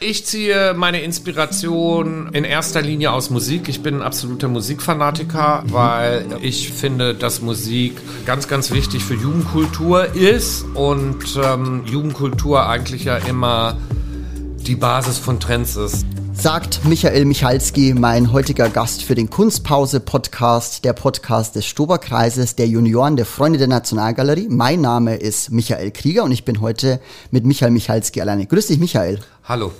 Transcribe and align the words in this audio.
Ich 0.00 0.24
ziehe 0.24 0.74
meine 0.74 1.02
Inspiration 1.02 2.30
in 2.32 2.44
erster 2.44 2.80
Linie 2.80 3.10
aus 3.10 3.30
Musik. 3.30 3.68
Ich 3.68 3.82
bin 3.82 3.96
ein 3.96 4.02
absoluter 4.02 4.46
Musikfanatiker, 4.46 5.64
weil 5.66 6.24
ich 6.40 6.72
finde, 6.72 7.14
dass 7.14 7.42
Musik 7.42 8.00
ganz, 8.24 8.46
ganz 8.46 8.70
wichtig 8.70 9.02
für 9.02 9.14
Jugendkultur 9.14 10.14
ist 10.14 10.64
und 10.74 11.38
ähm, 11.42 11.82
Jugendkultur 11.84 12.68
eigentlich 12.68 13.04
ja 13.04 13.16
immer 13.16 13.76
die 14.58 14.76
Basis 14.76 15.18
von 15.18 15.40
Trends 15.40 15.74
ist 15.74 16.06
sagt 16.40 16.84
Michael 16.84 17.24
Michalski, 17.24 17.94
mein 17.94 18.32
heutiger 18.32 18.68
Gast 18.68 19.02
für 19.02 19.16
den 19.16 19.28
Kunstpause-Podcast, 19.28 20.84
der 20.84 20.92
Podcast 20.92 21.56
des 21.56 21.66
Stoberkreises 21.66 22.54
der 22.54 22.68
Junioren 22.68 23.16
der 23.16 23.26
Freunde 23.26 23.58
der 23.58 23.66
Nationalgalerie. 23.66 24.46
Mein 24.48 24.80
Name 24.80 25.16
ist 25.16 25.50
Michael 25.50 25.90
Krieger 25.90 26.22
und 26.22 26.30
ich 26.30 26.44
bin 26.44 26.60
heute 26.60 27.00
mit 27.32 27.44
Michael 27.44 27.72
Michalski 27.72 28.20
alleine. 28.20 28.46
Grüß 28.46 28.68
dich, 28.68 28.78
Michael. 28.78 29.18
Hallo. 29.48 29.72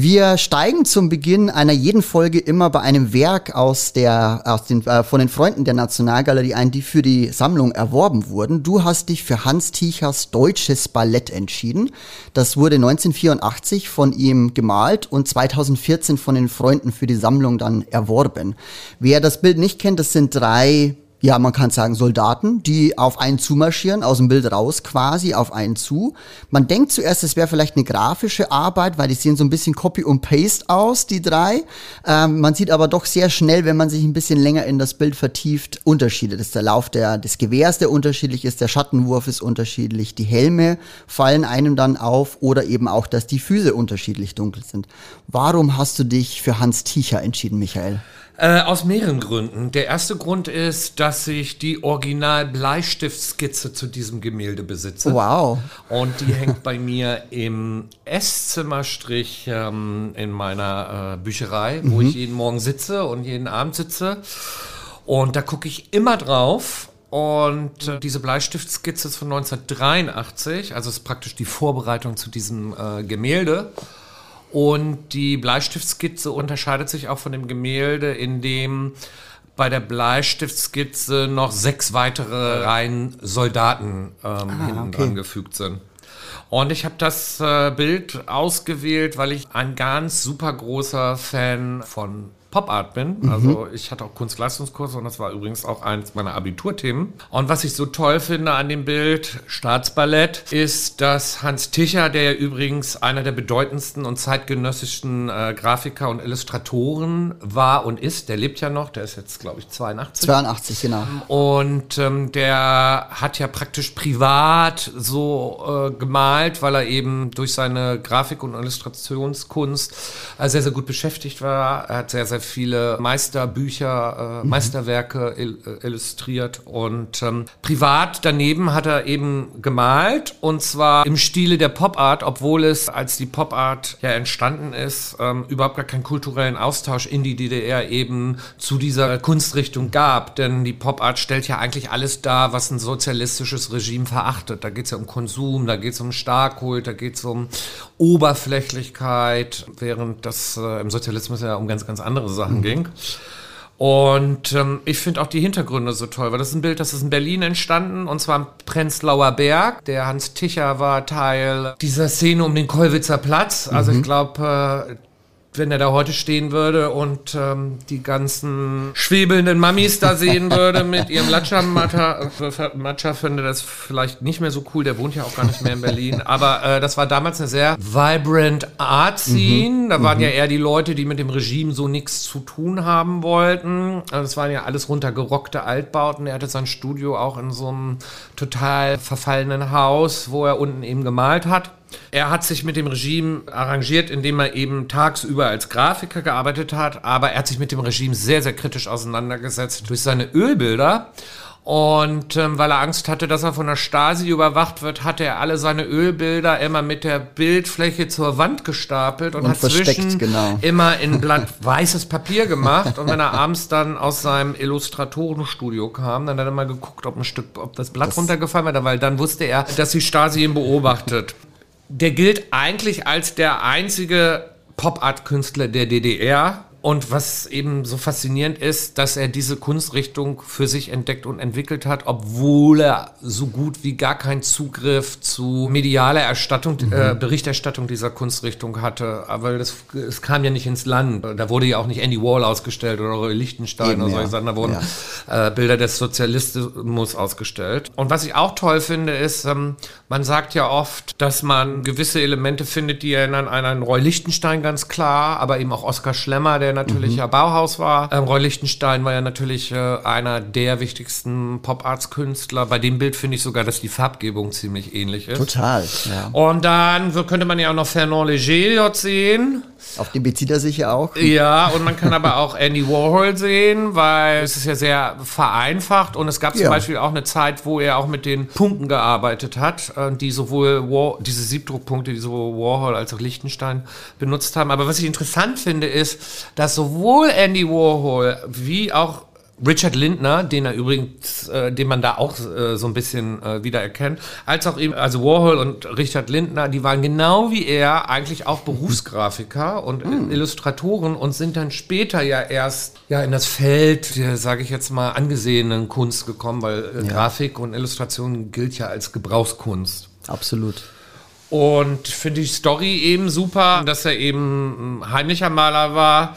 Wir 0.00 0.38
steigen 0.38 0.84
zum 0.84 1.08
Beginn 1.08 1.50
einer 1.50 1.72
jeden 1.72 2.02
Folge 2.02 2.38
immer 2.38 2.70
bei 2.70 2.78
einem 2.78 3.12
Werk 3.12 3.56
aus 3.56 3.92
der, 3.92 4.42
aus 4.44 4.64
den, 4.64 4.86
äh, 4.86 5.02
von 5.02 5.18
den 5.18 5.28
Freunden 5.28 5.64
der 5.64 5.74
Nationalgalerie 5.74 6.54
ein, 6.54 6.70
die 6.70 6.82
für 6.82 7.02
die 7.02 7.30
Sammlung 7.30 7.72
erworben 7.72 8.28
wurden. 8.28 8.62
Du 8.62 8.84
hast 8.84 9.08
dich 9.08 9.24
für 9.24 9.44
Hans 9.44 9.72
Tichers 9.72 10.30
Deutsches 10.30 10.86
Ballett 10.86 11.30
entschieden. 11.30 11.90
Das 12.32 12.56
wurde 12.56 12.76
1984 12.76 13.88
von 13.88 14.12
ihm 14.12 14.54
gemalt 14.54 15.10
und 15.10 15.26
2014 15.26 16.16
von 16.16 16.36
den 16.36 16.48
Freunden 16.48 16.92
für 16.92 17.08
die 17.08 17.16
Sammlung 17.16 17.58
dann 17.58 17.84
erworben. 17.90 18.54
Wer 19.00 19.20
das 19.20 19.40
Bild 19.40 19.58
nicht 19.58 19.80
kennt, 19.80 19.98
das 19.98 20.12
sind 20.12 20.32
drei 20.32 20.94
ja, 21.20 21.38
man 21.38 21.52
kann 21.52 21.70
sagen 21.70 21.96
Soldaten, 21.96 22.62
die 22.62 22.96
auf 22.96 23.18
einen 23.18 23.38
zumarschieren, 23.40 24.04
aus 24.04 24.18
dem 24.18 24.28
Bild 24.28 24.50
raus 24.52 24.84
quasi 24.84 25.34
auf 25.34 25.52
einen 25.52 25.74
zu. 25.74 26.14
Man 26.50 26.68
denkt 26.68 26.92
zuerst, 26.92 27.24
es 27.24 27.34
wäre 27.34 27.48
vielleicht 27.48 27.74
eine 27.74 27.84
grafische 27.84 28.52
Arbeit, 28.52 28.98
weil 28.98 29.08
die 29.08 29.14
sehen 29.14 29.36
so 29.36 29.42
ein 29.42 29.50
bisschen 29.50 29.74
Copy 29.74 30.04
und 30.04 30.20
Paste 30.20 30.68
aus, 30.68 31.06
die 31.06 31.20
drei. 31.20 31.64
Ähm, 32.06 32.40
man 32.40 32.54
sieht 32.54 32.70
aber 32.70 32.86
doch 32.86 33.04
sehr 33.04 33.30
schnell, 33.30 33.64
wenn 33.64 33.76
man 33.76 33.90
sich 33.90 34.04
ein 34.04 34.12
bisschen 34.12 34.38
länger 34.38 34.64
in 34.66 34.78
das 34.78 34.94
Bild 34.94 35.16
vertieft, 35.16 35.80
Unterschiede. 35.82 36.36
Das 36.36 36.48
ist 36.48 36.54
der 36.54 36.62
Lauf 36.62 36.88
der, 36.88 37.18
des 37.18 37.38
Gewehrs, 37.38 37.78
der 37.78 37.90
unterschiedlich 37.90 38.44
ist, 38.44 38.60
der 38.60 38.68
Schattenwurf 38.68 39.26
ist 39.26 39.42
unterschiedlich, 39.42 40.14
die 40.14 40.24
Helme 40.24 40.78
fallen 41.08 41.44
einem 41.44 41.74
dann 41.74 41.96
auf 41.96 42.38
oder 42.40 42.64
eben 42.64 42.86
auch, 42.86 43.08
dass 43.08 43.26
die 43.26 43.40
Füße 43.40 43.74
unterschiedlich 43.74 44.36
dunkel 44.36 44.62
sind. 44.62 44.86
Warum 45.26 45.76
hast 45.76 45.98
du 45.98 46.04
dich 46.04 46.42
für 46.42 46.60
Hans 46.60 46.84
Ticher 46.84 47.22
entschieden, 47.22 47.58
Michael? 47.58 48.00
Äh, 48.40 48.60
aus 48.60 48.84
mehreren 48.84 49.18
Gründen. 49.18 49.72
Der 49.72 49.86
erste 49.86 50.14
Grund 50.14 50.46
ist, 50.46 51.00
dass 51.00 51.26
ich 51.26 51.58
die 51.58 51.82
Original-Bleistiftskizze 51.82 53.72
zu 53.72 53.88
diesem 53.88 54.20
Gemälde 54.20 54.62
besitze. 54.62 55.12
Wow. 55.12 55.58
Und 55.88 56.20
die 56.20 56.32
hängt 56.32 56.62
bei 56.62 56.78
mir 56.78 57.24
im 57.30 57.88
Esszimmerstrich 58.04 59.46
ähm, 59.48 60.12
in 60.14 60.30
meiner 60.30 61.14
äh, 61.14 61.16
Bücherei, 61.16 61.80
mhm. 61.82 61.90
wo 61.90 62.00
ich 62.00 62.14
jeden 62.14 62.34
Morgen 62.34 62.60
sitze 62.60 63.06
und 63.06 63.24
jeden 63.24 63.48
Abend 63.48 63.74
sitze. 63.74 64.18
Und 65.04 65.34
da 65.34 65.42
gucke 65.42 65.66
ich 65.66 65.92
immer 65.92 66.16
drauf. 66.16 66.90
Und 67.10 67.88
äh, 67.88 67.98
diese 67.98 68.20
Bleistiftskizze 68.20 69.08
ist 69.08 69.16
von 69.16 69.32
1983, 69.32 70.76
also 70.76 70.90
ist 70.90 71.00
praktisch 71.00 71.34
die 71.34 71.44
Vorbereitung 71.44 72.16
zu 72.16 72.30
diesem 72.30 72.72
äh, 72.72 73.02
Gemälde. 73.02 73.72
Und 74.50 75.12
die 75.12 75.36
Bleistiftskizze 75.36 76.32
unterscheidet 76.32 76.88
sich 76.88 77.08
auch 77.08 77.18
von 77.18 77.32
dem 77.32 77.48
Gemälde, 77.48 78.12
in 78.12 78.40
dem 78.40 78.94
bei 79.56 79.68
der 79.68 79.80
Bleistiftskizze 79.80 81.26
noch 81.28 81.50
sechs 81.50 81.92
weitere 81.92 82.64
Reihen 82.64 83.16
Soldaten 83.20 84.12
ähm, 84.22 84.30
ah, 84.30 84.66
hinten 84.66 84.78
okay. 84.78 84.96
dran 84.96 85.14
gefügt 85.14 85.54
sind. 85.54 85.80
Und 86.48 86.72
ich 86.72 86.84
habe 86.84 86.94
das 86.96 87.40
äh, 87.40 87.70
Bild 87.70 88.28
ausgewählt, 88.28 89.18
weil 89.18 89.32
ich 89.32 89.48
ein 89.52 89.74
ganz 89.74 90.22
super 90.22 90.52
großer 90.52 91.16
Fan 91.16 91.82
von 91.82 92.30
Pop 92.50 92.70
Art 92.70 92.94
bin. 92.94 93.18
Mhm. 93.20 93.30
Also 93.30 93.68
ich 93.72 93.90
hatte 93.90 94.04
auch 94.04 94.14
Kunstleistungskurse 94.14 94.96
und 94.96 95.04
das 95.04 95.18
war 95.18 95.32
übrigens 95.32 95.66
auch 95.66 95.82
eines 95.82 96.14
meiner 96.14 96.34
Abiturthemen. 96.34 97.12
Und 97.28 97.50
was 97.50 97.62
ich 97.64 97.74
so 97.74 97.84
toll 97.84 98.20
finde 98.20 98.52
an 98.52 98.70
dem 98.70 98.86
Bild 98.86 99.40
Staatsballett 99.46 100.50
ist, 100.50 101.02
dass 101.02 101.42
Hans 101.42 101.70
Ticher, 101.70 102.08
der 102.08 102.22
ja 102.22 102.32
übrigens 102.32 102.96
einer 102.96 103.22
der 103.22 103.32
bedeutendsten 103.32 104.06
und 104.06 104.16
zeitgenössischen 104.18 105.28
äh, 105.28 105.54
Grafiker 105.54 106.08
und 106.08 106.22
Illustratoren 106.22 107.34
war 107.40 107.84
und 107.84 108.00
ist, 108.00 108.30
der 108.30 108.38
lebt 108.38 108.60
ja 108.60 108.70
noch, 108.70 108.88
der 108.88 109.04
ist 109.04 109.16
jetzt 109.16 109.40
glaube 109.40 109.60
ich 109.60 109.68
82. 109.68 110.26
82, 110.26 110.80
genau. 110.80 111.04
Und 111.28 111.98
ähm, 111.98 112.32
der 112.32 113.08
hat 113.10 113.38
ja 113.38 113.46
praktisch 113.46 113.90
privat 113.90 114.90
so 114.96 115.90
äh, 115.90 115.98
gemalt, 115.98 116.62
weil 116.62 116.74
er 116.76 116.86
eben 116.86 117.30
durch 117.30 117.52
seine 117.52 118.00
Grafik- 118.00 118.42
und 118.42 118.54
Illustrationskunst 118.54 119.94
äh, 120.38 120.48
sehr, 120.48 120.62
sehr 120.62 120.72
gut 120.72 120.86
beschäftigt 120.86 121.42
war. 121.42 121.90
Er 121.90 121.98
hat 121.98 122.10
sehr, 122.10 122.24
sehr 122.24 122.37
sehr 122.38 122.40
viele 122.40 122.98
Meisterbücher, 123.00 124.40
äh, 124.40 124.44
mhm. 124.44 124.50
Meisterwerke 124.50 125.34
il 125.36 125.58
äh, 125.66 125.86
illustriert 125.86 126.60
und 126.64 127.22
ähm, 127.22 127.44
privat 127.62 128.24
daneben 128.24 128.74
hat 128.74 128.86
er 128.86 129.06
eben 129.06 129.60
gemalt 129.60 130.36
und 130.40 130.62
zwar 130.62 131.06
im 131.06 131.16
Stile 131.16 131.58
der 131.58 131.68
Pop 131.68 131.98
Art, 131.98 132.22
obwohl 132.22 132.64
es, 132.64 132.88
als 132.88 133.16
die 133.16 133.26
Pop 133.26 133.52
Art 133.52 133.98
ja 134.02 134.10
entstanden 134.10 134.72
ist, 134.72 135.16
ähm, 135.18 135.44
überhaupt 135.48 135.76
gar 135.76 135.84
keinen 135.84 136.02
kulturellen 136.02 136.56
Austausch 136.56 137.06
in 137.06 137.22
die 137.22 137.34
DDR 137.34 137.88
eben 137.90 138.38
zu 138.58 138.78
dieser 138.78 139.18
Kunstrichtung 139.18 139.90
gab. 139.90 140.36
Denn 140.36 140.64
die 140.64 140.72
Pop 140.72 141.02
Art 141.02 141.18
stellt 141.18 141.48
ja 141.48 141.58
eigentlich 141.58 141.90
alles 141.90 142.22
dar, 142.22 142.52
was 142.52 142.70
ein 142.70 142.78
sozialistisches 142.78 143.72
Regime 143.72 144.06
verachtet. 144.06 144.64
Da 144.64 144.70
geht 144.70 144.84
es 144.84 144.90
ja 144.92 144.98
um 144.98 145.06
Konsum, 145.06 145.66
da 145.66 145.76
geht 145.76 145.94
es 145.94 146.00
um 146.00 146.12
Starkkult, 146.12 146.86
da 146.86 146.92
geht 146.92 147.16
es 147.16 147.24
um 147.24 147.48
Oberflächlichkeit, 147.98 149.66
während 149.78 150.24
das 150.24 150.56
äh, 150.56 150.80
im 150.80 150.90
Sozialismus 150.90 151.40
ja 151.40 151.54
um 151.56 151.66
ganz, 151.66 151.86
ganz 151.86 152.00
andere 152.00 152.27
andere 152.28 152.34
Sachen 152.34 152.62
ging. 152.62 152.88
Und 153.78 154.54
ähm, 154.54 154.80
ich 154.86 154.98
finde 154.98 155.20
auch 155.20 155.28
die 155.28 155.40
Hintergründe 155.40 155.92
so 155.92 156.06
toll, 156.06 156.32
weil 156.32 156.38
das 156.38 156.48
ist 156.48 156.56
ein 156.56 156.62
Bild, 156.62 156.80
das 156.80 156.92
ist 156.92 157.02
in 157.02 157.10
Berlin 157.10 157.42
entstanden 157.42 158.08
und 158.08 158.20
zwar 158.20 158.34
am 158.34 158.46
Prenzlauer 158.66 159.30
Berg. 159.32 159.84
Der 159.84 160.06
Hans 160.06 160.34
Ticher 160.34 160.80
war 160.80 161.06
Teil 161.06 161.74
dieser 161.80 162.08
Szene 162.08 162.44
um 162.44 162.56
den 162.56 162.66
Kollwitzer 162.66 163.18
Platz. 163.18 163.68
Also 163.68 163.92
mhm. 163.92 163.98
ich 163.98 164.02
glaube, 164.02 164.88
äh, 164.90 165.07
wenn 165.58 165.70
er 165.70 165.78
da 165.78 165.90
heute 165.90 166.12
stehen 166.12 166.52
würde 166.52 166.90
und 166.90 167.34
ähm, 167.34 167.78
die 167.88 168.02
ganzen 168.02 168.90
schwebelnden 168.94 169.58
Mammis 169.58 169.98
da 170.00 170.14
sehen 170.14 170.50
würde 170.50 170.84
mit 170.84 171.10
ihrem 171.10 171.28
Latscha-Matcha, 171.28 172.30
Matcha 172.74 173.14
finde 173.14 173.42
das 173.42 173.60
vielleicht 173.60 174.22
nicht 174.22 174.40
mehr 174.40 174.50
so 174.50 174.64
cool. 174.74 174.84
Der 174.84 174.98
wohnt 174.98 175.14
ja 175.14 175.24
auch 175.24 175.34
gar 175.34 175.46
nicht 175.46 175.62
mehr 175.62 175.72
in 175.72 175.80
Berlin. 175.80 176.22
Aber 176.22 176.62
äh, 176.64 176.80
das 176.80 176.96
war 176.96 177.06
damals 177.06 177.40
eine 177.40 177.48
sehr 177.48 177.76
vibrant 177.78 178.68
Art-Scene. 178.78 179.86
Mhm. 179.86 179.88
Da 179.90 180.02
waren 180.02 180.18
mhm. 180.18 180.24
ja 180.24 180.30
eher 180.30 180.48
die 180.48 180.56
Leute, 180.56 180.94
die 180.94 181.04
mit 181.04 181.18
dem 181.18 181.30
Regime 181.30 181.72
so 181.72 181.88
nichts 181.88 182.22
zu 182.22 182.40
tun 182.40 182.84
haben 182.84 183.22
wollten. 183.22 184.02
Also 184.10 184.22
das 184.22 184.36
waren 184.36 184.50
ja 184.50 184.64
alles 184.64 184.88
runtergerockte 184.88 185.64
Altbauten. 185.64 186.26
Er 186.26 186.34
hatte 186.34 186.46
sein 186.46 186.66
Studio 186.66 187.16
auch 187.18 187.38
in 187.38 187.50
so 187.50 187.68
einem 187.68 187.98
total 188.36 188.98
verfallenen 188.98 189.70
Haus, 189.70 190.30
wo 190.30 190.46
er 190.46 190.60
unten 190.60 190.82
eben 190.82 191.04
gemalt 191.04 191.46
hat. 191.46 191.70
Er 192.10 192.30
hat 192.30 192.44
sich 192.44 192.64
mit 192.64 192.76
dem 192.76 192.86
Regime 192.86 193.42
arrangiert, 193.50 194.10
indem 194.10 194.40
er 194.40 194.54
eben 194.54 194.88
tagsüber 194.88 195.46
als 195.46 195.68
Grafiker 195.68 196.22
gearbeitet 196.22 196.72
hat, 196.72 197.04
aber 197.04 197.30
er 197.30 197.40
hat 197.40 197.46
sich 197.46 197.58
mit 197.58 197.72
dem 197.72 197.80
Regime 197.80 198.14
sehr, 198.14 198.42
sehr 198.42 198.54
kritisch 198.54 198.88
auseinandergesetzt 198.88 199.88
durch 199.88 200.00
seine 200.00 200.32
Ölbilder. 200.32 201.12
Und 201.68 202.34
ähm, 202.36 202.56
weil 202.56 202.70
er 202.70 202.80
Angst 202.80 203.10
hatte, 203.10 203.28
dass 203.28 203.42
er 203.42 203.52
von 203.52 203.66
der 203.66 203.76
Stasi 203.76 204.26
überwacht 204.26 204.80
wird, 204.80 205.04
hat 205.04 205.20
er 205.20 205.38
alle 205.38 205.58
seine 205.58 205.84
Ölbilder 205.84 206.58
immer 206.60 206.80
mit 206.80 207.04
der 207.04 207.18
Bildfläche 207.18 208.08
zur 208.08 208.38
Wand 208.38 208.64
gestapelt 208.64 209.34
und, 209.34 209.44
und 209.44 209.50
hat 209.50 209.58
zwischen 209.58 210.18
genau. 210.18 210.58
immer 210.62 210.98
in 210.98 211.20
Blatt 211.20 211.46
weißes 211.60 212.06
Papier 212.06 212.46
gemacht. 212.46 212.98
Und 212.98 213.10
wenn 213.10 213.20
er 213.20 213.34
abends 213.34 213.68
dann 213.68 213.98
aus 213.98 214.22
seinem 214.22 214.54
Illustratorenstudio 214.54 215.90
kam, 215.90 216.24
dann 216.24 216.40
hat 216.40 216.46
er 216.46 216.52
mal 216.52 216.66
geguckt, 216.66 217.04
ob 217.04 217.18
ein 217.18 217.24
Stück, 217.24 217.58
ob 217.58 217.76
das 217.76 217.90
Blatt 217.90 218.08
das 218.08 218.16
runtergefallen 218.16 218.72
war, 218.72 218.84
weil 218.84 218.98
dann 218.98 219.18
wusste 219.18 219.44
er, 219.44 219.66
dass 219.76 219.90
die 219.90 220.00
Stasi 220.00 220.44
ihn 220.44 220.54
beobachtet 220.54 221.34
der 221.88 222.10
gilt 222.10 222.46
eigentlich 222.52 223.06
als 223.06 223.34
der 223.34 223.62
einzige 223.64 224.50
Pop-Art-Künstler 224.76 225.68
der 225.68 225.86
DDR, 225.86 226.64
und 226.80 227.10
was 227.10 227.46
eben 227.46 227.84
so 227.84 227.96
faszinierend 227.96 228.58
ist, 228.58 228.98
dass 228.98 229.16
er 229.16 229.26
diese 229.26 229.56
Kunstrichtung 229.56 230.40
für 230.46 230.68
sich 230.68 230.90
entdeckt 230.90 231.26
und 231.26 231.40
entwickelt 231.40 231.86
hat, 231.86 232.06
obwohl 232.06 232.80
er 232.80 233.14
so 233.20 233.48
gut 233.48 233.82
wie 233.82 233.96
gar 233.96 234.16
keinen 234.16 234.42
Zugriff 234.42 235.20
zu 235.20 235.68
medialer 235.70 236.20
Erstattung, 236.20 236.78
mhm. 236.80 236.92
äh, 236.92 237.16
Berichterstattung 237.18 237.88
dieser 237.88 238.10
Kunstrichtung 238.10 238.80
hatte. 238.80 239.24
Aber 239.28 239.58
das, 239.58 239.74
es 239.92 240.22
kam 240.22 240.44
ja 240.44 240.50
nicht 240.50 240.66
ins 240.66 240.86
Land. 240.86 241.24
Da 241.24 241.48
wurde 241.48 241.66
ja 241.66 241.78
auch 241.78 241.88
nicht 241.88 242.00
Andy 242.00 242.22
Wall 242.22 242.44
ausgestellt 242.44 243.00
oder 243.00 243.10
Roy 243.10 243.34
Lichtenstein 243.34 243.92
eben, 243.92 244.02
oder 244.02 244.10
solche 244.12 244.26
ja. 244.26 244.30
Sachen. 244.30 244.46
Da 244.46 244.54
wurden 244.54 244.76
ja. 245.26 245.48
äh, 245.48 245.50
Bilder 245.50 245.76
des 245.76 245.98
Sozialismus 245.98 247.16
ausgestellt. 247.16 247.90
Und 247.96 248.08
was 248.08 248.24
ich 248.24 248.36
auch 248.36 248.54
toll 248.54 248.80
finde, 248.80 249.16
ist, 249.16 249.44
ähm, 249.46 249.74
man 250.08 250.22
sagt 250.22 250.54
ja 250.54 250.70
oft, 250.70 251.20
dass 251.20 251.42
man 251.42 251.82
gewisse 251.82 252.20
Elemente 252.20 252.64
findet, 252.64 253.02
die 253.02 253.14
erinnern 253.14 253.48
an 253.48 253.64
einen 253.64 253.82
Roy 253.82 254.00
Lichtenstein 254.00 254.62
ganz 254.62 254.86
klar, 254.86 255.40
aber 255.40 255.58
eben 255.58 255.72
auch 255.72 255.82
Oskar 255.82 256.14
Schlemmer, 256.14 256.60
der 256.60 256.67
ja 256.68 256.72
natürlich 256.72 257.16
ja 257.16 257.26
Bauhaus 257.26 257.78
war. 257.78 258.12
Ähm, 258.12 258.24
Roy 258.24 258.40
Lichtenstein 258.40 259.04
war 259.04 259.12
ja 259.12 259.20
natürlich 259.20 259.72
äh, 259.72 259.76
einer 260.04 260.40
der 260.40 260.80
wichtigsten 260.80 261.60
Pop-Arts-Künstler. 261.62 262.66
Bei 262.66 262.78
dem 262.78 262.98
Bild 262.98 263.16
finde 263.16 263.36
ich 263.36 263.42
sogar, 263.42 263.64
dass 263.64 263.80
die 263.80 263.88
Farbgebung 263.88 264.52
ziemlich 264.52 264.94
ähnlich 264.94 265.28
ist. 265.28 265.38
Total, 265.38 265.86
ja. 266.04 266.28
Und 266.32 266.64
dann 266.64 267.12
so 267.12 267.24
könnte 267.24 267.46
man 267.46 267.58
ja 267.58 267.70
auch 267.70 267.74
noch 267.74 267.86
Fernand 267.86 268.30
Léger 268.30 268.76
dort 268.76 268.96
sehen. 268.96 269.62
Auf 269.96 270.10
den 270.10 270.22
bezieht 270.22 270.50
er 270.50 270.60
sich 270.60 270.78
ja 270.78 270.92
auch. 270.92 271.16
Ja, 271.16 271.68
und 271.68 271.84
man 271.84 271.96
kann 271.96 272.12
aber 272.12 272.36
auch 272.36 272.56
Andy 272.56 272.86
Warhol 272.88 273.36
sehen, 273.36 273.94
weil 273.94 274.42
es 274.42 274.56
ist 274.56 274.64
ja 274.66 274.74
sehr 274.74 275.16
vereinfacht 275.22 276.16
und 276.16 276.28
es 276.28 276.40
gab 276.40 276.54
zum 276.54 276.64
Ja. 276.64 276.70
Beispiel 276.70 276.96
auch 276.96 277.10
eine 277.10 277.22
Zeit, 277.22 277.64
wo 277.64 277.80
er 277.80 277.96
auch 277.96 278.08
mit 278.08 278.26
den 278.26 278.48
Punkten 278.48 278.88
gearbeitet 278.88 279.56
hat, 279.56 279.92
äh, 279.96 280.10
die 280.12 280.30
sowohl 280.30 280.90
War, 280.90 281.18
diese 281.20 281.42
Siebdruckpunkte, 281.42 282.12
die 282.12 282.18
sowohl 282.18 282.54
Warhol 282.54 282.96
als 282.96 283.14
auch 283.14 283.20
Lichtenstein 283.20 283.84
benutzt 284.18 284.56
haben. 284.56 284.70
Aber 284.70 284.86
was 284.86 284.98
ich 284.98 285.04
interessant 285.06 285.58
finde, 285.58 285.86
ist, 285.86 286.20
dass 286.58 286.74
sowohl 286.74 287.30
Andy 287.30 287.64
Warhol 287.68 288.36
wie 288.48 288.92
auch 288.92 289.26
Richard 289.64 289.94
Lindner, 289.94 290.42
den 290.42 290.66
er 290.66 290.74
übrigens, 290.74 291.48
äh, 291.48 291.72
den 291.72 291.86
man 291.86 292.02
da 292.02 292.16
auch 292.16 292.34
äh, 292.38 292.76
so 292.76 292.86
ein 292.86 292.94
bisschen 292.94 293.42
äh, 293.42 293.62
wieder 293.62 293.80
erkennt, 293.80 294.20
als 294.44 294.66
auch 294.66 294.78
eben, 294.78 294.94
also 294.94 295.22
Warhol 295.22 295.58
und 295.58 295.86
Richard 295.96 296.30
Lindner, 296.30 296.68
die 296.68 296.82
waren 296.82 297.00
genau 297.00 297.50
wie 297.52 297.66
er 297.66 298.10
eigentlich 298.10 298.46
auch 298.46 298.60
Berufsgrafiker 298.60 299.84
und 299.84 300.04
Hm. 300.04 300.30
Illustratoren 300.30 301.14
und 301.14 301.32
sind 301.32 301.56
dann 301.56 301.70
später 301.70 302.22
ja 302.22 302.40
erst 302.40 302.96
ja 303.08 303.22
in 303.22 303.30
das 303.30 303.46
Feld, 303.46 304.16
der, 304.16 304.36
sage 304.36 304.62
ich 304.62 304.70
jetzt 304.70 304.90
mal, 304.90 305.10
angesehenen 305.10 305.88
Kunst 305.88 306.26
gekommen, 306.26 306.62
weil 306.62 306.84
äh, 306.84 307.06
Grafik 307.06 307.58
und 307.58 307.72
Illustration 307.74 308.50
gilt 308.50 308.78
ja 308.78 308.86
als 308.86 309.12
Gebrauchskunst. 309.12 310.08
Absolut. 310.26 310.82
Und 311.50 312.08
finde 312.08 312.42
die 312.42 312.46
Story 312.46 312.98
eben 312.98 313.30
super, 313.30 313.82
dass 313.84 314.04
er 314.04 314.16
eben 314.16 315.00
ein 315.00 315.12
heimlicher 315.12 315.50
Maler 315.50 315.94
war. 315.94 316.36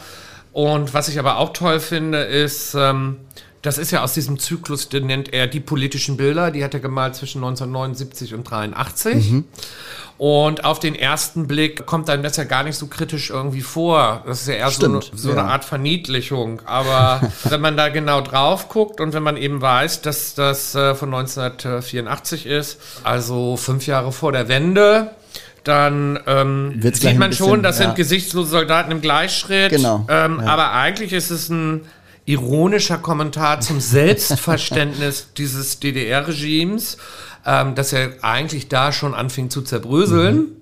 Und 0.52 0.94
was 0.94 1.08
ich 1.08 1.18
aber 1.18 1.38
auch 1.38 1.52
toll 1.52 1.80
finde, 1.80 2.22
ist, 2.22 2.74
ähm, 2.74 3.20
das 3.62 3.78
ist 3.78 3.92
ja 3.92 4.02
aus 4.02 4.12
diesem 4.12 4.40
Zyklus, 4.40 4.88
den 4.88 5.06
nennt 5.06 5.32
er 5.32 5.46
die 5.46 5.60
politischen 5.60 6.16
Bilder. 6.16 6.50
Die 6.50 6.64
hat 6.64 6.74
er 6.74 6.80
gemalt 6.80 7.14
zwischen 7.14 7.38
1979 7.38 8.34
und 8.34 8.42
83. 8.42 9.30
Und 10.18 10.64
auf 10.64 10.80
den 10.80 10.94
ersten 10.94 11.46
Blick 11.46 11.86
kommt 11.86 12.10
einem 12.10 12.24
das 12.24 12.36
ja 12.36 12.44
gar 12.44 12.64
nicht 12.64 12.76
so 12.76 12.88
kritisch 12.88 13.30
irgendwie 13.30 13.60
vor. 13.60 14.22
Das 14.26 14.42
ist 14.42 14.48
ja 14.48 14.54
eher 14.54 14.70
so, 14.70 14.86
eine, 14.86 15.02
Stimmt, 15.02 15.20
so 15.20 15.30
ja. 15.30 15.38
eine 15.38 15.48
Art 15.48 15.64
Verniedlichung. 15.64 16.60
Aber 16.64 17.20
wenn 17.44 17.60
man 17.60 17.76
da 17.76 17.88
genau 17.88 18.20
drauf 18.20 18.68
guckt 18.68 19.00
und 19.00 19.14
wenn 19.14 19.22
man 19.22 19.36
eben 19.36 19.60
weiß, 19.60 20.02
dass 20.02 20.34
das 20.34 20.74
äh, 20.74 20.94
von 20.96 21.14
1984 21.14 22.46
ist, 22.46 22.78
also 23.04 23.56
fünf 23.56 23.86
Jahre 23.86 24.12
vor 24.12 24.32
der 24.32 24.48
Wende, 24.48 25.12
dann 25.62 26.18
ähm, 26.26 26.80
sieht 26.82 27.16
man 27.16 27.32
schon, 27.32 27.46
bisschen, 27.46 27.62
das 27.62 27.78
ja. 27.78 27.86
sind 27.86 27.94
gesichtslose 27.94 28.50
Soldaten 28.50 28.90
im 28.90 29.00
Gleichschritt. 29.00 29.70
Genau, 29.70 30.04
Ähm, 30.08 30.40
ja. 30.40 30.52
Aber 30.52 30.72
eigentlich 30.72 31.12
ist 31.12 31.30
es 31.30 31.48
ein 31.48 31.82
ironischer 32.24 32.98
Kommentar 32.98 33.60
zum 33.60 33.80
Selbstverständnis 33.80 35.28
dieses 35.36 35.80
DDR-Regimes, 35.80 36.98
ähm, 37.44 37.74
dass 37.74 37.92
er 37.92 38.22
eigentlich 38.22 38.68
da 38.68 38.92
schon 38.92 39.14
anfing 39.14 39.50
zu 39.50 39.62
zerbröseln. 39.62 40.36
Mhm. 40.36 40.56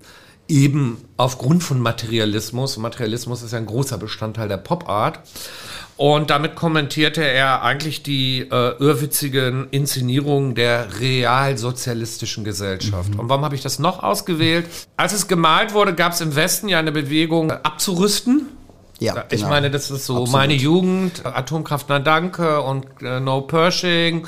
Eben 0.48 1.04
aufgrund 1.16 1.62
von 1.62 1.78
Materialismus. 1.78 2.76
Materialismus 2.76 3.42
ist 3.42 3.52
ja 3.52 3.58
ein 3.58 3.66
großer 3.66 3.98
Bestandteil 3.98 4.48
der 4.48 4.56
Pop-Art. 4.56 5.20
Und 5.96 6.30
damit 6.30 6.56
kommentierte 6.56 7.22
er 7.22 7.60
eigentlich 7.60 8.02
die 8.02 8.40
äh, 8.40 8.74
irrwitzigen 8.78 9.68
Inszenierungen 9.70 10.54
der 10.54 10.98
realsozialistischen 10.98 12.42
Gesellschaft. 12.42 13.18
Und 13.18 13.28
warum 13.28 13.44
habe 13.44 13.54
ich 13.54 13.60
das 13.60 13.78
noch 13.78 14.02
ausgewählt? 14.02 14.66
Als 14.96 15.12
es 15.12 15.28
gemalt 15.28 15.74
wurde, 15.74 15.94
gab 15.94 16.12
es 16.12 16.22
im 16.22 16.34
Westen 16.34 16.68
ja 16.68 16.78
eine 16.78 16.90
Bewegung, 16.90 17.52
abzurüsten. 17.52 18.46
Ja, 19.00 19.24
Ich 19.30 19.38
genau. 19.38 19.48
meine, 19.48 19.70
das 19.70 19.90
ist 19.90 20.06
so 20.06 20.14
Absolut. 20.14 20.30
meine 20.32 20.54
Jugend, 20.54 21.24
Atomkraft, 21.24 21.86
na 21.88 21.98
danke 21.98 22.60
und 22.60 22.86
äh, 23.02 23.18
No 23.18 23.40
Pershing. 23.40 24.26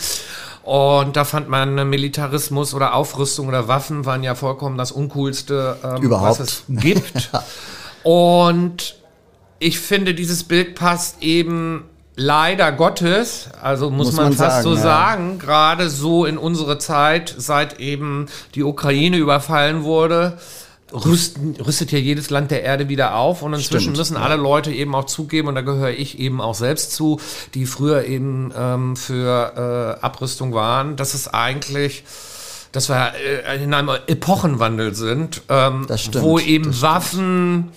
Und 0.63 1.17
da 1.17 1.25
fand 1.25 1.49
man 1.49 1.77
äh, 1.77 1.85
Militarismus 1.85 2.73
oder 2.73 2.95
Aufrüstung 2.95 3.49
oder 3.49 3.69
Waffen 3.69 4.07
waren 4.07 4.23
ja 4.23 4.35
vollkommen 4.35 4.79
das 4.79 4.93
Uncoolste, 4.93 5.77
ähm, 5.85 6.11
was 6.11 6.41
es 6.41 6.65
gibt. 6.69 7.31
Und 8.03 8.97
ich 9.59 9.79
finde, 9.79 10.15
dieses 10.15 10.45
Bild 10.45 10.75
passt 10.75 11.23
eben 11.23 11.85
leider 12.17 12.73
Gottes, 12.73 13.49
also 13.61 13.91
muss, 13.91 14.09
Muss 14.09 14.17
man, 14.17 14.25
man 14.27 14.33
fast 14.35 14.63
sagen, 14.63 14.65
so 14.65 14.75
ja. 14.75 14.81
sagen, 14.81 15.39
gerade 15.39 15.89
so 15.89 16.25
in 16.25 16.37
unsere 16.37 16.79
Zeit, 16.79 17.35
seit 17.37 17.81
eben 17.81 18.27
die 18.55 18.65
Ukraine 18.65 19.17
überfallen 19.17 19.85
wurde, 19.85 20.39
rüsten, 20.93 21.57
rüstet 21.57 21.93
ja 21.93 21.99
jedes 21.99 22.31
Land 22.31 22.51
der 22.51 22.63
Erde 22.63 22.89
wieder 22.89 23.17
auf 23.17 23.43
und 23.43 23.53
inzwischen 23.55 23.81
Stimmt, 23.81 23.97
müssen 23.97 24.17
alle 24.17 24.37
Leute 24.37 24.73
eben 24.73 24.95
auch 24.95 25.05
zugeben, 25.05 25.49
und 25.49 25.55
da 25.55 25.63
gehöre 25.63 25.91
ich 25.91 26.19
eben 26.19 26.41
auch 26.41 26.55
selbst 26.55 26.93
zu, 26.93 27.21
die 27.55 27.67
früher 27.67 28.05
eben 28.05 28.53
ähm, 28.57 28.97
für 28.97 29.99
äh, 30.01 30.05
Abrüstung 30.05 30.55
waren, 30.55 30.97
dass 30.97 31.15
es 31.15 31.29
eigentlich 31.29 32.05
dass 32.73 32.89
wir 32.89 33.13
äh, 33.15 33.63
in 33.63 33.75
einem 33.75 33.91
Epochenwandel 34.07 34.95
sind, 34.95 35.43
ähm, 35.51 35.87
wo 36.13 36.39
eben. 36.39 36.81
Waffen 36.81 37.69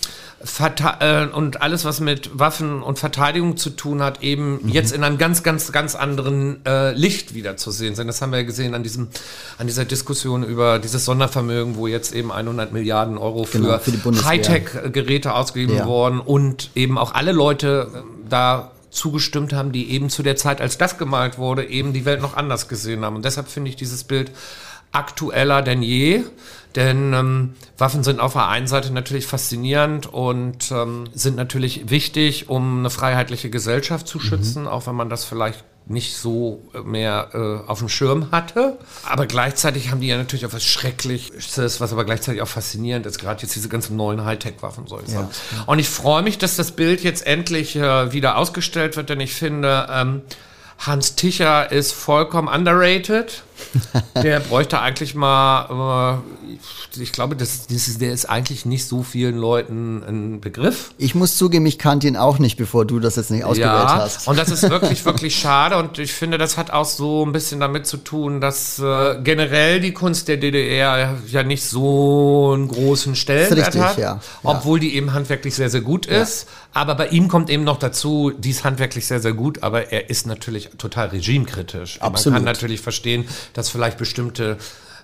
Verte 0.45 0.93
äh, 0.99 1.25
und 1.35 1.61
alles, 1.61 1.85
was 1.85 1.99
mit 1.99 2.29
Waffen 2.37 2.81
und 2.83 2.99
Verteidigung 2.99 3.57
zu 3.57 3.71
tun 3.71 4.01
hat, 4.03 4.21
eben 4.23 4.59
Mhm. 4.63 4.69
jetzt 4.69 4.91
in 4.93 5.03
einem 5.03 5.17
ganz, 5.17 5.41
ganz, 5.43 5.71
ganz 5.71 5.95
anderen 5.95 6.63
äh, 6.65 6.91
Licht 6.93 7.33
wieder 7.33 7.57
zu 7.57 7.71
sehen 7.71 7.95
sind. 7.95 8.07
Das 8.07 8.21
haben 8.21 8.31
wir 8.31 8.39
ja 8.39 8.45
gesehen 8.45 8.75
an 8.75 8.83
diesem, 8.83 9.07
an 9.57 9.67
dieser 9.67 9.85
Diskussion 9.85 10.43
über 10.43 10.77
dieses 10.79 11.03
Sondervermögen, 11.05 11.75
wo 11.75 11.87
jetzt 11.87 12.13
eben 12.13 12.31
100 12.31 12.71
Milliarden 12.73 13.17
Euro 13.17 13.43
für, 13.45 13.59
Genau, 13.59 13.79
für. 13.79 14.25
Hightech-Geräte 14.25 15.33
ausgegeben 15.33 15.75
Ja. 15.77 15.85
worden 15.87 16.19
und 16.19 16.69
eben 16.75 16.97
auch 16.97 17.13
alle 17.15 17.31
Leute 17.31 17.89
äh, 17.93 17.99
da 18.29 18.71
zugestimmt 18.91 19.51
haben, 19.51 19.71
die 19.71 19.91
eben 19.91 20.09
zu 20.09 20.23
der 20.23 20.35
Zeit, 20.37 20.61
als 20.61 20.77
das 20.77 20.97
gemalt 20.97 21.37
wurde, 21.37 21.65
eben 21.65 21.91
die 21.91 22.05
Welt 22.05 22.21
noch 22.21 22.37
anders 22.37 22.67
gesehen 22.69 23.03
haben. 23.03 23.15
Und 23.17 23.25
deshalb 23.25 23.49
finde 23.49 23.69
ich 23.69 23.75
dieses 23.75 24.03
Bild 24.05 24.31
aktueller 24.91 25.61
denn 25.61 25.81
je. 25.81 26.23
Denn 26.75 27.13
ähm, 27.13 27.53
Waffen 27.77 28.03
sind 28.03 28.19
auf 28.19 28.33
der 28.33 28.47
einen 28.47 28.67
Seite 28.67 28.91
natürlich 28.91 29.27
faszinierend 29.27 30.07
und 30.11 30.71
ähm, 30.71 31.05
sind 31.13 31.37
natürlich 31.37 31.89
wichtig, 31.89 32.49
um 32.49 32.79
eine 32.79 32.89
freiheitliche 32.89 33.49
Gesellschaft 33.49 34.07
zu 34.07 34.19
schützen, 34.19 34.67
auch 34.67 34.85
wenn 34.87 34.95
man 34.95 35.09
das 35.09 35.23
vielleicht 35.23 35.63
nicht 35.87 36.17
so 36.17 36.63
äh, 36.73 36.79
mehr 36.79 37.29
äh, 37.33 37.69
auf 37.69 37.79
dem 37.79 37.89
Schirm 37.89 38.31
hatte. 38.31 38.77
Aber 39.03 39.25
gleichzeitig 39.25 39.91
haben 39.91 40.01
die 40.01 40.07
ja 40.07 40.17
natürlich 40.17 40.45
auch 40.45 40.53
was 40.53 40.65
Schreckliches, 40.65 41.79
was 41.79 41.93
aber 41.93 42.05
gleichzeitig 42.05 42.41
auch 42.41 42.47
faszinierend 42.47 43.05
ist. 43.05 43.19
Gerade 43.19 43.43
jetzt 43.43 43.55
diese 43.55 43.69
ganzen 43.69 43.95
neuen 43.95 44.25
Hightech-Waffen 44.25 44.87
soll 44.87 45.03
ich 45.05 45.13
sagen. 45.13 45.29
Und 45.67 45.79
ich 45.79 45.87
freue 45.87 46.23
mich, 46.23 46.37
dass 46.37 46.55
das 46.55 46.71
Bild 46.71 47.03
jetzt 47.03 47.25
endlich 47.25 47.75
äh, 47.75 48.11
wieder 48.11 48.37
ausgestellt 48.37 48.97
wird, 48.97 49.09
denn 49.09 49.19
ich 49.19 49.33
finde, 49.33 49.87
ähm, 49.91 50.21
Hans 50.79 51.15
Ticher 51.15 51.71
ist 51.71 51.93
vollkommen 51.93 52.47
underrated. 52.47 53.43
Der 54.21 54.39
bräuchte 54.39 54.79
eigentlich 54.79 55.15
mal, 55.15 56.21
äh, 56.97 56.99
ich 57.01 57.11
glaube, 57.11 57.35
das, 57.35 57.67
das 57.67 57.87
ist, 57.87 58.01
der 58.01 58.11
ist 58.11 58.25
eigentlich 58.25 58.65
nicht 58.65 58.85
so 58.85 59.03
vielen 59.03 59.37
Leuten 59.37 60.03
ein 60.07 60.41
Begriff. 60.41 60.91
Ich 60.97 61.15
muss 61.15 61.37
zugeben, 61.37 61.65
ich 61.65 61.77
kannte 61.77 62.07
ihn 62.07 62.17
auch 62.17 62.39
nicht, 62.39 62.57
bevor 62.57 62.85
du 62.85 62.99
das 62.99 63.15
jetzt 63.15 63.31
nicht 63.31 63.43
ausgewählt 63.43 63.71
Ja, 63.71 63.97
hast. 63.97 64.27
und 64.27 64.37
das 64.37 64.49
ist 64.49 64.69
wirklich, 64.69 65.03
wirklich 65.05 65.35
schade. 65.35 65.77
Und 65.77 65.99
ich 65.99 66.13
finde, 66.13 66.37
das 66.37 66.57
hat 66.57 66.71
auch 66.71 66.85
so 66.85 67.25
ein 67.25 67.31
bisschen 67.31 67.59
damit 67.59 67.87
zu 67.87 67.97
tun, 67.97 68.41
dass 68.41 68.79
äh, 68.79 69.19
generell 69.23 69.79
die 69.79 69.93
Kunst 69.93 70.27
der 70.27 70.37
DDR 70.37 71.15
ja 71.27 71.43
nicht 71.43 71.63
so 71.63 72.51
einen 72.53 72.67
großen 72.67 73.15
Stellenwert 73.15 73.67
richtig, 73.67 73.81
hat, 73.81 73.97
ja. 73.97 74.03
Ja. 74.15 74.19
obwohl 74.43 74.79
die 74.79 74.95
eben 74.95 75.13
handwerklich 75.13 75.55
sehr, 75.55 75.69
sehr 75.69 75.81
gut 75.81 76.05
ist. 76.05 76.47
Aber 76.73 76.95
bei 76.95 77.07
ihm 77.07 77.29
kommt 77.29 77.49
eben 77.49 77.63
noch 77.63 77.77
dazu, 77.77 78.33
die 78.37 78.49
ist 78.49 78.65
handwerklich 78.65 79.07
sehr, 79.07 79.21
sehr 79.21 79.31
gut, 79.33 79.63
aber 79.63 79.93
er 79.93 80.09
ist 80.09 80.27
natürlich 80.27 80.71
total 80.77 81.07
regimekritisch. 81.07 82.01
Absolut. 82.01 82.33
Man 82.33 82.43
kann 82.45 82.53
natürlich 82.53 82.81
verstehen, 82.81 83.25
dass 83.53 83.69
vielleicht 83.69 83.97
bestimmte 83.97 84.57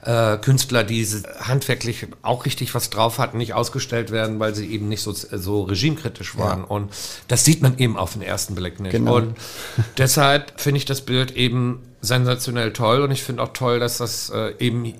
äh, 0.03 0.37
Künstler, 0.37 0.83
die 0.83 1.05
handwerklich 1.41 2.07
auch 2.21 2.45
richtig 2.45 2.73
was 2.73 2.89
drauf 2.89 3.19
hatten, 3.19 3.37
nicht 3.37 3.53
ausgestellt 3.53 4.11
werden, 4.11 4.39
weil 4.39 4.55
sie 4.55 4.67
eben 4.71 4.87
nicht 4.87 5.01
so, 5.01 5.11
so 5.13 5.63
regimekritisch 5.63 6.37
waren. 6.37 6.63
Und 6.63 6.91
das 7.27 7.45
sieht 7.45 7.61
man 7.61 7.77
eben 7.77 7.97
auf 7.97 8.13
den 8.13 8.21
ersten 8.21 8.55
Blick 8.55 8.79
nicht. 8.79 8.91
Genau. 8.91 9.17
Und 9.17 9.37
deshalb 9.97 10.59
finde 10.59 10.77
ich 10.77 10.85
das 10.85 11.01
Bild 11.01 11.31
eben 11.31 11.83
sensationell 12.01 12.73
toll 12.73 13.01
und 13.01 13.11
ich 13.11 13.21
finde 13.21 13.43
auch 13.43 13.53
toll, 13.53 13.79
dass 13.79 13.99
das 13.99 14.31
äh, 14.31 14.55
eben 14.57 14.93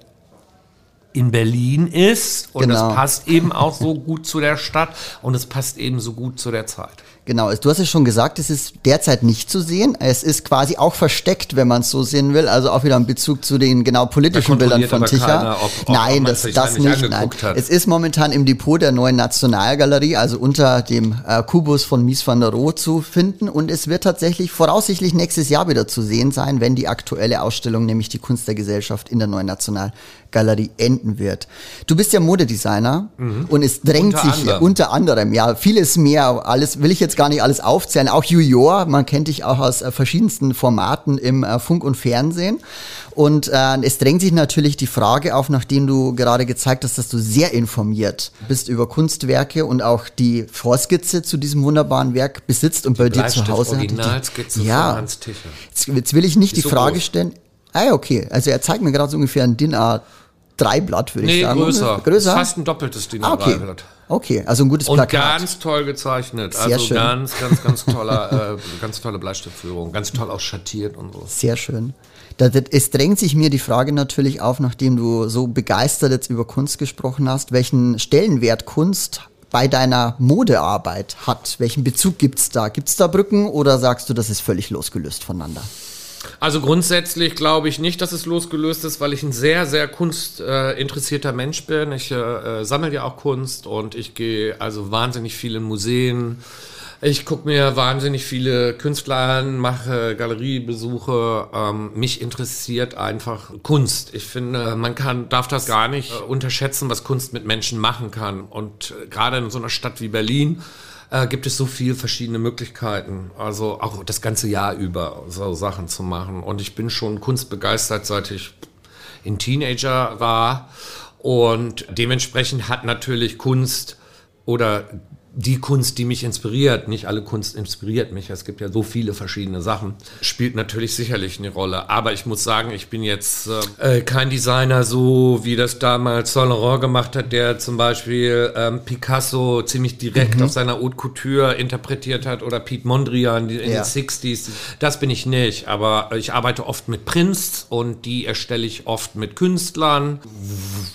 in 1.14 1.32
Berlin 1.32 1.88
ist 1.88 2.50
und 2.54 2.68
Genau. 2.68 2.90
es 2.90 2.96
passt 2.96 3.28
eben 3.28 3.52
auch 3.52 3.76
so 3.80 3.96
gut 3.96 4.26
zu 4.26 4.40
der 4.40 4.58
Stadt 4.58 4.90
und 5.22 5.36
es 5.36 5.46
passt 5.46 5.78
eben 5.78 6.00
so 6.00 6.14
gut 6.14 6.40
zu 6.40 6.52
der 6.52 6.68
Zeit. 6.68 6.90
Genau, 7.24 7.54
du 7.54 7.70
hast 7.70 7.78
es 7.78 7.88
schon 7.88 8.04
gesagt, 8.04 8.40
es 8.40 8.50
ist 8.50 8.74
derzeit 8.84 9.22
nicht 9.22 9.48
zu 9.48 9.62
sehen. 9.62 9.96
Es 10.00 10.24
ist 10.24 10.44
quasi 10.44 10.78
auch 10.78 10.96
versteckt, 10.96 11.56
wenn 11.56 11.68
man 11.68 11.82
es 11.82 11.92
so 11.92 12.02
sehen 12.02 12.34
will. 12.34 12.48
Also 12.48 12.72
auch 12.72 12.84
wieder 12.84 12.96
ein 12.96 13.06
Bezug 13.06 13.46
zu 13.46 13.60
den 13.60 13.84
genau 13.84 14.08
politischen 14.08 14.58
Bildern 14.58 14.84
von 14.88 15.04
ob- 15.04 15.12
ob- 15.14 15.72
ob 15.86 15.90
nein, 15.90 16.24
man 16.24 16.32
das, 16.32 16.42
das 16.42 16.54
da 16.74 16.80
nicht. 16.80 17.10
Nein. 17.10 17.30
hat. 17.44 17.56
Es 17.58 17.70
ist 17.70 17.86
momentan 17.86 18.32
im 18.32 18.46
Depot 18.46 18.82
der 18.82 18.92
neuen 18.92 19.18
Nationalgalerie, 19.18 20.16
also 20.18 20.40
unter 20.40 20.82
dem 20.82 21.16
äh, 21.28 21.44
Kubus 21.44 21.84
von 21.84 22.04
Mies 22.04 22.26
van 22.26 22.40
der 22.40 22.50
Rohe 22.50 22.74
zu 22.74 23.02
finden. 23.02 23.50
Und 23.50 23.70
es 23.70 23.88
wird 23.88 24.04
tatsächlich 24.04 24.52
voraussichtlich 24.52 25.14
nächstes 25.14 25.48
Jahr 25.50 25.68
wieder 25.70 25.88
zu 25.88 26.02
sehen 26.02 26.32
sein, 26.32 26.60
wenn 26.60 26.74
die 26.74 26.88
aktuelle 26.88 27.44
Ausstellung, 27.44 27.86
nämlich 27.86 28.10
die 28.10 28.20
Kunst 28.20 28.48
der 28.48 28.56
Gesellschaft 28.56 29.10
in 29.10 29.20
der 29.20 29.28
neuen 29.28 29.46
Nationalgalerie 29.46 29.94
enden 30.78 31.20
wird. 31.20 31.48
Du 31.88 31.96
bist 31.96 32.14
ja 32.14 32.20
Modedesigner 32.20 33.10
und 33.50 33.64
es 33.64 33.82
drängt 33.82 34.14
Mhm. 34.14 34.20
Unter 34.20 34.22
sich 34.34 34.42
anderem. 34.42 34.64
unter 34.64 34.92
anderem, 34.92 35.34
ja, 35.34 35.56
vieles 35.56 35.98
mehr, 35.98 36.48
alles 36.48 36.82
will 36.82 36.92
ich 36.92 37.00
jetzt 37.00 37.18
gar 37.18 37.30
nicht 37.30 37.44
alles 37.44 37.60
aufzählen. 37.60 38.08
Auch 38.08 38.24
Junior, 38.24 38.86
man 38.86 39.06
kennt 39.06 39.28
dich 39.28 39.44
auch 39.44 39.60
aus 39.60 39.82
äh, 39.82 39.92
verschiedensten 39.92 40.54
Formaten 40.54 41.18
im 41.18 41.44
äh, 41.44 41.60
Funk 41.60 41.84
und 41.84 41.96
Fernsehen. 41.96 42.60
Und 43.14 43.50
äh, 43.50 43.78
es 43.84 43.98
drängt 43.98 44.22
sich 44.22 44.32
natürlich 44.32 44.78
die 44.78 44.88
Frage 44.88 45.36
auf, 45.36 45.50
nachdem 45.50 45.86
du 45.86 46.16
gerade 46.16 46.46
gezeigt 46.46 46.84
hast, 46.86 46.98
dass 46.98 47.10
du 47.10 47.18
sehr 47.18 47.54
informiert 47.54 48.32
bist 48.48 48.70
über 48.70 48.88
Kunstwerke 48.88 49.66
und 49.66 49.82
auch 49.82 50.08
die 50.08 50.46
Vorskizze 50.50 51.22
zu 51.22 51.36
diesem 51.38 51.62
wunderbaren 51.64 52.14
Werk 52.14 52.48
besitzt 52.48 52.86
und 52.88 52.98
die 52.98 53.04
bei 53.04 53.10
dir 53.10 53.28
zu 53.28 53.46
Hause 53.50 53.76
Originalskizze 53.76 54.62
die, 54.62 54.68
ja, 54.68 54.96
Hans. 54.96 55.20
Jetzt, 55.26 55.88
jetzt 55.88 56.14
will 56.14 56.24
ich 56.24 56.38
nicht 56.38 56.56
die 56.56 56.62
so 56.62 56.70
Frage 56.70 56.94
groß. 56.94 57.04
stellen. 57.04 57.34
Ah, 57.74 57.92
okay. 57.92 58.28
Also 58.30 58.50
er 58.50 58.62
zeigt 58.62 58.82
mir 58.82 58.92
gerade 58.92 59.12
so 59.12 59.18
ungefähr 59.18 59.44
ein 59.44 59.56
DIN 59.58 59.74
A3-Blatt, 60.62 61.16
würde 61.16 61.28
ich 61.28 61.36
Nee, 61.38 61.42
sagen. 61.44 61.60
größer. 61.60 62.02
Größer? 62.04 62.34
Fast 62.34 62.58
ein 62.58 62.64
doppeltes 62.64 63.08
DIN 63.08 63.24
Ah, 63.24 63.34
okay. 63.34 63.54
A3-Blatt. 63.56 63.84
Okay, 64.08 64.44
also 64.46 64.64
ein 64.66 64.70
gutes 64.70 64.90
Und 64.90 64.98
Plakat. 64.98 65.40
ganz 65.40 65.60
toll 65.60 65.86
gezeichnet. 65.86 66.54
Sehr 66.54 66.64
also 66.64 66.80
schön. 66.86 66.98
ganz, 66.98 67.34
ganz, 67.40 67.64
ganz 67.64 67.86
toller, 67.92 68.56
äh, 68.58 68.82
ganz 68.82 69.00
tolle 69.02 69.20
Bleistiftführung. 69.20 69.92
Ganz 69.94 70.12
toll 70.12 70.30
auch 70.30 70.40
schattiert 70.42 70.98
und 70.98 71.14
so. 71.14 71.24
Sehr 71.28 71.56
schön. 71.56 71.94
Da, 72.38 72.50
das, 72.50 72.64
es 72.72 72.90
drängt 72.92 73.20
sich 73.20 73.36
mir 73.36 73.50
die 73.50 73.60
Frage 73.60 73.94
natürlich 73.94 74.42
auf, 74.42 74.60
nachdem 74.60 74.98
du 74.98 75.30
so 75.30 75.48
begeistert 75.48 76.12
jetzt 76.12 76.30
über 76.30 76.46
Kunst 76.46 76.78
gesprochen 76.78 77.30
hast, 77.30 77.52
welchen 77.54 78.00
Stellenwert 78.00 78.66
Kunst 78.66 79.22
bei 79.50 79.68
deiner 79.68 80.16
Modearbeit 80.20 81.16
hat. 81.28 81.56
Welchen 81.60 81.84
Bezug 81.84 82.18
gibt's 82.18 82.50
da? 82.50 82.70
Gibt's 82.70 82.96
da 82.96 83.08
Brücken 83.08 83.48
oder 83.48 83.80
sagst 83.80 84.10
du, 84.10 84.14
das 84.14 84.30
ist 84.30 84.42
völlig 84.42 84.70
losgelöst 84.70 85.24
voneinander? 85.24 85.62
Also 86.42 86.60
grundsätzlich 86.60 87.36
glaube 87.36 87.70
ich 87.70 87.78
nicht, 87.78 88.02
dass 88.02 88.14
es 88.14 88.26
losgelöst 88.26 88.84
ist, 88.84 89.00
weil 89.00 89.14
ich 89.14 89.22
ein 89.22 89.32
sehr, 89.32 89.68
sehr 89.68 89.88
kunstinteressierter 89.88 91.30
äh, 91.30 91.34
Mensch 91.34 91.68
bin. 91.68 91.92
Ich 91.92 92.10
äh, 92.10 92.16
äh, 92.16 92.66
sammle 92.66 92.92
ja 92.92 93.04
auch 93.04 93.16
Kunst 93.16 93.68
und 93.68 93.94
ich 93.94 94.16
gehe 94.16 94.60
also 94.60 94.90
wahnsinnig 94.90 95.36
viel 95.36 95.56
in 95.56 95.62
Museen. 95.62 96.40
Ich 97.00 97.26
gucke 97.26 97.48
mir 97.48 97.76
wahnsinnig 97.76 98.26
viele 98.26 98.74
Künstler 98.74 99.18
an, 99.18 99.60
mache 99.60 100.16
Galeriebesuche. 100.16 101.50
Ähm, 101.54 101.92
mich 101.94 102.24
interessiert 102.24 102.96
einfach 102.96 103.52
Kunst. 103.62 104.16
Ich 104.16 104.24
finde, 104.24 104.76
man 104.76 104.96
kann, 104.96 105.30
darf 105.30 105.48
das 105.48 105.68
gar 105.68 105.88
nicht 105.90 106.12
äh, 106.12 106.24
unterschätzen, 106.24 106.90
was 106.90 107.04
Kunst 107.04 107.34
mit 107.34 107.46
Menschen 107.46 107.78
machen 107.78 108.10
kann. 108.10 108.46
Und 108.46 108.96
äh, 109.00 109.06
gerade 109.06 109.38
in 109.38 109.52
so 109.52 109.60
einer 109.60 109.70
Stadt 109.70 110.02
wie 110.02 110.08
Berlin 110.08 110.64
äh, 111.12 111.28
gibt 111.28 111.46
es 111.46 111.58
so 111.58 111.68
viele 111.68 111.94
verschiedene 111.94 112.40
Möglichkeiten. 112.40 113.30
Also 113.38 113.80
auch 113.80 114.04
das 114.04 114.22
ganze 114.22 114.48
Jahr 114.48 114.74
über 114.74 115.24
so 115.28 115.54
Sachen 115.54 115.88
zu 115.88 116.02
machen. 116.02 116.42
Und 116.42 116.62
ich 116.62 116.74
bin 116.74 116.90
schon 116.90 117.20
kunstbegeistert, 117.20 118.06
seit 118.06 118.32
ich 118.32 118.54
ein 119.26 119.38
Teenager 119.38 120.20
war. 120.20 120.70
Und 121.20 121.86
dementsprechend 121.92 122.70
hat 122.70 122.84
natürlich 122.86 123.38
Kunst 123.38 123.98
oder 124.46 124.90
die 125.34 125.60
Kunst, 125.60 125.98
die 125.98 126.04
mich 126.04 126.26
inspiriert, 126.26 126.90
nicht 126.90 127.08
alle 127.08 127.22
Kunst 127.22 127.56
inspiriert 127.56 128.12
mich, 128.12 128.30
es 128.30 128.44
gibt 128.44 128.60
ja 128.60 128.70
so 128.70 128.84
viele 128.84 129.14
verschiedene 129.14 129.62
Sachen, 129.62 129.94
spielt 130.20 130.56
natürlich 130.56 130.94
sicherlich 130.94 131.40
eine 131.40 131.50
Rolle. 131.52 131.90
Aber 131.90 132.12
ich 132.12 132.26
muss 132.26 132.44
sagen, 132.44 132.72
ich 132.72 132.88
bin 132.88 133.02
jetzt 133.02 133.50
äh, 133.80 134.02
kein 134.02 134.30
Designer 134.30 134.84
so, 134.84 135.40
wie 135.44 135.56
das 135.56 135.80
damals 135.80 136.34
Saint 136.34 136.50
Laurent 136.50 136.82
gemacht 136.82 137.16
hat, 137.16 137.32
der 137.32 137.60
zum 137.60 137.78
Beispiel 137.78 138.52
ähm, 138.58 138.82
Picasso 138.84 139.62
ziemlich 139.62 139.98
direkt 139.98 140.42
auf 140.42 140.52
seiner 140.52 140.74
Haute 140.82 140.98
Couture 140.98 141.54
interpretiert 141.54 142.26
hat 142.26 142.44
oder 142.44 142.60
Piet 142.60 142.84
Mondrian 142.84 143.50
in 143.50 143.72
Ja. 143.72 143.84
den 143.84 143.84
60s. 143.84 144.50
Das 144.80 145.00
bin 145.00 145.10
ich 145.10 145.26
nicht, 145.26 145.70
aber 145.70 146.10
ich 146.18 146.34
arbeite 146.34 146.68
oft 146.68 146.90
mit 146.90 147.06
Prints 147.06 147.68
und 147.70 148.06
die 148.06 148.26
erstelle 148.26 148.66
ich 148.68 148.86
oft 148.86 149.16
mit 149.16 149.38
Künstlern, 149.38 150.20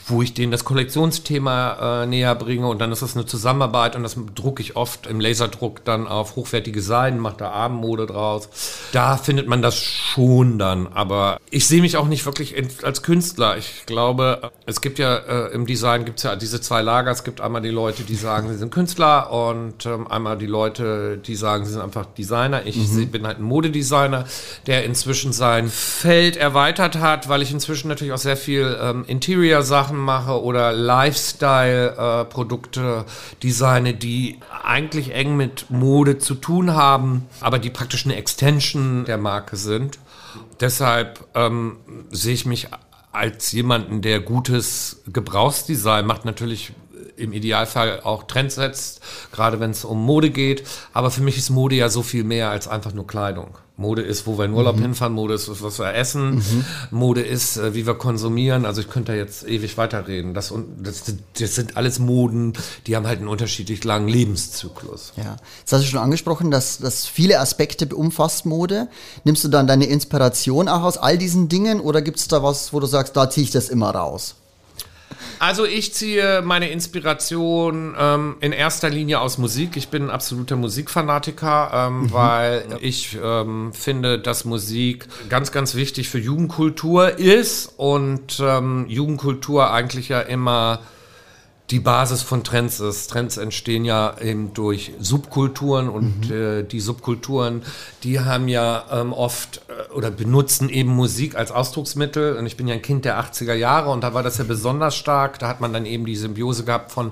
wo 0.08 0.20
ich 0.20 0.34
denen 0.34 0.52
das 0.52 0.64
Kollektionsthema 0.64 2.02
äh, 2.02 2.06
näher 2.06 2.34
bringe 2.34 2.68
und 2.68 2.80
dann 2.80 2.92
ist 2.92 3.00
das 3.00 3.16
eine 3.16 3.24
Zusammenarbeit 3.24 3.96
und 3.96 4.02
das 4.02 4.16
drucke 4.34 4.62
ich 4.62 4.76
oft 4.76 5.06
im 5.06 5.20
Laserdruck 5.20 5.84
dann 5.84 6.06
auf 6.06 6.36
hochwertige 6.36 6.82
Seiten, 6.82 7.18
mache 7.18 7.36
da 7.38 7.50
Abendmode 7.50 8.06
draus. 8.06 8.48
Da 8.92 9.16
findet 9.16 9.46
man 9.46 9.62
das 9.62 9.78
schon 9.78 10.58
dann, 10.58 10.86
aber 10.88 11.38
ich 11.50 11.66
sehe 11.66 11.80
mich 11.80 11.96
auch 11.96 12.08
nicht 12.08 12.26
wirklich 12.26 12.54
als 12.82 13.02
Künstler. 13.02 13.56
Ich 13.56 13.86
glaube, 13.86 14.50
es 14.66 14.80
gibt 14.80 14.98
ja 14.98 15.16
äh, 15.16 15.52
im 15.52 15.66
Design 15.66 16.04
gibt 16.04 16.18
es 16.18 16.24
ja 16.24 16.34
diese 16.36 16.60
zwei 16.60 16.82
Lager. 16.82 17.10
Es 17.10 17.24
gibt 17.24 17.40
einmal 17.40 17.62
die 17.62 17.70
Leute, 17.70 18.02
die 18.02 18.16
sagen, 18.16 18.48
sie 18.48 18.56
sind 18.56 18.72
Künstler 18.72 19.30
und 19.32 19.86
ähm, 19.86 20.06
einmal 20.08 20.36
die 20.38 20.46
Leute, 20.46 21.18
die 21.18 21.36
sagen, 21.36 21.64
sie 21.64 21.72
sind 21.72 21.80
einfach 21.82 22.06
Designer. 22.06 22.66
Ich 22.66 22.76
seh- 22.88 23.06
bin 23.06 23.26
halt 23.26 23.38
ein 23.38 23.42
Modedesigner, 23.44 24.24
der 24.66 24.84
inzwischen 24.84 25.32
sein 25.32 25.68
Feld 25.68 26.36
erweitert 26.36 26.96
hat, 26.98 27.28
weil 27.28 27.42
ich 27.42 27.52
inzwischen 27.52 27.88
natürlich 27.88 28.12
auch 28.12 28.18
sehr 28.18 28.36
viel 28.36 28.76
ähm, 28.80 29.04
Interior-Sachen 29.06 29.96
mache 29.96 30.42
oder 30.42 30.72
Lifestyle-Produkte 30.72 33.04
designe, 33.42 33.94
die 33.94 34.15
eigentlich 34.64 35.12
eng 35.14 35.36
mit 35.36 35.70
Mode 35.70 36.18
zu 36.18 36.34
tun 36.34 36.74
haben, 36.74 37.26
aber 37.40 37.58
die 37.58 37.70
praktisch 37.70 38.04
eine 38.04 38.16
Extension 38.16 39.04
der 39.04 39.18
Marke 39.18 39.56
sind. 39.56 39.98
Deshalb 40.60 41.26
ähm, 41.34 41.76
sehe 42.10 42.34
ich 42.34 42.46
mich 42.46 42.68
als 43.12 43.52
jemanden, 43.52 44.02
der 44.02 44.20
gutes 44.20 45.02
Gebrauchsdesign 45.06 46.06
macht, 46.06 46.24
natürlich 46.24 46.72
im 47.16 47.32
Idealfall 47.32 48.00
auch 48.02 48.24
Trends 48.24 48.56
setzt, 48.56 49.00
gerade 49.32 49.60
wenn 49.60 49.70
es 49.70 49.84
um 49.84 50.04
Mode 50.04 50.30
geht. 50.30 50.64
Aber 50.92 51.10
für 51.10 51.22
mich 51.22 51.36
ist 51.36 51.50
Mode 51.50 51.76
ja 51.76 51.88
so 51.88 52.02
viel 52.02 52.24
mehr 52.24 52.50
als 52.50 52.68
einfach 52.68 52.92
nur 52.92 53.06
Kleidung. 53.06 53.58
Mode 53.78 54.00
ist, 54.00 54.26
wo 54.26 54.38
wir 54.38 54.46
in 54.46 54.54
Urlaub 54.54 54.78
hinfahren, 54.78 55.12
Mode 55.12 55.34
ist, 55.34 55.62
was 55.62 55.78
wir 55.78 55.92
essen, 55.94 56.42
Mode 56.90 57.20
ist, 57.20 57.58
äh, 57.58 57.74
wie 57.74 57.86
wir 57.86 57.94
konsumieren. 57.94 58.64
Also 58.64 58.80
ich 58.80 58.88
könnte 58.88 59.12
da 59.12 59.18
jetzt 59.18 59.46
ewig 59.46 59.76
weiterreden. 59.76 60.32
Das, 60.32 60.52
das, 60.78 61.04
das 61.38 61.54
sind 61.54 61.76
alles 61.76 61.98
Moden, 61.98 62.54
die 62.86 62.96
haben 62.96 63.06
halt 63.06 63.18
einen 63.18 63.28
unterschiedlich 63.28 63.84
langen 63.84 64.08
Lebenszyklus. 64.08 65.12
Ja, 65.16 65.36
jetzt 65.58 65.72
hast 65.72 65.82
du 65.82 65.88
schon 65.88 66.00
angesprochen, 66.00 66.50
dass 66.50 66.78
das 66.78 67.04
viele 67.04 67.38
Aspekte 67.38 67.86
umfasst 67.94 68.46
Mode. 68.46 68.88
Nimmst 69.24 69.44
du 69.44 69.48
dann 69.48 69.66
deine 69.66 69.84
Inspiration 69.84 70.68
auch 70.68 70.82
aus 70.82 70.96
all 70.96 71.18
diesen 71.18 71.50
Dingen 71.50 71.80
oder 71.80 72.00
gibt 72.00 72.18
es 72.18 72.28
da 72.28 72.42
was, 72.42 72.72
wo 72.72 72.80
du 72.80 72.86
sagst, 72.86 73.14
da 73.14 73.28
ziehe 73.28 73.44
ich 73.44 73.50
das 73.50 73.68
immer 73.68 73.90
raus? 73.90 74.36
Also 75.38 75.64
ich 75.64 75.92
ziehe 75.92 76.42
meine 76.42 76.70
Inspiration 76.70 77.94
ähm, 77.98 78.36
in 78.40 78.52
erster 78.52 78.88
Linie 78.88 79.20
aus 79.20 79.38
Musik. 79.38 79.76
Ich 79.76 79.88
bin 79.88 80.04
ein 80.04 80.10
absoluter 80.10 80.56
Musikfanatiker, 80.56 81.70
ähm, 81.72 82.12
weil 82.12 82.78
ich 82.80 83.18
ähm, 83.22 83.72
finde, 83.72 84.18
dass 84.18 84.44
Musik 84.44 85.06
ganz, 85.28 85.52
ganz 85.52 85.74
wichtig 85.74 86.08
für 86.08 86.18
Jugendkultur 86.18 87.18
ist 87.18 87.72
und 87.76 88.40
ähm, 88.40 88.86
Jugendkultur 88.88 89.70
eigentlich 89.72 90.08
ja 90.08 90.20
immer 90.20 90.80
die 91.70 91.80
Basis 91.80 92.22
von 92.22 92.44
Trends 92.44 92.78
ist. 92.78 93.10
Trends 93.10 93.36
entstehen 93.36 93.84
ja 93.84 94.16
eben 94.20 94.54
durch 94.54 94.92
Subkulturen 95.00 95.88
und 95.88 96.30
äh, 96.30 96.62
die 96.62 96.80
Subkulturen, 96.80 97.62
die 98.04 98.20
haben 98.20 98.46
ja 98.46 98.84
ähm, 98.92 99.12
oft 99.12 99.62
äh, 99.68 99.92
oder 99.92 100.10
benutzen 100.10 100.68
eben 100.68 100.90
Musik 100.90 101.34
als 101.34 101.50
Ausdrucksmittel. 101.50 102.36
Und 102.36 102.46
ich 102.46 102.56
bin 102.56 102.68
ja 102.68 102.74
ein 102.74 102.82
Kind 102.82 103.04
der 103.04 103.20
80er 103.20 103.54
Jahre 103.54 103.90
und 103.90 104.02
da 104.02 104.14
war 104.14 104.22
das 104.22 104.38
ja 104.38 104.44
besonders 104.44 104.94
stark. 104.94 105.40
Da 105.40 105.48
hat 105.48 105.60
man 105.60 105.72
dann 105.72 105.86
eben 105.86 106.06
die 106.06 106.16
Symbiose 106.16 106.64
gehabt 106.64 106.92
von 106.92 107.10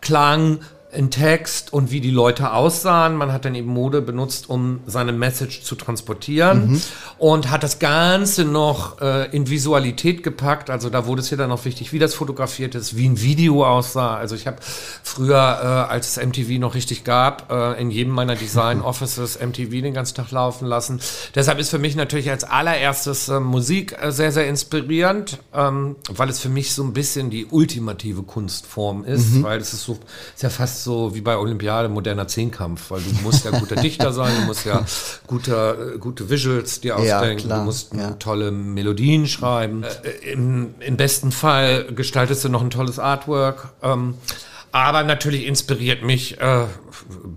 Klang, 0.00 0.60
in 0.92 1.10
Text 1.10 1.72
und 1.72 1.90
wie 1.90 2.00
die 2.00 2.10
Leute 2.10 2.52
aussahen. 2.52 3.16
Man 3.16 3.32
hat 3.32 3.44
dann 3.44 3.54
eben 3.54 3.68
Mode 3.68 4.00
benutzt, 4.00 4.48
um 4.48 4.80
seine 4.86 5.12
Message 5.12 5.62
zu 5.62 5.74
transportieren 5.74 6.80
und 7.18 7.50
hat 7.50 7.62
das 7.62 7.78
Ganze 7.78 8.44
noch 8.44 9.00
äh, 9.00 9.30
in 9.34 9.48
Visualität 9.48 10.22
gepackt. 10.22 10.70
Also 10.70 10.90
da 10.90 11.06
wurde 11.06 11.20
es 11.20 11.30
ja 11.30 11.36
dann 11.36 11.50
auch 11.50 11.64
wichtig, 11.64 11.92
wie 11.92 11.98
das 11.98 12.14
fotografiert 12.14 12.74
ist, 12.74 12.96
wie 12.96 13.08
ein 13.08 13.20
Video 13.20 13.64
aussah. 13.64 14.16
Also 14.16 14.34
ich 14.34 14.46
habe 14.46 14.58
früher, 14.62 15.36
äh, 15.36 15.92
als 15.92 16.16
es 16.16 16.24
MTV 16.24 16.58
noch 16.58 16.74
richtig 16.74 17.04
gab, 17.04 17.50
äh, 17.50 17.80
in 17.80 17.90
jedem 17.90 18.12
meiner 18.12 18.36
Design 18.36 18.80
Offices 18.82 19.38
MTV 19.40 19.70
den 19.82 19.94
ganzen 19.94 20.14
Tag 20.14 20.30
laufen 20.30 20.66
lassen. 20.66 21.00
Deshalb 21.34 21.58
ist 21.58 21.70
für 21.70 21.78
mich 21.78 21.96
natürlich 21.96 22.30
als 22.30 22.44
allererstes 22.44 23.28
äh, 23.28 23.40
Musik 23.40 23.96
äh, 24.00 24.12
sehr, 24.12 24.32
sehr 24.32 24.48
inspirierend, 24.48 25.38
ähm, 25.54 25.96
weil 26.08 26.30
es 26.30 26.40
für 26.40 26.48
mich 26.48 26.74
so 26.74 26.82
ein 26.82 26.92
bisschen 26.92 27.30
die 27.30 27.46
ultimative 27.46 28.22
Kunstform 28.22 29.04
ist, 29.04 29.42
weil 29.42 29.60
es 29.60 29.72
ist 29.72 29.84
so, 29.84 29.98
ist 30.34 30.42
ja 30.42 30.50
fast 30.76 30.84
so 30.84 31.14
wie 31.14 31.20
bei 31.20 31.36
Olympiade 31.36 31.88
moderner 31.88 32.28
Zehnkampf, 32.28 32.90
weil 32.90 33.00
du 33.00 33.10
musst 33.22 33.44
ja 33.44 33.50
guter 33.58 33.76
Dichter 33.76 34.12
sein, 34.12 34.32
du 34.40 34.46
musst 34.46 34.64
ja 34.64 34.84
gute, 35.26 35.94
äh, 35.94 35.98
gute 35.98 36.28
Visuals 36.28 36.80
dir 36.80 36.98
Ja, 37.00 37.18
ausdenken, 37.18 37.46
klar, 37.46 37.60
du 37.60 37.64
musst 37.64 37.94
ja. 37.94 38.10
tolle 38.12 38.50
Melodien 38.50 39.26
schreiben. 39.26 39.82
Äh, 39.82 40.32
im, 40.32 40.74
Im 40.80 40.96
besten 40.96 41.32
Fall 41.32 41.86
gestaltest 41.94 42.44
du 42.44 42.48
noch 42.48 42.62
ein 42.62 42.70
tolles 42.70 42.98
Artwork. 42.98 43.70
Ähm, 43.82 44.14
aber 44.72 45.04
natürlich 45.04 45.46
inspiriert 45.46 46.02
mich, 46.02 46.38
äh, 46.38 46.66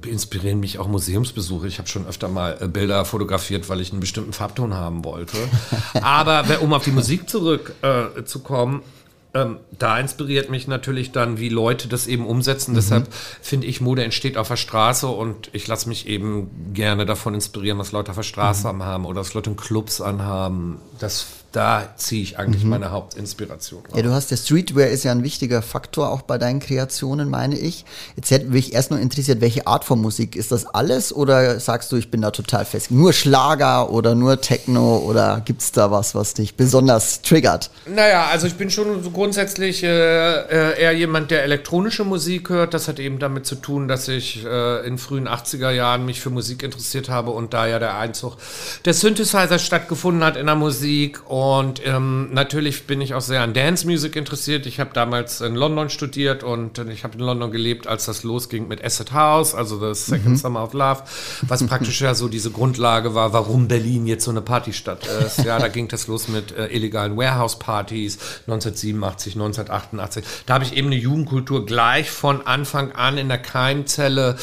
inspirieren 0.05 0.59
mich 0.59 0.77
auch 0.77 0.87
Museumsbesuche. 0.87 1.67
Ich 1.67 1.77
habe 1.77 1.87
schon 1.87 2.05
öfter 2.05 2.27
mal 2.27 2.57
äh, 2.59 2.67
Bilder 2.67 3.05
fotografiert, 3.05 3.69
weil 3.69 3.79
ich 3.79 3.91
einen 3.91 4.01
bestimmten 4.01 4.33
Farbton 4.33 4.73
haben 4.73 5.05
wollte. 5.05 5.37
Aber 6.01 6.43
um 6.61 6.73
auf 6.73 6.83
die 6.83 6.91
Musik 6.91 7.29
zurückzukommen, 7.29 8.81
äh, 8.81 8.98
ähm, 9.33 9.57
da 9.77 9.99
inspiriert 9.99 10.49
mich 10.49 10.67
natürlich 10.67 11.11
dann, 11.11 11.37
wie 11.37 11.49
Leute 11.49 11.87
das 11.87 12.07
eben 12.07 12.25
umsetzen. 12.25 12.73
Deshalb 12.73 13.13
finde 13.13 13.67
ich, 13.67 13.79
Mode 13.79 14.03
entsteht 14.03 14.37
auf 14.37 14.47
der 14.47 14.55
Straße 14.55 15.07
und 15.07 15.49
ich 15.53 15.67
lasse 15.67 15.87
mich 15.87 16.07
eben 16.07 16.73
gerne 16.73 17.05
davon 17.05 17.35
inspirieren, 17.35 17.77
was 17.77 17.91
Leute 17.91 18.09
auf 18.11 18.17
der 18.17 18.23
Straße 18.23 18.67
haben 18.67 19.05
oder 19.05 19.21
was 19.21 19.35
Leute 19.35 19.51
in 19.51 19.55
Clubs 19.55 20.01
anhaben. 20.01 20.79
Das 20.99 21.27
da 21.51 21.89
ziehe 21.95 22.21
ich 22.21 22.37
eigentlich 22.37 22.63
mhm. 22.63 22.69
meine 22.69 22.91
Hauptinspiration. 22.91 23.81
Raus. 23.85 23.95
Ja, 23.95 24.03
du 24.03 24.11
hast 24.11 24.29
der 24.29 24.37
Streetwear 24.37 24.87
ist 24.87 25.03
ja 25.03 25.11
ein 25.11 25.23
wichtiger 25.23 25.61
Faktor 25.61 26.11
auch 26.11 26.21
bei 26.21 26.37
deinen 26.37 26.59
Kreationen, 26.59 27.29
meine 27.29 27.57
ich. 27.57 27.85
Jetzt 28.15 28.29
hätte 28.29 28.47
mich 28.47 28.73
erst 28.73 28.91
nur 28.91 28.99
interessiert, 28.99 29.41
welche 29.41 29.65
Art 29.65 29.83
von 29.83 29.99
Musik 29.99 30.35
ist 30.35 30.51
das 30.51 30.67
alles 30.67 31.11
oder 31.11 31.59
sagst 31.59 31.91
du, 31.91 31.95
ich 31.95 32.11
bin 32.11 32.21
da 32.21 32.29
total 32.31 32.65
fest? 32.65 32.91
Nur 32.91 33.13
Schlager 33.13 33.89
oder 33.89 34.13
nur 34.13 34.41
Techno 34.41 34.97
oder 34.97 35.41
gibt 35.43 35.61
es 35.61 35.71
da 35.71 35.89
was, 35.89 36.13
was 36.13 36.35
dich 36.35 36.55
besonders 36.55 37.23
triggert? 37.23 37.71
Naja, 37.87 38.27
also 38.31 38.45
ich 38.45 38.55
bin 38.55 38.69
schon 38.69 39.03
so 39.03 39.09
grundsätzlich 39.09 39.83
äh, 39.83 39.87
äh 39.87 40.79
eher 40.79 40.93
jemand, 40.93 41.31
der 41.31 41.43
elektronische 41.43 42.03
Musik 42.03 42.49
hört. 42.49 42.73
Das 42.73 42.87
hat 42.87 42.99
eben 42.99 43.17
damit 43.17 43.47
zu 43.47 43.55
tun, 43.55 43.87
dass 43.87 44.07
ich 44.07 44.45
äh, 44.45 44.85
in 44.85 44.99
frühen 44.99 45.27
80er 45.27 45.71
Jahren 45.71 46.05
mich 46.05 46.21
für 46.21 46.29
Musik 46.29 46.61
interessiert 46.61 47.09
habe 47.09 47.31
und 47.31 47.53
da 47.53 47.65
ja 47.65 47.79
der 47.79 47.97
Einzug 47.97 48.37
des 48.85 49.01
Synthesizers 49.01 49.63
stattgefunden 49.63 50.23
hat 50.23 50.37
in 50.37 50.45
der 50.45 50.55
Musik. 50.55 51.21
Und 51.29 51.38
ähm, 51.85 52.33
natürlich 52.33 52.87
bin 52.87 53.01
ich 53.01 53.13
auch 53.13 53.21
sehr 53.21 53.41
an 53.41 53.53
Dance 53.53 53.85
Music 53.85 54.15
interessiert. 54.15 54.65
Ich 54.65 54.79
habe 54.79 54.91
damals 54.93 55.41
in 55.41 55.55
London 55.55 55.89
studiert 55.89 56.43
und 56.43 56.79
ich 56.89 57.03
habe 57.03 57.17
in 57.17 57.23
London 57.23 57.51
gelebt, 57.51 57.85
als 57.85 58.05
das 58.05 58.23
losging 58.23 58.67
mit 58.67 58.83
Acid 58.83 59.13
House, 59.13 59.53
also 59.53 59.79
das 59.79 60.07
Second 60.07 60.29
mhm. 60.29 60.37
Summer 60.37 60.63
of 60.63 60.73
Love, 60.73 61.03
was 61.43 61.65
praktisch 61.67 62.01
ja 62.01 62.15
so 62.15 62.27
diese 62.27 62.51
Grundlage 62.51 63.13
war, 63.13 63.31
warum 63.31 63.67
Berlin 63.67 64.07
jetzt 64.07 64.25
so 64.25 64.31
eine 64.31 64.41
Partystadt 64.41 65.05
ist. 65.05 65.45
Ja, 65.45 65.59
da 65.59 65.67
ging 65.67 65.87
das 65.87 66.07
los 66.07 66.27
mit 66.29 66.51
äh, 66.51 66.67
illegalen 66.67 67.15
Warehouse-Partys 67.15 68.17
1987, 68.47 69.35
1988. 69.35 70.25
Da 70.45 70.55
habe 70.55 70.63
ich 70.63 70.75
eben 70.75 70.87
eine 70.87 70.97
Jugendkultur 70.97 71.65
gleich 71.65 72.09
von 72.09 72.45
Anfang 72.45 72.91
an 72.93 73.17
in 73.17 73.29
der 73.29 73.37
Keimzelle 73.37 74.35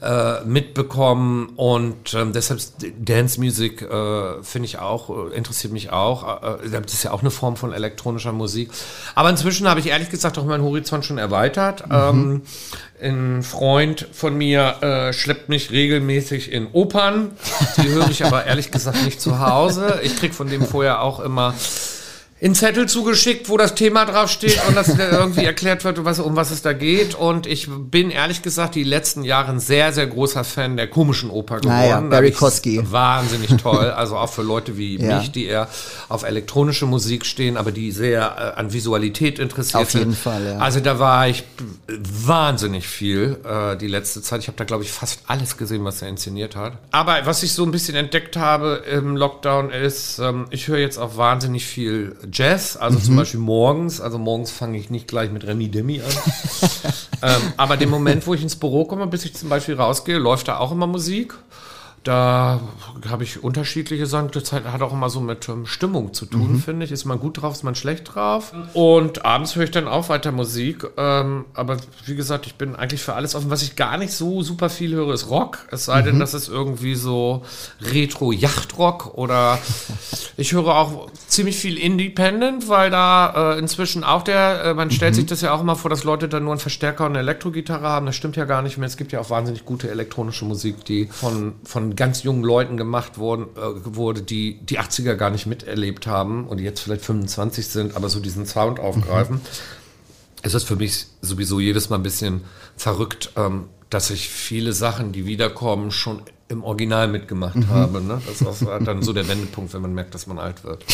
äh, 0.00 0.44
mitbekommen 0.44 1.50
und 1.56 2.14
ähm, 2.14 2.32
deshalb 2.32 2.60
Dance 2.98 3.38
Music 3.38 3.82
äh, 3.82 4.42
finde 4.42 4.66
ich 4.66 4.78
auch, 4.78 5.10
äh, 5.10 5.36
interessiert 5.36 5.72
mich 5.72 5.90
auch. 5.90 6.39
Äh, 6.42 6.68
das 6.70 6.92
ist 6.92 7.02
ja 7.02 7.12
auch 7.12 7.20
eine 7.20 7.30
Form 7.30 7.56
von 7.56 7.72
elektronischer 7.72 8.32
Musik. 8.32 8.70
Aber 9.14 9.30
inzwischen 9.30 9.68
habe 9.68 9.80
ich 9.80 9.86
ehrlich 9.86 10.10
gesagt 10.10 10.38
auch 10.38 10.44
meinen 10.44 10.62
Horizont 10.62 11.04
schon 11.04 11.18
erweitert. 11.18 11.86
Mhm. 11.88 11.94
Ähm, 11.94 12.42
ein 13.02 13.42
Freund 13.42 14.06
von 14.12 14.36
mir 14.36 14.82
äh, 14.82 15.12
schleppt 15.12 15.48
mich 15.48 15.70
regelmäßig 15.70 16.52
in 16.52 16.68
Opern. 16.72 17.32
Die 17.78 17.88
höre 17.88 18.10
ich 18.10 18.24
aber 18.24 18.44
ehrlich 18.46 18.70
gesagt 18.70 19.04
nicht 19.04 19.20
zu 19.20 19.40
Hause. 19.40 20.00
Ich 20.02 20.16
kriege 20.16 20.34
von 20.34 20.48
dem 20.48 20.64
vorher 20.64 21.00
auch 21.00 21.20
immer 21.20 21.54
einen 22.42 22.54
Zettel 22.54 22.88
zugeschickt, 22.88 23.48
wo 23.48 23.56
das 23.56 23.74
Thema 23.74 24.06
draufsteht 24.06 24.60
und 24.66 24.74
das 24.74 24.88
irgendwie 24.98 25.44
erklärt 25.44 25.84
wird, 25.84 26.04
was, 26.04 26.20
um 26.20 26.36
was 26.36 26.50
es 26.50 26.62
da 26.62 26.72
geht. 26.72 27.14
Und 27.14 27.46
ich 27.46 27.68
bin 27.68 28.10
ehrlich 28.10 28.42
gesagt 28.42 28.74
die 28.74 28.84
letzten 28.84 29.24
Jahre 29.24 29.52
ein 29.52 29.60
sehr, 29.60 29.92
sehr 29.92 30.06
großer 30.06 30.44
Fan 30.44 30.76
der 30.76 30.88
komischen 30.88 31.30
Oper 31.30 31.60
geworden. 31.60 31.76
Naja, 31.76 32.00
Barry 32.00 32.32
Kosky. 32.32 32.80
Wahnsinnig 32.90 33.50
toll. 33.62 33.94
Also 34.00 34.16
auch 34.16 34.30
für 34.32 34.42
Leute 34.42 34.78
wie 34.78 34.98
ja. 34.98 35.18
mich, 35.18 35.30
die 35.30 35.46
eher 35.46 35.68
auf 36.08 36.22
elektronische 36.22 36.86
Musik 36.86 37.26
stehen, 37.26 37.56
aber 37.56 37.70
die 37.70 37.92
sehr 37.92 38.54
äh, 38.56 38.58
an 38.58 38.72
Visualität 38.72 39.38
interessiert 39.38 39.82
auf 39.82 39.90
sind. 39.90 40.00
Auf 40.00 40.06
jeden 40.06 40.16
Fall, 40.16 40.46
ja. 40.46 40.58
Also 40.58 40.80
da 40.80 40.98
war 40.98 41.28
ich 41.28 41.44
wahnsinnig 41.88 42.86
viel 42.86 43.38
äh, 43.44 43.76
die 43.76 43.88
letzte 43.88 44.22
Zeit. 44.22 44.40
Ich 44.40 44.48
habe 44.48 44.56
da, 44.56 44.64
glaube 44.64 44.84
ich, 44.84 44.90
fast 44.90 45.20
alles 45.26 45.56
gesehen, 45.56 45.84
was 45.84 46.00
er 46.02 46.08
inszeniert 46.08 46.56
hat. 46.56 46.74
Aber 46.92 47.18
was 47.24 47.42
ich 47.42 47.52
so 47.52 47.64
ein 47.64 47.72
bisschen 47.72 47.94
entdeckt 47.96 48.36
habe 48.36 48.82
im 48.90 49.16
Lockdown 49.16 49.70
ist, 49.70 50.18
ähm, 50.18 50.46
ich 50.50 50.68
höre 50.68 50.78
jetzt 50.78 50.98
auch 50.98 51.16
wahnsinnig 51.16 51.66
viel 51.66 52.16
Jazz, 52.32 52.76
also 52.76 52.98
mhm. 52.98 53.02
zum 53.02 53.16
Beispiel 53.16 53.40
morgens. 53.40 54.00
Also 54.00 54.18
morgens 54.18 54.50
fange 54.50 54.78
ich 54.78 54.90
nicht 54.90 55.08
gleich 55.08 55.30
mit 55.30 55.46
Remy 55.46 55.68
Demi 55.68 56.00
an. 56.00 56.10
ähm, 57.22 57.52
aber 57.56 57.76
den 57.76 57.90
Moment, 57.90 58.26
wo 58.26 58.34
ich 58.34 58.42
ins 58.42 58.56
Büro 58.56 58.84
komme, 58.84 59.06
bis 59.06 59.24
ich 59.24 59.34
zum 59.34 59.48
Beispiel 59.48 59.74
rausgehe, 59.74 60.18
läuft 60.18 60.48
da 60.48 60.58
auch 60.58 60.72
immer 60.72 60.86
Musik. 60.86 61.34
Da 62.02 62.60
habe 63.10 63.24
ich 63.24 63.44
unterschiedliche 63.44 64.06
Sachen. 64.06 64.30
Das 64.30 64.52
hat 64.52 64.80
auch 64.80 64.92
immer 64.92 65.10
so 65.10 65.20
mit 65.20 65.46
ähm, 65.50 65.66
Stimmung 65.66 66.14
zu 66.14 66.24
tun, 66.24 66.54
mhm. 66.54 66.60
finde 66.60 66.86
ich. 66.86 66.92
Ist 66.92 67.04
man 67.04 67.18
gut 67.18 67.42
drauf, 67.42 67.52
ist 67.52 67.62
man 67.62 67.74
schlecht 67.74 68.14
drauf. 68.14 68.54
Und 68.72 69.26
abends 69.26 69.54
höre 69.54 69.64
ich 69.64 69.70
dann 69.70 69.86
auch 69.86 70.08
weiter 70.08 70.32
Musik. 70.32 70.86
Ähm, 70.96 71.44
aber 71.52 71.76
wie 72.06 72.14
gesagt, 72.14 72.46
ich 72.46 72.54
bin 72.54 72.74
eigentlich 72.74 73.02
für 73.02 73.12
alles 73.12 73.34
offen. 73.34 73.50
Was 73.50 73.62
ich 73.62 73.76
gar 73.76 73.98
nicht 73.98 74.14
so 74.14 74.42
super 74.42 74.70
viel 74.70 74.94
höre, 74.94 75.12
ist 75.12 75.28
Rock. 75.28 75.66
Es 75.70 75.84
sei 75.84 76.00
mhm. 76.00 76.06
denn, 76.06 76.20
das 76.20 76.32
ist 76.32 76.48
irgendwie 76.48 76.94
so 76.94 77.42
Retro-Yachtrock 77.82 79.18
oder 79.18 79.58
ich 80.38 80.52
höre 80.52 80.68
auch 80.68 81.10
ziemlich 81.26 81.58
viel 81.58 81.76
Independent, 81.76 82.70
weil 82.70 82.88
da 82.88 83.52
äh, 83.52 83.58
inzwischen 83.58 84.04
auch 84.04 84.22
der, 84.22 84.64
äh, 84.64 84.74
man 84.74 84.90
stellt 84.90 85.12
mhm. 85.12 85.16
sich 85.16 85.26
das 85.26 85.42
ja 85.42 85.52
auch 85.52 85.60
immer 85.60 85.76
vor, 85.76 85.90
dass 85.90 86.04
Leute 86.04 86.30
dann 86.30 86.44
nur 86.44 86.52
einen 86.52 86.60
Verstärker 86.60 87.04
und 87.04 87.12
eine 87.12 87.18
Elektrogitarre 87.18 87.86
haben. 87.86 88.06
Das 88.06 88.16
stimmt 88.16 88.36
ja 88.36 88.46
gar 88.46 88.62
nicht 88.62 88.78
mehr. 88.78 88.86
Es 88.86 88.96
gibt 88.96 89.12
ja 89.12 89.20
auch 89.20 89.28
wahnsinnig 89.28 89.66
gute 89.66 89.90
elektronische 89.90 90.46
Musik, 90.46 90.82
die 90.86 91.06
von, 91.06 91.56
von 91.62 91.89
ganz 91.96 92.22
jungen 92.22 92.42
Leuten 92.42 92.76
gemacht 92.76 93.18
worden, 93.18 93.46
äh, 93.56 93.60
wurde, 93.84 94.22
die 94.22 94.58
die 94.60 94.78
80er 94.78 95.14
gar 95.14 95.30
nicht 95.30 95.46
miterlebt 95.46 96.06
haben 96.06 96.46
und 96.46 96.58
jetzt 96.58 96.80
vielleicht 96.80 97.04
25 97.04 97.66
sind, 97.66 97.96
aber 97.96 98.08
so 98.08 98.20
diesen 98.20 98.46
Sound 98.46 98.80
aufgreifen. 98.80 99.36
Mhm. 99.36 99.40
Es 100.42 100.54
ist 100.54 100.64
für 100.64 100.76
mich 100.76 101.06
sowieso 101.20 101.60
jedes 101.60 101.90
Mal 101.90 101.96
ein 101.96 102.02
bisschen 102.02 102.42
verrückt, 102.76 103.32
ähm, 103.36 103.68
dass 103.90 104.10
ich 104.10 104.28
viele 104.28 104.72
Sachen, 104.72 105.12
die 105.12 105.26
wiederkommen, 105.26 105.90
schon 105.90 106.22
im 106.48 106.64
Original 106.64 107.08
mitgemacht 107.08 107.56
mhm. 107.56 107.68
habe. 107.68 108.00
Ne? 108.00 108.20
Das 108.26 108.40
ist 108.40 108.66
auch 108.66 108.78
dann 108.82 109.02
so 109.02 109.12
der 109.12 109.28
Wendepunkt, 109.28 109.72
wenn 109.74 109.82
man 109.82 109.94
merkt, 109.94 110.14
dass 110.14 110.26
man 110.26 110.38
alt 110.38 110.64
wird. 110.64 110.84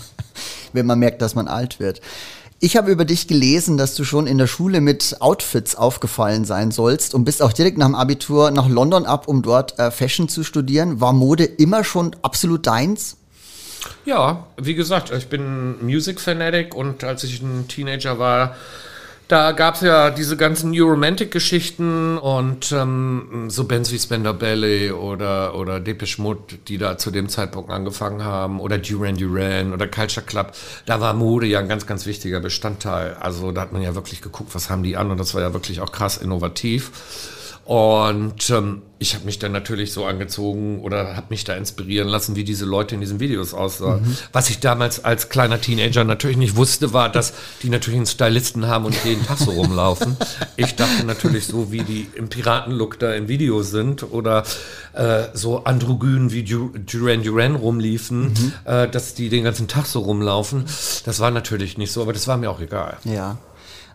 wenn 0.72 0.86
man 0.86 0.98
merkt, 0.98 1.22
dass 1.22 1.34
man 1.34 1.48
alt 1.48 1.80
wird. 1.80 2.00
Ich 2.64 2.78
habe 2.78 2.90
über 2.90 3.04
dich 3.04 3.28
gelesen, 3.28 3.76
dass 3.76 3.94
du 3.94 4.04
schon 4.04 4.26
in 4.26 4.38
der 4.38 4.46
Schule 4.46 4.80
mit 4.80 5.16
Outfits 5.20 5.74
aufgefallen 5.74 6.46
sein 6.46 6.70
sollst 6.70 7.12
und 7.12 7.26
bist 7.26 7.42
auch 7.42 7.52
direkt 7.52 7.76
nach 7.76 7.84
dem 7.84 7.94
Abitur 7.94 8.50
nach 8.52 8.70
London 8.70 9.04
ab, 9.04 9.28
um 9.28 9.42
dort 9.42 9.78
äh, 9.78 9.90
Fashion 9.90 10.30
zu 10.30 10.44
studieren. 10.44 10.98
War 10.98 11.12
Mode 11.12 11.44
immer 11.44 11.84
schon 11.84 12.16
absolut 12.22 12.66
deins? 12.66 13.18
Ja, 14.06 14.46
wie 14.56 14.74
gesagt, 14.74 15.12
ich 15.12 15.26
bin 15.26 15.84
Music 15.84 16.18
Fanatic 16.18 16.74
und 16.74 17.04
als 17.04 17.22
ich 17.24 17.42
ein 17.42 17.68
Teenager 17.68 18.18
war, 18.18 18.56
da 19.28 19.52
gab 19.52 19.76
es 19.76 19.80
ja 19.80 20.10
diese 20.10 20.36
ganzen 20.36 20.70
New 20.70 20.86
Romantic-Geschichten 20.86 22.18
und 22.18 22.72
ähm, 22.72 23.46
so 23.48 23.64
Bands 23.64 23.90
wie 23.90 23.98
Spender 23.98 24.34
Ballet 24.34 24.92
oder, 24.92 25.54
oder 25.54 25.80
Depeche 25.80 26.20
Mode, 26.20 26.58
die 26.68 26.76
da 26.76 26.98
zu 26.98 27.10
dem 27.10 27.28
Zeitpunkt 27.28 27.70
angefangen 27.70 28.24
haben, 28.24 28.60
oder 28.60 28.78
Duran 28.78 29.16
Duran 29.16 29.72
oder 29.72 29.88
Culture 29.88 30.24
Club. 30.24 30.52
Da 30.86 31.00
war 31.00 31.14
Mode 31.14 31.46
ja 31.46 31.60
ein 31.60 31.68
ganz, 31.68 31.86
ganz 31.86 32.04
wichtiger 32.04 32.40
Bestandteil. 32.40 33.14
Also 33.14 33.50
da 33.52 33.62
hat 33.62 33.72
man 33.72 33.82
ja 33.82 33.94
wirklich 33.94 34.20
geguckt, 34.20 34.54
was 34.54 34.68
haben 34.68 34.82
die 34.82 34.96
an 34.96 35.10
und 35.10 35.18
das 35.18 35.34
war 35.34 35.40
ja 35.40 35.54
wirklich 35.54 35.80
auch 35.80 35.90
krass 35.90 36.18
innovativ. 36.18 36.90
Und 37.64 38.50
ähm, 38.50 38.82
ich 38.98 39.14
habe 39.14 39.24
mich 39.24 39.38
dann 39.38 39.52
natürlich 39.52 39.92
so 39.92 40.04
angezogen 40.04 40.80
oder 40.80 41.16
habe 41.16 41.26
mich 41.30 41.44
da 41.44 41.54
inspirieren 41.54 42.08
lassen, 42.08 42.36
wie 42.36 42.44
diese 42.44 42.64
Leute 42.64 42.94
in 42.94 43.00
diesen 43.00 43.20
Videos 43.20 43.54
aussahen. 43.54 44.02
Mhm. 44.02 44.16
Was 44.32 44.50
ich 44.50 44.60
damals 44.60 45.04
als 45.04 45.30
kleiner 45.30 45.60
Teenager 45.60 46.04
natürlich 46.04 46.36
nicht 46.36 46.56
wusste, 46.56 46.92
war, 46.92 47.10
dass 47.10 47.32
die 47.62 47.70
natürlich 47.70 47.98
einen 47.98 48.06
Stylisten 48.06 48.66
haben 48.66 48.84
und 48.84 48.96
jeden 49.04 49.24
Tag 49.26 49.38
so 49.38 49.50
rumlaufen. 49.50 50.16
Ich 50.56 50.76
dachte 50.76 51.04
natürlich 51.04 51.46
so, 51.46 51.72
wie 51.72 51.82
die 51.82 52.06
im 52.14 52.28
Piratenlook 52.28 52.98
da 52.98 53.12
im 53.14 53.28
Video 53.28 53.62
sind 53.62 54.02
oder 54.12 54.44
äh, 54.92 55.24
so 55.32 55.64
androgyn 55.64 56.30
wie 56.30 56.44
Duran 56.44 57.22
Duran 57.22 57.56
rumliefen, 57.56 58.28
mhm. 58.28 58.52
äh, 58.64 58.88
dass 58.88 59.14
die 59.14 59.28
den 59.30 59.44
ganzen 59.44 59.68
Tag 59.68 59.86
so 59.86 60.00
rumlaufen. 60.00 60.64
Das 61.04 61.18
war 61.18 61.30
natürlich 61.30 61.76
nicht 61.78 61.92
so, 61.92 62.02
aber 62.02 62.12
das 62.12 62.28
war 62.28 62.36
mir 62.36 62.50
auch 62.50 62.60
egal. 62.60 62.98
Ja. 63.04 63.38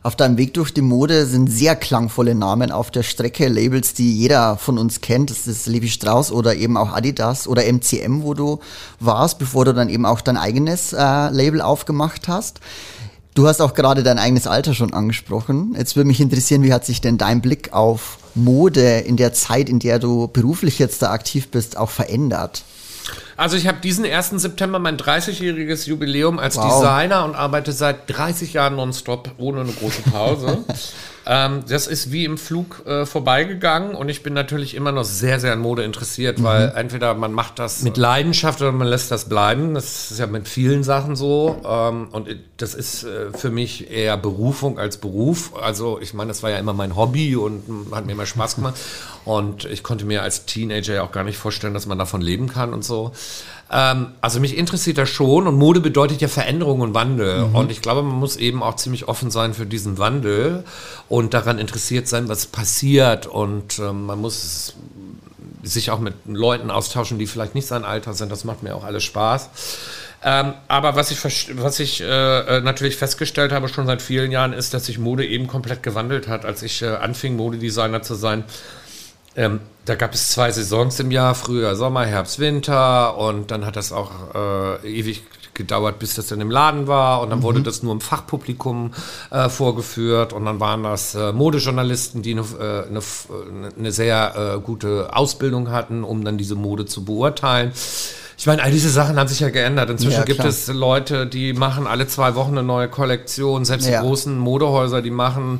Auf 0.01 0.15
deinem 0.15 0.37
Weg 0.37 0.53
durch 0.53 0.73
die 0.73 0.81
Mode 0.81 1.25
sind 1.25 1.51
sehr 1.51 1.75
klangvolle 1.75 2.33
Namen 2.33 2.71
auf 2.71 2.89
der 2.89 3.03
Strecke, 3.03 3.49
Labels, 3.49 3.93
die 3.93 4.17
jeder 4.17 4.55
von 4.55 4.77
uns 4.77 5.01
kennt. 5.01 5.29
Das 5.29 5.45
ist 5.45 5.67
Levi 5.67 5.89
Strauss 5.89 6.31
oder 6.31 6.55
eben 6.55 6.77
auch 6.77 6.93
Adidas 6.93 7.49
oder 7.49 7.63
MCM, 7.69 8.23
wo 8.23 8.33
du 8.33 8.59
warst, 9.01 9.39
bevor 9.39 9.65
du 9.65 9.73
dann 9.73 9.89
eben 9.89 10.05
auch 10.05 10.21
dein 10.21 10.37
eigenes 10.37 10.93
äh, 10.93 11.29
Label 11.31 11.59
aufgemacht 11.61 12.29
hast. 12.29 12.61
Du 13.33 13.45
hast 13.45 13.59
auch 13.61 13.73
gerade 13.73 14.01
dein 14.01 14.19
eigenes 14.19 14.47
Alter 14.47 14.73
schon 14.73 14.93
angesprochen. 14.93 15.75
Jetzt 15.77 15.97
würde 15.97 16.07
mich 16.07 16.21
interessieren, 16.21 16.63
wie 16.63 16.73
hat 16.73 16.85
sich 16.85 17.01
denn 17.01 17.17
dein 17.17 17.41
Blick 17.41 17.73
auf 17.73 18.19
Mode 18.35 18.99
in 18.99 19.17
der 19.17 19.33
Zeit, 19.33 19.67
in 19.67 19.79
der 19.79 19.99
du 19.99 20.29
beruflich 20.29 20.79
jetzt 20.79 21.01
da 21.01 21.11
aktiv 21.11 21.49
bist, 21.49 21.75
auch 21.75 21.89
verändert? 21.89 22.63
Also 23.39 23.55
ich 23.55 23.67
habe 23.67 23.77
diesen 23.79 24.05
1. 24.05 24.31
September 24.31 24.79
mein 24.79 24.97
30-jähriges 24.97 25.87
Jubiläum 25.87 26.39
als 26.39 26.57
wow. 26.57 26.81
Designer 26.81 27.23
und 27.23 27.35
arbeite 27.35 27.71
seit 27.71 28.09
30 28.09 28.51
Jahren 28.51 28.75
nonstop 28.75 29.31
ohne 29.37 29.61
eine 29.61 29.71
große 29.71 30.01
Pause. 30.11 30.65
Ähm, 31.31 31.63
das 31.69 31.85
ist 31.85 32.11
wie 32.11 32.25
im 32.25 32.39
Flug 32.39 32.87
äh, 32.87 33.05
vorbeigegangen 33.05 33.93
und 33.93 34.09
ich 34.09 34.23
bin 34.23 34.33
natürlich 34.33 34.73
immer 34.73 34.91
noch 34.91 35.03
sehr, 35.03 35.39
sehr 35.39 35.53
an 35.53 35.59
Mode 35.59 35.83
interessiert, 35.83 36.39
mhm. 36.39 36.43
weil 36.43 36.73
entweder 36.75 37.13
man 37.13 37.33
macht 37.33 37.59
das 37.59 37.83
mit 37.83 37.97
Leidenschaft 37.97 38.63
oder 38.63 38.71
man 38.71 38.87
lässt 38.87 39.11
das 39.11 39.29
bleiben. 39.29 39.75
Das 39.75 40.09
ist 40.09 40.19
ja 40.19 40.25
mit 40.25 40.47
vielen 40.47 40.83
Sachen 40.83 41.15
so. 41.15 41.61
Ähm, 41.63 42.07
und 42.11 42.35
das 42.57 42.73
ist 42.73 43.03
äh, 43.03 43.31
für 43.31 43.51
mich 43.51 43.91
eher 43.91 44.17
Berufung 44.17 44.79
als 44.79 44.97
Beruf. 44.97 45.53
Also 45.61 45.99
ich 46.01 46.15
meine, 46.15 46.29
das 46.29 46.41
war 46.41 46.49
ja 46.49 46.57
immer 46.57 46.73
mein 46.73 46.95
Hobby 46.95 47.35
und 47.35 47.63
hat 47.91 48.07
mir 48.07 48.13
immer 48.13 48.25
Spaß 48.25 48.55
gemacht. 48.55 48.75
Und 49.25 49.65
ich 49.65 49.83
konnte 49.83 50.05
mir 50.05 50.23
als 50.23 50.45
Teenager 50.45 50.95
ja 50.95 51.03
auch 51.03 51.11
gar 51.11 51.23
nicht 51.23 51.37
vorstellen, 51.37 51.75
dass 51.75 51.85
man 51.85 51.99
davon 51.99 52.21
leben 52.21 52.47
kann 52.47 52.73
und 52.73 52.83
so. 52.83 53.11
Ähm, 53.71 54.13
also 54.21 54.39
mich 54.39 54.57
interessiert 54.57 54.97
das 54.97 55.09
schon 55.09 55.47
und 55.47 55.55
Mode 55.55 55.79
bedeutet 55.79 56.21
ja 56.21 56.27
Veränderung 56.27 56.81
und 56.81 56.93
Wandel. 56.93 57.47
Mhm. 57.47 57.55
Und 57.55 57.71
ich 57.71 57.81
glaube, 57.81 58.01
man 58.01 58.15
muss 58.15 58.35
eben 58.35 58.63
auch 58.63 58.75
ziemlich 58.75 59.07
offen 59.07 59.31
sein 59.31 59.53
für 59.53 59.65
diesen 59.65 59.97
Wandel 59.97 60.63
und 61.07 61.33
daran 61.33 61.59
interessiert 61.59 62.07
sein, 62.07 62.27
was 62.29 62.47
passiert. 62.47 63.27
Und 63.27 63.79
ähm, 63.79 64.05
man 64.05 64.19
muss 64.19 64.73
sich 65.63 65.91
auch 65.91 65.99
mit 65.99 66.15
Leuten 66.25 66.71
austauschen, 66.71 67.19
die 67.19 67.27
vielleicht 67.27 67.55
nicht 67.55 67.67
sein 67.67 67.83
Alter 67.83 68.13
sind. 68.13 68.31
Das 68.31 68.43
macht 68.43 68.63
mir 68.63 68.75
auch 68.75 68.83
alles 68.83 69.03
Spaß. 69.03 69.49
Ähm, 70.21 70.53
aber 70.67 70.95
was 70.95 71.11
ich, 71.11 71.23
was 71.23 71.79
ich 71.79 72.01
äh, 72.01 72.05
äh, 72.05 72.61
natürlich 72.61 72.97
festgestellt 72.97 73.51
habe 73.53 73.69
schon 73.69 73.85
seit 73.85 74.01
vielen 74.01 74.31
Jahren, 74.31 74.51
ist, 74.51 74.73
dass 74.73 74.87
sich 74.87 74.99
Mode 74.99 75.25
eben 75.25 75.47
komplett 75.47 75.81
gewandelt 75.81 76.27
hat. 76.27 76.43
Als 76.43 76.61
ich 76.61 76.81
äh, 76.81 76.87
anfing, 76.87 77.35
Modedesigner 77.37 78.01
zu 78.01 78.15
sein, 78.15 78.43
ähm, 79.35 79.59
da 79.85 79.95
gab 79.95 80.13
es 80.13 80.29
zwei 80.29 80.51
Saisons 80.51 80.99
im 80.99 81.11
Jahr, 81.11 81.33
früher 81.35 81.75
Sommer, 81.75 82.05
Herbst, 82.05 82.39
Winter 82.39 83.17
und 83.17 83.51
dann 83.51 83.65
hat 83.65 83.75
das 83.75 83.91
auch 83.91 84.11
äh, 84.35 84.99
ewig 84.99 85.23
gedauert, 85.59 85.99
bis 85.99 86.15
das 86.15 86.27
dann 86.27 86.41
im 86.41 86.49
Laden 86.49 86.87
war 86.87 87.21
und 87.21 87.29
dann 87.29 87.39
mhm. 87.39 87.43
wurde 87.43 87.61
das 87.61 87.83
nur 87.83 87.93
im 87.93 88.01
Fachpublikum 88.01 88.93
äh, 89.29 89.49
vorgeführt 89.49 90.33
und 90.33 90.45
dann 90.45 90.59
waren 90.59 90.83
das 90.83 91.15
äh, 91.15 91.33
Modejournalisten, 91.33 92.21
die 92.21 92.31
eine, 92.31 92.43
eine, 92.87 93.01
eine 93.77 93.91
sehr 93.91 94.55
äh, 94.57 94.59
gute 94.61 95.15
Ausbildung 95.15 95.69
hatten, 95.69 96.03
um 96.03 96.23
dann 96.23 96.37
diese 96.37 96.55
Mode 96.55 96.85
zu 96.85 97.03
beurteilen. 97.03 97.73
Ich 98.37 98.47
meine, 98.47 98.63
all 98.63 98.71
diese 98.71 98.89
Sachen 98.89 99.19
haben 99.19 99.27
sich 99.27 99.41
ja 99.41 99.49
geändert. 99.49 99.89
Inzwischen 99.89 100.19
ja, 100.19 100.23
gibt 100.23 100.45
es 100.45 100.67
Leute, 100.67 101.27
die 101.27 101.51
machen 101.51 101.87
alle 101.87 102.07
zwei 102.07 102.35
Wochen 102.35 102.51
eine 102.51 102.63
neue 102.63 102.87
Kollektion. 102.87 103.65
Selbst 103.65 103.89
ja. 103.89 103.99
die 103.99 104.07
großen 104.07 104.37
Modehäuser, 104.37 105.01
die 105.01 105.11
machen 105.11 105.59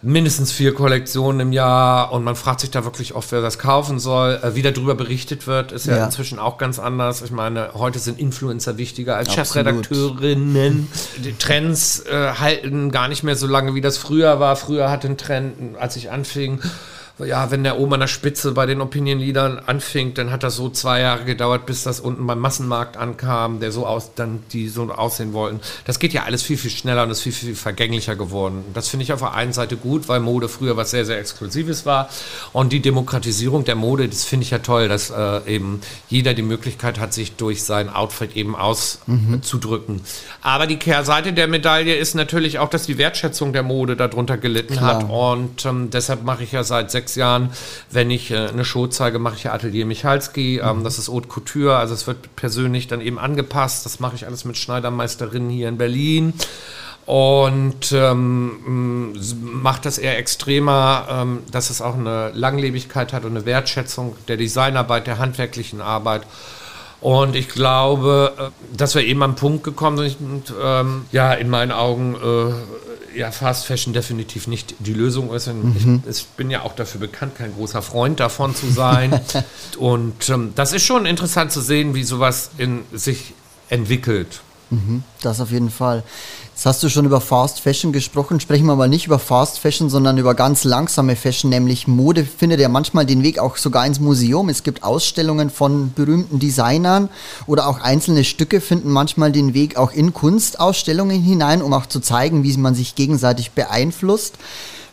mindestens 0.00 0.52
vier 0.52 0.74
Kollektionen 0.74 1.40
im 1.40 1.52
Jahr 1.52 2.12
und 2.12 2.22
man 2.22 2.36
fragt 2.36 2.60
sich 2.60 2.70
da 2.70 2.84
wirklich 2.84 3.14
oft, 3.14 3.32
wer 3.32 3.40
das 3.40 3.58
kaufen 3.58 3.98
soll. 3.98 4.38
Äh, 4.42 4.54
wie 4.54 4.62
darüber 4.62 4.94
berichtet 4.94 5.46
wird, 5.46 5.72
ist 5.72 5.86
ja, 5.86 5.96
ja, 5.96 6.04
inzwischen 6.04 6.38
auch 6.38 6.58
ganz 6.58 6.78
anders. 6.78 7.22
Ich 7.22 7.30
meine, 7.30 7.70
heute 7.74 7.98
sind 7.98 8.18
Influencer 8.18 8.78
wichtiger 8.78 9.16
als 9.16 9.28
Absolut. 9.30 9.48
Chefredakteurinnen. 9.48 10.88
Die 11.18 11.32
Trends 11.32 12.04
äh, 12.06 12.32
halten 12.38 12.90
gar 12.90 13.08
nicht 13.08 13.24
mehr 13.24 13.36
so 13.36 13.46
lange, 13.46 13.74
wie 13.74 13.80
das 13.80 13.98
früher 13.98 14.38
war. 14.38 14.56
Früher 14.56 14.90
hatte 14.90 15.08
ein 15.08 15.16
Trend, 15.16 15.76
als 15.78 15.96
ich 15.96 16.10
anfing, 16.10 16.60
ja, 17.26 17.50
wenn 17.50 17.64
der 17.64 17.78
oben 17.78 17.94
an 17.94 18.00
der 18.00 18.06
Spitze 18.06 18.52
bei 18.52 18.66
den 18.66 18.80
Opinion-Liedern 18.80 19.60
anfing, 19.66 20.14
dann 20.14 20.30
hat 20.30 20.42
das 20.42 20.56
so 20.56 20.70
zwei 20.70 21.00
Jahre 21.00 21.24
gedauert, 21.24 21.66
bis 21.66 21.82
das 21.82 21.98
unten 21.98 22.26
beim 22.26 22.38
Massenmarkt 22.38 22.96
ankam, 22.96 23.58
der 23.58 23.72
so 23.72 23.86
aus, 23.86 24.14
dann 24.14 24.40
die 24.52 24.68
so 24.68 24.90
aussehen 24.92 25.32
wollten. 25.32 25.60
Das 25.84 25.98
geht 25.98 26.12
ja 26.12 26.24
alles 26.24 26.42
viel, 26.42 26.56
viel 26.56 26.70
schneller 26.70 27.02
und 27.02 27.10
ist 27.10 27.22
viel, 27.22 27.32
viel 27.32 27.56
vergänglicher 27.56 28.14
geworden. 28.14 28.64
Das 28.72 28.88
finde 28.88 29.02
ich 29.02 29.12
auf 29.12 29.20
der 29.20 29.34
einen 29.34 29.52
Seite 29.52 29.76
gut, 29.76 30.08
weil 30.08 30.20
Mode 30.20 30.48
früher 30.48 30.76
was 30.76 30.90
sehr, 30.92 31.04
sehr 31.04 31.18
Exklusives 31.18 31.86
war. 31.86 32.08
Und 32.52 32.72
die 32.72 32.80
Demokratisierung 32.80 33.64
der 33.64 33.74
Mode, 33.74 34.08
das 34.08 34.24
finde 34.24 34.44
ich 34.44 34.50
ja 34.50 34.58
toll, 34.58 34.88
dass 34.88 35.10
äh, 35.10 35.40
eben 35.46 35.80
jeder 36.08 36.34
die 36.34 36.42
Möglichkeit 36.42 37.00
hat, 37.00 37.12
sich 37.12 37.32
durch 37.32 37.64
sein 37.64 37.88
Outfit 37.88 38.36
eben 38.36 38.54
auszudrücken. 38.54 39.96
Mhm. 39.96 40.00
Aber 40.42 40.68
die 40.68 40.76
Kehrseite 40.76 41.32
der 41.32 41.48
Medaille 41.48 41.96
ist 41.96 42.14
natürlich 42.14 42.60
auch, 42.60 42.70
dass 42.70 42.86
die 42.86 42.96
Wertschätzung 42.96 43.52
der 43.52 43.64
Mode 43.64 43.96
darunter 43.96 44.38
gelitten 44.38 44.74
Klar. 44.74 45.02
hat. 45.02 45.10
Und 45.10 45.64
ähm, 45.66 45.90
deshalb 45.90 46.22
mache 46.22 46.44
ich 46.44 46.52
ja 46.52 46.62
seit 46.62 46.92
sechs 46.92 47.07
sechs 47.08 47.14
Jahren, 47.14 47.50
wenn 47.90 48.10
ich 48.10 48.30
äh, 48.30 48.48
eine 48.48 48.64
Show 48.64 48.86
zeige, 48.86 49.18
mache 49.18 49.36
ich 49.36 49.44
ja 49.44 49.52
Atelier 49.52 49.86
Michalski. 49.86 50.58
Ähm, 50.58 50.80
mhm. 50.80 50.84
Das 50.84 50.98
ist 50.98 51.08
Haute 51.08 51.28
Couture, 51.28 51.76
also 51.76 51.94
es 51.94 52.06
wird 52.06 52.36
persönlich 52.36 52.86
dann 52.86 53.00
eben 53.00 53.18
angepasst. 53.18 53.86
Das 53.86 54.00
mache 54.00 54.16
ich 54.16 54.26
alles 54.26 54.44
mit 54.44 54.56
Schneidermeisterinnen 54.56 55.50
hier 55.50 55.68
in 55.68 55.78
Berlin 55.78 56.34
und 57.06 57.92
ähm, 57.92 59.14
macht 59.40 59.86
das 59.86 59.96
eher 59.96 60.18
extremer, 60.18 61.06
ähm, 61.10 61.38
dass 61.50 61.70
es 61.70 61.80
auch 61.80 61.94
eine 61.94 62.30
Langlebigkeit 62.34 63.14
hat 63.14 63.24
und 63.24 63.30
eine 63.30 63.46
Wertschätzung 63.46 64.14
der 64.28 64.36
Designarbeit, 64.36 65.06
der 65.06 65.18
handwerklichen 65.18 65.80
Arbeit. 65.80 66.22
Und 67.00 67.36
ich 67.36 67.48
glaube, 67.48 68.32
äh, 68.38 68.76
dass 68.76 68.94
wir 68.94 69.04
eben 69.04 69.22
am 69.22 69.36
Punkt 69.36 69.62
gekommen 69.62 69.98
sind, 69.98 70.20
und, 70.20 70.54
ähm, 70.60 71.04
ja, 71.12 71.32
in 71.32 71.48
meinen 71.48 71.72
Augen 71.72 72.16
äh, 72.16 73.18
ja, 73.18 73.30
Fast 73.30 73.66
Fashion 73.66 73.92
definitiv 73.92 74.46
nicht 74.46 74.74
die 74.78 74.92
Lösung 74.92 75.32
ist. 75.32 75.46
Mhm. 75.46 76.02
Ich, 76.06 76.18
ich, 76.18 76.26
bin 76.36 76.50
ja 76.50 76.62
auch 76.62 76.74
dafür 76.74 77.00
bekannt, 77.00 77.36
kein 77.36 77.54
großer 77.54 77.82
Freund 77.82 78.20
davon 78.20 78.54
zu 78.54 78.70
sein. 78.70 79.20
und 79.78 80.28
ähm, 80.28 80.52
das 80.54 80.72
ist 80.72 80.84
schon 80.84 81.06
interessant 81.06 81.52
zu 81.52 81.60
sehen, 81.60 81.94
wie 81.94 82.04
sowas 82.04 82.50
in 82.58 82.82
sich 82.92 83.34
entwickelt. 83.68 84.40
Mhm, 84.70 85.02
das 85.22 85.40
auf 85.40 85.50
jeden 85.50 85.70
Fall. 85.70 86.02
Jetzt 86.54 86.66
hast 86.66 86.82
du 86.82 86.90
schon 86.90 87.06
über 87.06 87.20
Fast 87.20 87.60
Fashion 87.60 87.92
gesprochen. 87.92 88.38
Sprechen 88.38 88.66
wir 88.66 88.76
mal 88.76 88.88
nicht 88.88 89.06
über 89.06 89.18
Fast 89.18 89.60
Fashion, 89.60 89.88
sondern 89.88 90.18
über 90.18 90.34
ganz 90.34 90.64
langsame 90.64 91.16
Fashion, 91.16 91.48
nämlich 91.48 91.86
Mode 91.86 92.24
findet 92.24 92.60
ja 92.60 92.68
manchmal 92.68 93.06
den 93.06 93.22
Weg 93.22 93.38
auch 93.38 93.56
sogar 93.56 93.86
ins 93.86 94.00
Museum. 94.00 94.48
Es 94.50 94.64
gibt 94.64 94.82
Ausstellungen 94.82 95.48
von 95.48 95.92
berühmten 95.94 96.38
Designern 96.38 97.08
oder 97.46 97.66
auch 97.66 97.80
einzelne 97.80 98.24
Stücke 98.24 98.60
finden 98.60 98.90
manchmal 98.90 99.32
den 99.32 99.54
Weg 99.54 99.76
auch 99.76 99.92
in 99.92 100.12
Kunstausstellungen 100.12 101.22
hinein, 101.22 101.62
um 101.62 101.72
auch 101.72 101.86
zu 101.86 102.00
zeigen, 102.00 102.42
wie 102.42 102.56
man 102.58 102.74
sich 102.74 102.94
gegenseitig 102.94 103.52
beeinflusst. 103.52 104.34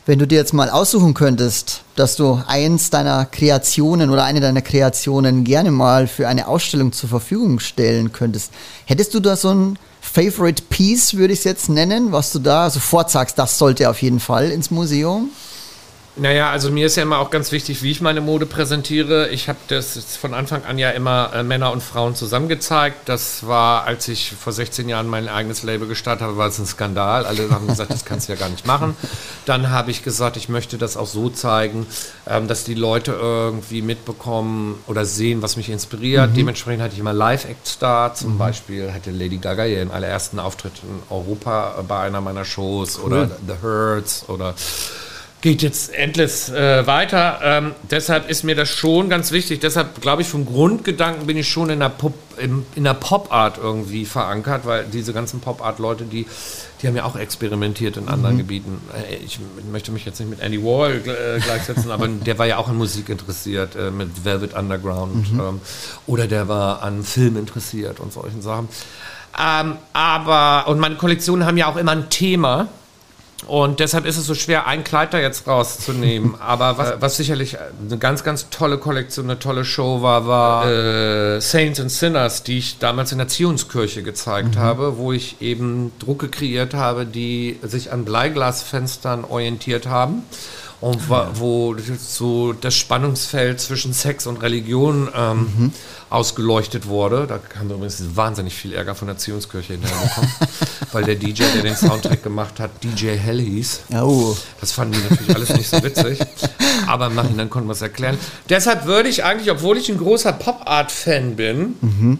Wenn 0.07 0.19
du 0.19 0.27
dir 0.27 0.37
jetzt 0.37 0.53
mal 0.53 0.69
aussuchen 0.69 1.15
könntest, 1.15 1.81
dass 1.95 2.15
du 2.15 2.39
eins 2.45 2.91
deiner 2.91 3.25
Kreationen 3.25 4.11
oder 4.11 4.23
eine 4.23 4.39
deiner 4.39 4.61
Kreationen 4.61 5.43
gerne 5.43 5.71
mal 5.71 6.05
für 6.05 6.27
eine 6.27 6.47
Ausstellung 6.47 6.91
zur 6.91 7.09
Verfügung 7.09 7.59
stellen 7.59 8.11
könntest, 8.11 8.51
hättest 8.85 9.15
du 9.15 9.19
da 9.19 9.35
so 9.35 9.49
ein 9.49 9.79
Favorite 10.01 10.61
Piece, 10.69 11.15
würde 11.15 11.33
ich 11.33 11.39
es 11.39 11.45
jetzt 11.45 11.69
nennen, 11.69 12.11
was 12.11 12.31
du 12.31 12.37
da 12.37 12.69
sofort 12.69 13.09
sagst, 13.09 13.39
das 13.39 13.57
sollte 13.57 13.89
auf 13.89 14.03
jeden 14.03 14.19
Fall 14.19 14.51
ins 14.51 14.69
Museum? 14.69 15.31
Naja, 16.17 16.49
also 16.49 16.71
mir 16.71 16.85
ist 16.85 16.95
ja 16.95 17.03
immer 17.03 17.19
auch 17.19 17.29
ganz 17.29 17.51
wichtig, 17.51 17.83
wie 17.83 17.91
ich 17.91 17.99
meine 17.99 18.21
Mode 18.21 18.45
präsentiere. 18.45 19.27
Ich 19.29 19.49
habe 19.49 19.59
das 19.67 20.15
von 20.15 20.33
Anfang 20.33 20.63
an 20.63 20.77
ja 20.77 20.91
immer 20.91 21.31
äh, 21.33 21.43
Männer 21.43 21.73
und 21.73 21.83
Frauen 21.83 22.15
zusammen 22.15 22.47
gezeigt. 22.47 23.09
Das 23.09 23.45
war, 23.45 23.83
als 23.83 24.07
ich 24.07 24.31
vor 24.31 24.53
16 24.53 24.87
Jahren 24.87 25.07
mein 25.07 25.27
eigenes 25.27 25.63
Label 25.63 25.89
gestartet 25.89 26.25
habe, 26.25 26.37
war 26.37 26.47
es 26.47 26.57
ein 26.57 26.65
Skandal. 26.65 27.25
Alle 27.25 27.49
haben 27.49 27.67
gesagt, 27.67 27.91
das 27.91 28.05
kannst 28.05 28.29
du 28.29 28.33
ja 28.33 28.39
gar 28.39 28.47
nicht 28.47 28.65
machen. 28.65 28.95
Dann 29.45 29.71
habe 29.71 29.91
ich 29.91 30.03
gesagt, 30.03 30.37
ich 30.37 30.47
möchte 30.47 30.77
das 30.77 30.95
auch 30.95 31.07
so 31.07 31.29
zeigen, 31.29 31.85
ähm, 32.27 32.47
dass 32.47 32.63
die 32.63 32.75
Leute 32.75 33.11
irgendwie 33.11 33.81
mitbekommen 33.81 34.81
oder 34.87 35.03
sehen, 35.03 35.41
was 35.41 35.57
mich 35.57 35.69
inspiriert. 35.69 36.31
Mhm. 36.31 36.35
Dementsprechend 36.35 36.81
hatte 36.81 36.93
ich 36.93 36.99
immer 36.99 37.13
Live-Acts 37.13 37.77
da. 37.79 38.13
Zum 38.13 38.35
mhm. 38.35 38.37
Beispiel 38.37 38.93
hatte 38.93 39.11
Lady 39.11 39.37
Gaga 39.37 39.65
ihren 39.65 39.91
allerersten 39.91 40.39
Auftritt 40.39 40.73
in 40.83 41.03
Europa 41.13 41.83
bei 41.85 41.99
einer 41.99 42.21
meiner 42.21 42.45
Shows 42.45 42.99
cool. 42.99 43.05
oder 43.05 43.29
The 43.47 43.55
Hurts 43.61 44.29
oder 44.29 44.55
geht 45.45 45.61
jetzt 45.61 45.93
endless 45.93 46.49
äh, 46.49 46.87
weiter. 46.87 47.39
Ähm, 47.43 47.73
deshalb 47.91 48.31
ist 48.31 48.43
mir 48.43 48.55
das 48.55 48.67
schon 48.67 49.09
ganz 49.09 49.31
wichtig. 49.31 49.59
Deshalb 49.59 50.01
glaube 50.01 50.23
ich, 50.23 50.27
vom 50.27 50.43
Grundgedanken 50.43 51.27
bin 51.27 51.37
ich 51.37 51.47
schon 51.47 51.69
in 51.69 51.81
der, 51.81 51.89
Pop, 51.89 52.15
in, 52.39 52.65
in 52.73 52.83
der 52.83 52.95
Pop-Art 52.95 53.59
irgendwie 53.61 54.05
verankert, 54.05 54.65
weil 54.65 54.85
diese 54.85 55.13
ganzen 55.13 55.41
Pop-Art-Leute, 55.41 56.05
die, 56.05 56.25
die 56.81 56.87
haben 56.87 56.95
ja 56.95 57.03
auch 57.03 57.15
experimentiert 57.15 57.95
in 57.97 58.09
anderen 58.09 58.33
mhm. 58.33 58.39
Gebieten. 58.39 58.81
Äh, 58.91 59.17
ich 59.23 59.37
möchte 59.71 59.91
mich 59.91 60.03
jetzt 60.03 60.19
nicht 60.19 60.31
mit 60.31 60.39
Andy 60.39 60.63
Wall 60.63 61.03
äh, 61.05 61.39
gleichsetzen, 61.39 61.91
aber 61.91 62.07
der 62.25 62.39
war 62.39 62.47
ja 62.47 62.57
auch 62.57 62.67
an 62.67 62.77
Musik 62.77 63.09
interessiert, 63.09 63.75
äh, 63.75 63.91
mit 63.91 64.25
Velvet 64.25 64.55
Underground. 64.55 65.31
Mhm. 65.31 65.39
Ähm, 65.39 65.61
oder 66.07 66.25
der 66.25 66.47
war 66.47 66.81
an 66.81 67.03
Film 67.03 67.37
interessiert 67.37 67.99
und 67.99 68.11
solchen 68.11 68.41
Sachen. 68.41 68.67
Ähm, 69.39 69.75
aber, 69.93 70.67
und 70.69 70.79
meine 70.79 70.95
Kollektionen 70.95 71.45
haben 71.45 71.57
ja 71.57 71.67
auch 71.67 71.75
immer 71.75 71.91
ein 71.91 72.09
Thema. 72.09 72.67
Und 73.47 73.79
deshalb 73.79 74.05
ist 74.05 74.17
es 74.17 74.25
so 74.25 74.33
schwer, 74.33 74.67
ein 74.67 74.83
Kleid 74.83 75.13
da 75.13 75.19
jetzt 75.19 75.47
rauszunehmen. 75.47 76.35
Aber 76.39 76.77
was, 76.77 76.93
was, 76.99 77.17
sicherlich 77.17 77.57
eine 77.59 77.97
ganz, 77.97 78.23
ganz 78.23 78.49
tolle 78.49 78.77
Kollektion, 78.77 79.25
eine 79.25 79.39
tolle 79.39 79.65
Show 79.65 80.01
war, 80.01 80.27
war 80.27 80.67
äh, 80.67 81.41
Saints 81.41 81.79
and 81.79 81.91
Sinners, 81.91 82.43
die 82.43 82.57
ich 82.57 82.79
damals 82.79 83.11
in 83.11 83.17
der 83.17 83.27
Zionskirche 83.27 84.03
gezeigt 84.03 84.55
mhm. 84.55 84.59
habe, 84.59 84.97
wo 84.97 85.11
ich 85.11 85.41
eben 85.41 85.91
Drucke 85.99 86.29
kreiert 86.29 86.73
habe, 86.73 87.05
die 87.05 87.59
sich 87.61 87.91
an 87.91 88.05
Bleiglasfenstern 88.05 89.23
orientiert 89.23 89.87
haben 89.87 90.23
und 90.85 91.09
wo 91.09 91.75
so 91.97 92.53
das 92.53 92.75
Spannungsfeld 92.75 93.59
zwischen 93.59 93.91
Sex 93.91 94.27
und 94.27 94.37
Religion 94.43 95.09
ähm, 95.15 95.39
mhm. 95.39 95.71
ausgeleuchtet 96.11 96.85
wurde. 96.85 97.25
Da 97.25 97.39
haben 97.57 97.69
wir 97.69 97.75
übrigens 97.75 98.03
wahnsinnig 98.13 98.53
viel 98.53 98.71
Ärger 98.71 98.93
von 98.93 99.07
der 99.07 99.17
Zionskirche 99.17 99.73
hinterher 99.73 99.97
bekommen, 100.07 100.31
weil 100.91 101.03
der 101.05 101.15
DJ, 101.15 101.41
der 101.55 101.63
den 101.63 101.75
Soundtrack 101.75 102.21
gemacht 102.21 102.59
hat, 102.59 102.69
DJ 102.83 103.17
Hell 103.17 103.41
hieß. 103.41 103.85
Oh. 103.99 104.37
Das 104.61 104.73
fanden 104.73 104.93
die 104.93 105.09
natürlich 105.09 105.35
alles 105.35 105.49
nicht 105.57 105.67
so 105.67 105.81
witzig, 105.81 106.19
aber 106.85 107.07
im 107.07 107.15
Nachhinein 107.15 107.49
konnten 107.49 107.67
wir 107.67 107.73
es 107.73 107.81
erklären. 107.81 108.19
Deshalb 108.49 108.85
würde 108.85 109.09
ich 109.09 109.23
eigentlich, 109.23 109.49
obwohl 109.49 109.77
ich 109.77 109.89
ein 109.89 109.97
großer 109.97 110.33
Pop-Art-Fan 110.33 111.35
bin, 111.35 111.77
mhm 111.81 112.19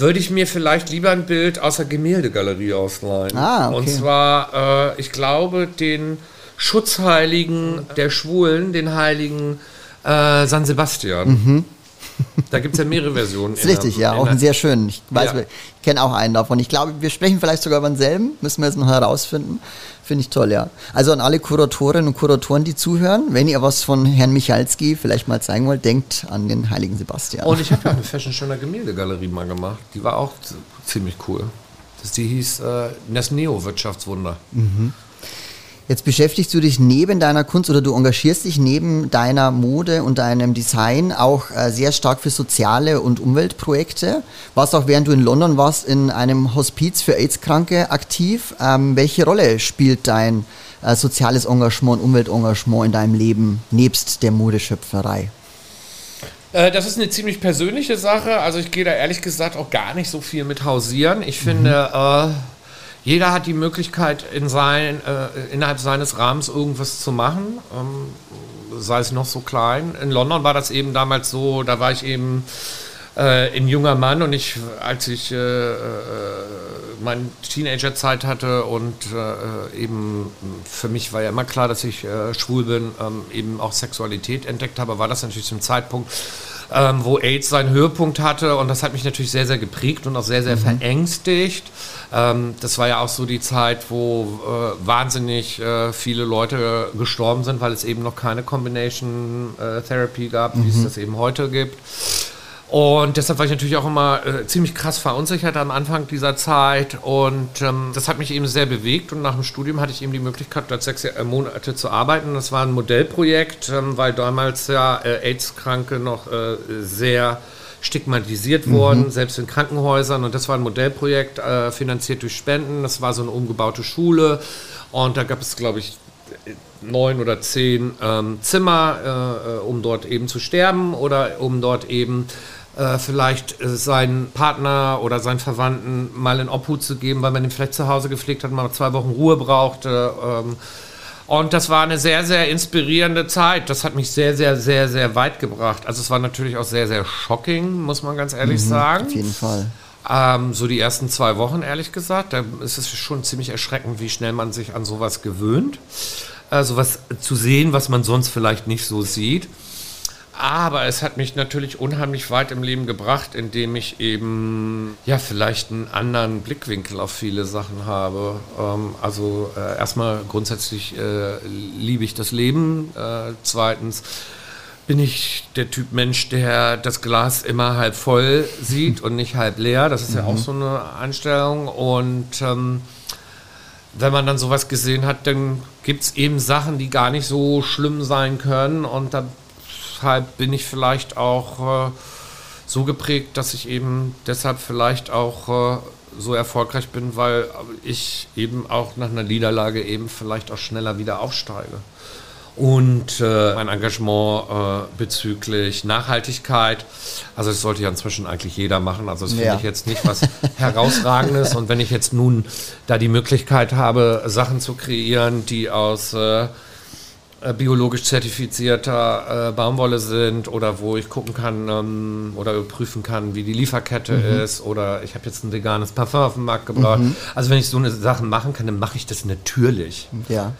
würde 0.00 0.20
ich 0.20 0.30
mir 0.30 0.46
vielleicht 0.46 0.90
lieber 0.90 1.10
ein 1.10 1.26
Bild 1.26 1.58
aus 1.58 1.78
der 1.78 1.86
Gemäldegalerie 1.86 2.72
ausleihen. 2.72 3.36
Ah, 3.36 3.66
okay. 3.66 3.76
Und 3.76 3.88
zwar, 3.88 4.94
äh, 4.94 5.00
ich 5.00 5.10
glaube, 5.10 5.66
den 5.66 6.18
Schutzheiligen 6.58 7.86
der 7.96 8.10
Schwulen, 8.10 8.72
den 8.72 8.94
heiligen 8.94 9.60
äh, 10.04 10.46
San 10.46 10.66
Sebastian. 10.66 11.28
Mhm. 11.28 11.64
Da 12.50 12.58
gibt 12.58 12.74
es 12.74 12.78
ja 12.78 12.84
mehrere 12.84 13.14
Versionen. 13.14 13.54
Das 13.54 13.64
ist 13.64 13.70
richtig, 13.70 13.94
der, 13.94 14.02
ja, 14.02 14.12
auch 14.14 14.30
sehr 14.32 14.52
schön. 14.54 14.88
Ich 14.88 15.00
weiß, 15.10 15.32
ja. 15.34 15.40
ich 15.40 15.82
kenne 15.82 16.02
auch 16.02 16.12
einen 16.12 16.34
davon. 16.34 16.58
Ich 16.58 16.68
glaube, 16.68 16.94
wir 17.00 17.10
sprechen 17.10 17.38
vielleicht 17.38 17.62
sogar 17.62 17.78
über 17.78 17.88
denselben, 17.88 18.32
müssen 18.40 18.60
wir 18.60 18.66
jetzt 18.66 18.76
noch 18.76 18.88
herausfinden. 18.88 19.60
Finde 20.02 20.22
ich 20.22 20.30
toll, 20.30 20.50
ja. 20.50 20.68
Also 20.94 21.12
an 21.12 21.20
alle 21.20 21.38
Kuratorinnen 21.38 22.08
und 22.08 22.14
Kuratoren, 22.14 22.64
die 22.64 22.74
zuhören, 22.74 23.26
wenn 23.30 23.46
ihr 23.46 23.62
was 23.62 23.84
von 23.84 24.04
Herrn 24.04 24.32
Michalski 24.32 24.96
vielleicht 24.96 25.28
mal 25.28 25.40
zeigen 25.40 25.66
wollt, 25.66 25.84
denkt 25.84 26.26
an 26.28 26.48
den 26.48 26.70
heiligen 26.70 26.98
Sebastian. 26.98 27.46
Und 27.46 27.60
ich 27.60 27.70
habe 27.70 27.82
ja 27.84 27.90
eine 27.92 28.02
Fashion 28.02 28.32
Schöner 28.32 28.56
Gemäldegalerie 28.56 29.28
mal 29.28 29.46
gemacht. 29.46 29.78
Die 29.94 30.02
war 30.02 30.16
auch 30.16 30.32
ziemlich 30.84 31.14
cool. 31.28 31.44
Das, 32.02 32.12
die 32.12 32.26
hieß 32.26 32.60
äh, 32.60 32.88
das 33.12 33.30
Neo-Wirtschaftswunder. 33.30 34.36
Mhm. 34.52 34.92
Jetzt 35.88 36.04
beschäftigst 36.04 36.52
du 36.52 36.60
dich 36.60 36.78
neben 36.78 37.18
deiner 37.18 37.44
Kunst 37.44 37.70
oder 37.70 37.80
du 37.80 37.96
engagierst 37.96 38.44
dich 38.44 38.58
neben 38.58 39.10
deiner 39.10 39.50
Mode 39.50 40.02
und 40.02 40.18
deinem 40.18 40.52
Design 40.52 41.12
auch 41.12 41.50
äh, 41.50 41.70
sehr 41.70 41.92
stark 41.92 42.20
für 42.20 42.28
soziale 42.28 43.00
und 43.00 43.20
Umweltprojekte. 43.20 44.22
Warst 44.54 44.74
auch 44.74 44.86
während 44.86 45.08
du 45.08 45.12
in 45.12 45.22
London 45.22 45.56
warst 45.56 45.88
in 45.88 46.10
einem 46.10 46.54
Hospiz 46.54 47.00
für 47.00 47.14
AIDS-Kranke 47.14 47.90
aktiv. 47.90 48.54
Ähm, 48.60 48.96
welche 48.96 49.24
Rolle 49.24 49.58
spielt 49.58 50.06
dein 50.06 50.44
äh, 50.82 50.94
soziales 50.94 51.46
Engagement 51.46 52.02
und 52.02 52.10
Umweltengagement 52.10 52.84
in 52.84 52.92
deinem 52.92 53.14
Leben 53.14 53.62
nebst 53.70 54.22
der 54.22 54.30
Modeschöpferei? 54.30 55.30
Äh, 56.52 56.70
das 56.70 56.86
ist 56.86 56.98
eine 56.98 57.08
ziemlich 57.08 57.40
persönliche 57.40 57.96
Sache. 57.96 58.40
Also 58.40 58.58
ich 58.58 58.70
gehe 58.70 58.84
da 58.84 58.92
ehrlich 58.92 59.22
gesagt 59.22 59.56
auch 59.56 59.70
gar 59.70 59.94
nicht 59.94 60.10
so 60.10 60.20
viel 60.20 60.44
mit 60.44 60.64
hausieren. 60.64 61.22
Ich 61.22 61.40
finde, 61.40 61.88
mhm. 61.94 62.30
äh, 62.30 62.34
jeder 63.08 63.32
hat 63.32 63.46
die 63.46 63.54
Möglichkeit, 63.54 64.22
in 64.34 64.50
sein, 64.50 65.00
äh, 65.06 65.50
innerhalb 65.50 65.80
seines 65.80 66.18
Rahmens 66.18 66.48
irgendwas 66.48 67.00
zu 67.00 67.10
machen, 67.10 67.58
ähm, 67.74 68.12
sei 68.78 68.98
es 68.98 69.12
noch 69.12 69.24
so 69.24 69.40
klein. 69.40 69.96
In 70.02 70.10
London 70.10 70.44
war 70.44 70.52
das 70.52 70.70
eben 70.70 70.92
damals 70.92 71.30
so, 71.30 71.62
da 71.62 71.80
war 71.80 71.90
ich 71.90 72.04
eben 72.04 72.44
äh, 73.16 73.56
ein 73.56 73.66
junger 73.66 73.94
Mann 73.94 74.20
und 74.20 74.34
ich, 74.34 74.58
als 74.80 75.08
ich 75.08 75.32
äh, 75.32 75.36
äh 75.36 75.78
meine 77.00 77.30
Teenagerzeit 77.48 78.24
hatte 78.24 78.64
und 78.64 78.94
äh, 79.14 79.76
eben 79.76 80.32
für 80.64 80.88
mich 80.88 81.12
war 81.12 81.22
ja 81.22 81.28
immer 81.28 81.44
klar, 81.44 81.68
dass 81.68 81.84
ich 81.84 82.04
äh, 82.04 82.34
schwul 82.34 82.64
bin, 82.64 82.90
ähm, 83.00 83.22
eben 83.32 83.60
auch 83.60 83.72
Sexualität 83.72 84.46
entdeckt 84.46 84.78
habe, 84.80 84.98
war 84.98 85.08
das 85.08 85.22
natürlich 85.22 85.46
zum 85.46 85.60
Zeitpunkt, 85.60 86.10
ähm, 86.72 87.04
wo 87.04 87.18
AIDS 87.18 87.48
seinen 87.48 87.70
Höhepunkt 87.70 88.20
hatte 88.20 88.56
und 88.56 88.68
das 88.68 88.82
hat 88.82 88.92
mich 88.92 89.04
natürlich 89.04 89.30
sehr, 89.30 89.46
sehr 89.46 89.58
geprägt 89.58 90.06
und 90.06 90.16
auch 90.16 90.22
sehr, 90.22 90.42
sehr 90.42 90.56
mhm. 90.56 90.60
verängstigt. 90.60 91.64
Ähm, 92.12 92.54
das 92.60 92.78
war 92.78 92.88
ja 92.88 93.00
auch 93.00 93.08
so 93.08 93.26
die 93.26 93.40
Zeit, 93.40 93.90
wo 93.90 94.40
äh, 94.46 94.86
wahnsinnig 94.86 95.60
äh, 95.60 95.92
viele 95.92 96.24
Leute 96.24 96.90
gestorben 96.96 97.44
sind, 97.44 97.60
weil 97.60 97.72
es 97.72 97.84
eben 97.84 98.02
noch 98.02 98.16
keine 98.16 98.42
Combination 98.42 99.54
äh, 99.58 99.80
Therapy 99.82 100.28
gab, 100.28 100.56
mhm. 100.56 100.64
wie 100.64 100.68
es 100.68 100.76
mhm. 100.76 100.84
das 100.84 100.96
eben 100.98 101.16
heute 101.16 101.48
gibt. 101.48 101.76
Und 102.68 103.16
deshalb 103.16 103.38
war 103.38 103.46
ich 103.46 103.50
natürlich 103.50 103.76
auch 103.76 103.86
immer 103.86 104.20
äh, 104.26 104.46
ziemlich 104.46 104.74
krass 104.74 104.98
verunsichert 104.98 105.56
am 105.56 105.70
Anfang 105.70 106.06
dieser 106.06 106.36
Zeit. 106.36 106.98
Und 107.00 107.62
ähm, 107.62 107.92
das 107.94 108.08
hat 108.08 108.18
mich 108.18 108.30
eben 108.30 108.46
sehr 108.46 108.66
bewegt. 108.66 109.12
Und 109.12 109.22
nach 109.22 109.34
dem 109.34 109.42
Studium 109.42 109.80
hatte 109.80 109.92
ich 109.92 110.02
eben 110.02 110.12
die 110.12 110.18
Möglichkeit, 110.18 110.64
dort 110.68 110.82
sechs 110.82 111.04
äh, 111.04 111.24
Monate 111.24 111.74
zu 111.74 111.88
arbeiten. 111.88 112.34
Das 112.34 112.52
war 112.52 112.62
ein 112.62 112.72
Modellprojekt, 112.72 113.70
ähm, 113.70 113.96
weil 113.96 114.12
damals 114.12 114.66
ja 114.66 115.00
äh, 115.02 115.30
AIDS-Kranke 115.30 115.98
noch 115.98 116.30
äh, 116.30 116.56
sehr 116.82 117.40
stigmatisiert 117.80 118.66
mhm. 118.66 118.72
wurden, 118.72 119.10
selbst 119.10 119.38
in 119.38 119.46
Krankenhäusern. 119.46 120.24
Und 120.24 120.34
das 120.34 120.48
war 120.50 120.56
ein 120.56 120.62
Modellprojekt, 120.62 121.38
äh, 121.38 121.70
finanziert 121.70 122.22
durch 122.22 122.36
Spenden. 122.36 122.82
Das 122.82 123.00
war 123.00 123.14
so 123.14 123.22
eine 123.22 123.30
umgebaute 123.30 123.82
Schule. 123.82 124.40
Und 124.92 125.16
da 125.16 125.24
gab 125.24 125.40
es, 125.40 125.56
glaube 125.56 125.78
ich, 125.78 125.96
neun 126.80 127.20
oder 127.20 127.40
zehn 127.40 127.92
ähm, 128.02 128.38
Zimmer, 128.42 128.98
äh, 129.04 129.56
äh 129.56 129.58
um 129.60 129.82
dort 129.82 130.04
eben 130.06 130.28
zu 130.28 130.38
sterben 130.38 130.94
oder 130.94 131.40
um 131.40 131.60
dort 131.60 131.90
eben 131.90 132.26
äh, 132.76 132.98
vielleicht 132.98 133.60
äh, 133.60 133.68
seinen 133.68 134.30
Partner 134.30 135.00
oder 135.02 135.18
seinen 135.18 135.40
Verwandten 135.40 136.10
mal 136.14 136.38
in 136.38 136.48
Obhut 136.48 136.82
zu 136.82 136.96
geben, 136.96 137.22
weil 137.22 137.32
man 137.32 137.44
ihn 137.44 137.50
vielleicht 137.50 137.74
zu 137.74 137.88
Hause 137.88 138.08
gepflegt 138.08 138.44
hat, 138.44 138.52
mal 138.52 138.70
zwei 138.70 138.92
Wochen 138.92 139.10
Ruhe 139.10 139.36
brauchte. 139.36 140.12
Ähm, 140.24 140.56
und 141.26 141.52
das 141.52 141.68
war 141.68 141.82
eine 141.82 141.98
sehr, 141.98 142.24
sehr 142.24 142.48
inspirierende 142.48 143.26
Zeit. 143.26 143.68
Das 143.68 143.84
hat 143.84 143.94
mich 143.94 144.10
sehr, 144.10 144.36
sehr, 144.36 144.56
sehr, 144.56 144.88
sehr 144.88 145.14
weit 145.14 145.40
gebracht. 145.40 145.86
Also 145.86 146.00
es 146.00 146.08
war 146.08 146.18
natürlich 146.18 146.56
auch 146.56 146.64
sehr, 146.64 146.86
sehr 146.86 147.04
shocking, 147.04 147.82
muss 147.82 148.02
man 148.02 148.16
ganz 148.16 148.32
ehrlich 148.32 148.62
mhm, 148.62 148.68
sagen. 148.68 149.06
Auf 149.06 149.14
jeden 149.14 149.34
Fall. 149.34 149.66
Ähm, 150.08 150.54
so 150.54 150.66
die 150.66 150.80
ersten 150.80 151.08
zwei 151.08 151.36
Wochen, 151.36 151.62
ehrlich 151.62 151.92
gesagt. 151.92 152.32
Da 152.32 152.44
ist 152.60 152.78
es 152.78 152.88
schon 152.88 153.24
ziemlich 153.24 153.50
erschreckend, 153.50 154.00
wie 154.00 154.08
schnell 154.08 154.32
man 154.32 154.52
sich 154.52 154.74
an 154.74 154.84
sowas 154.84 155.22
gewöhnt. 155.22 155.78
Äh, 156.50 156.64
sowas 156.64 157.00
zu 157.20 157.36
sehen, 157.36 157.72
was 157.72 157.88
man 157.88 158.04
sonst 158.04 158.28
vielleicht 158.28 158.66
nicht 158.66 158.86
so 158.86 159.02
sieht. 159.02 159.48
Aber 160.40 160.84
es 160.84 161.02
hat 161.02 161.16
mich 161.16 161.34
natürlich 161.34 161.80
unheimlich 161.80 162.30
weit 162.30 162.52
im 162.52 162.62
Leben 162.62 162.86
gebracht, 162.86 163.34
indem 163.34 163.74
ich 163.74 163.98
eben 163.98 164.96
ja 165.04 165.18
vielleicht 165.18 165.72
einen 165.72 165.88
anderen 165.88 166.42
Blickwinkel 166.42 167.00
auf 167.00 167.10
viele 167.10 167.44
Sachen 167.44 167.86
habe. 167.86 168.36
Ähm, 168.58 168.94
also 169.02 169.50
äh, 169.56 169.78
erstmal 169.78 170.20
grundsätzlich 170.28 170.96
äh, 170.96 171.38
liebe 171.44 172.04
ich 172.04 172.14
das 172.14 172.30
Leben. 172.30 172.92
Äh, 172.96 173.32
zweitens 173.42 174.04
bin 174.88 174.98
ich 174.98 175.44
der 175.54 175.70
Typ 175.70 175.92
Mensch, 175.92 176.30
der 176.30 176.78
das 176.78 177.02
Glas 177.02 177.42
immer 177.42 177.76
halb 177.76 177.94
voll 177.94 178.48
sieht 178.62 179.02
und 179.02 179.16
nicht 179.16 179.36
halb 179.36 179.58
leer. 179.58 179.90
Das 179.90 180.00
ist 180.00 180.12
mhm. 180.12 180.16
ja 180.16 180.24
auch 180.24 180.32
mhm. 180.32 180.38
so 180.38 180.50
eine 180.50 180.92
Einstellung. 180.98 181.68
Und 181.68 182.40
ähm, 182.40 182.80
wenn 183.92 184.12
man 184.12 184.26
dann 184.26 184.38
sowas 184.38 184.66
gesehen 184.66 185.04
hat, 185.04 185.26
dann 185.26 185.62
gibt 185.82 186.04
es 186.04 186.16
eben 186.16 186.40
Sachen, 186.40 186.78
die 186.78 186.88
gar 186.88 187.10
nicht 187.10 187.26
so 187.26 187.60
schlimm 187.60 188.02
sein 188.02 188.38
können. 188.38 188.86
Und 188.86 189.12
deshalb 189.12 190.38
bin 190.38 190.54
ich 190.54 190.64
vielleicht 190.64 191.18
auch 191.18 191.88
äh, 191.88 191.90
so 192.64 192.84
geprägt, 192.84 193.36
dass 193.36 193.52
ich 193.52 193.68
eben 193.68 194.14
deshalb 194.26 194.58
vielleicht 194.58 195.10
auch 195.10 195.76
äh, 195.76 195.78
so 196.18 196.32
erfolgreich 196.32 196.88
bin, 196.88 197.14
weil 197.14 197.50
ich 197.84 198.26
eben 198.36 198.70
auch 198.70 198.96
nach 198.96 199.10
einer 199.10 199.22
Niederlage 199.22 199.82
eben 199.82 200.08
vielleicht 200.08 200.50
auch 200.50 200.56
schneller 200.56 200.96
wieder 200.96 201.20
aufsteige. 201.20 201.76
Und 202.58 203.20
äh, 203.20 203.54
mein 203.54 203.68
Engagement 203.68 204.44
äh, 204.50 204.86
bezüglich 204.98 205.84
Nachhaltigkeit, 205.84 206.84
also 207.36 207.50
das 207.50 207.60
sollte 207.60 207.82
ja 207.82 207.88
inzwischen 207.88 208.26
eigentlich 208.26 208.56
jeder 208.56 208.80
machen, 208.80 209.08
also 209.08 209.26
das 209.26 209.34
finde 209.34 209.46
ja. 209.46 209.56
ich 209.56 209.62
jetzt 209.62 209.86
nicht 209.86 210.04
was 210.06 210.22
herausragendes. 210.56 211.54
Und 211.54 211.68
wenn 211.68 211.78
ich 211.78 211.90
jetzt 211.90 212.12
nun 212.12 212.44
da 212.86 212.98
die 212.98 213.08
Möglichkeit 213.08 213.72
habe, 213.72 214.24
Sachen 214.26 214.60
zu 214.60 214.74
kreieren, 214.74 215.46
die 215.46 215.70
aus 215.70 216.14
äh, 216.14 216.48
äh, 217.40 217.52
biologisch 217.52 218.02
zertifizierter 218.02 219.50
äh, 219.50 219.52
Baumwolle 219.52 220.00
sind 220.00 220.48
oder 220.48 220.80
wo 220.80 220.96
ich 220.96 221.08
gucken 221.08 221.34
kann 221.34 221.68
ähm, 221.68 222.32
oder 222.34 222.54
überprüfen 222.54 223.04
kann, 223.04 223.36
wie 223.36 223.44
die 223.44 223.52
Lieferkette 223.52 224.14
mhm. 224.14 224.40
ist 224.40 224.60
oder 224.60 225.04
ich 225.04 225.14
habe 225.14 225.26
jetzt 225.26 225.44
ein 225.44 225.52
veganes 225.52 225.92
Parfum 225.92 226.20
auf 226.20 226.34
den 226.34 226.44
Markt 226.44 226.66
gebracht. 226.66 226.98
Mhm. 226.98 227.14
Also 227.36 227.50
wenn 227.50 227.58
ich 227.58 227.68
so 227.68 227.76
eine 227.76 227.92
Sachen 227.92 228.28
machen 228.28 228.54
kann, 228.54 228.66
dann 228.66 228.80
mache 228.80 228.96
ich 228.96 229.06
das 229.06 229.24
natürlich. 229.24 230.08
Ja. 230.28 230.52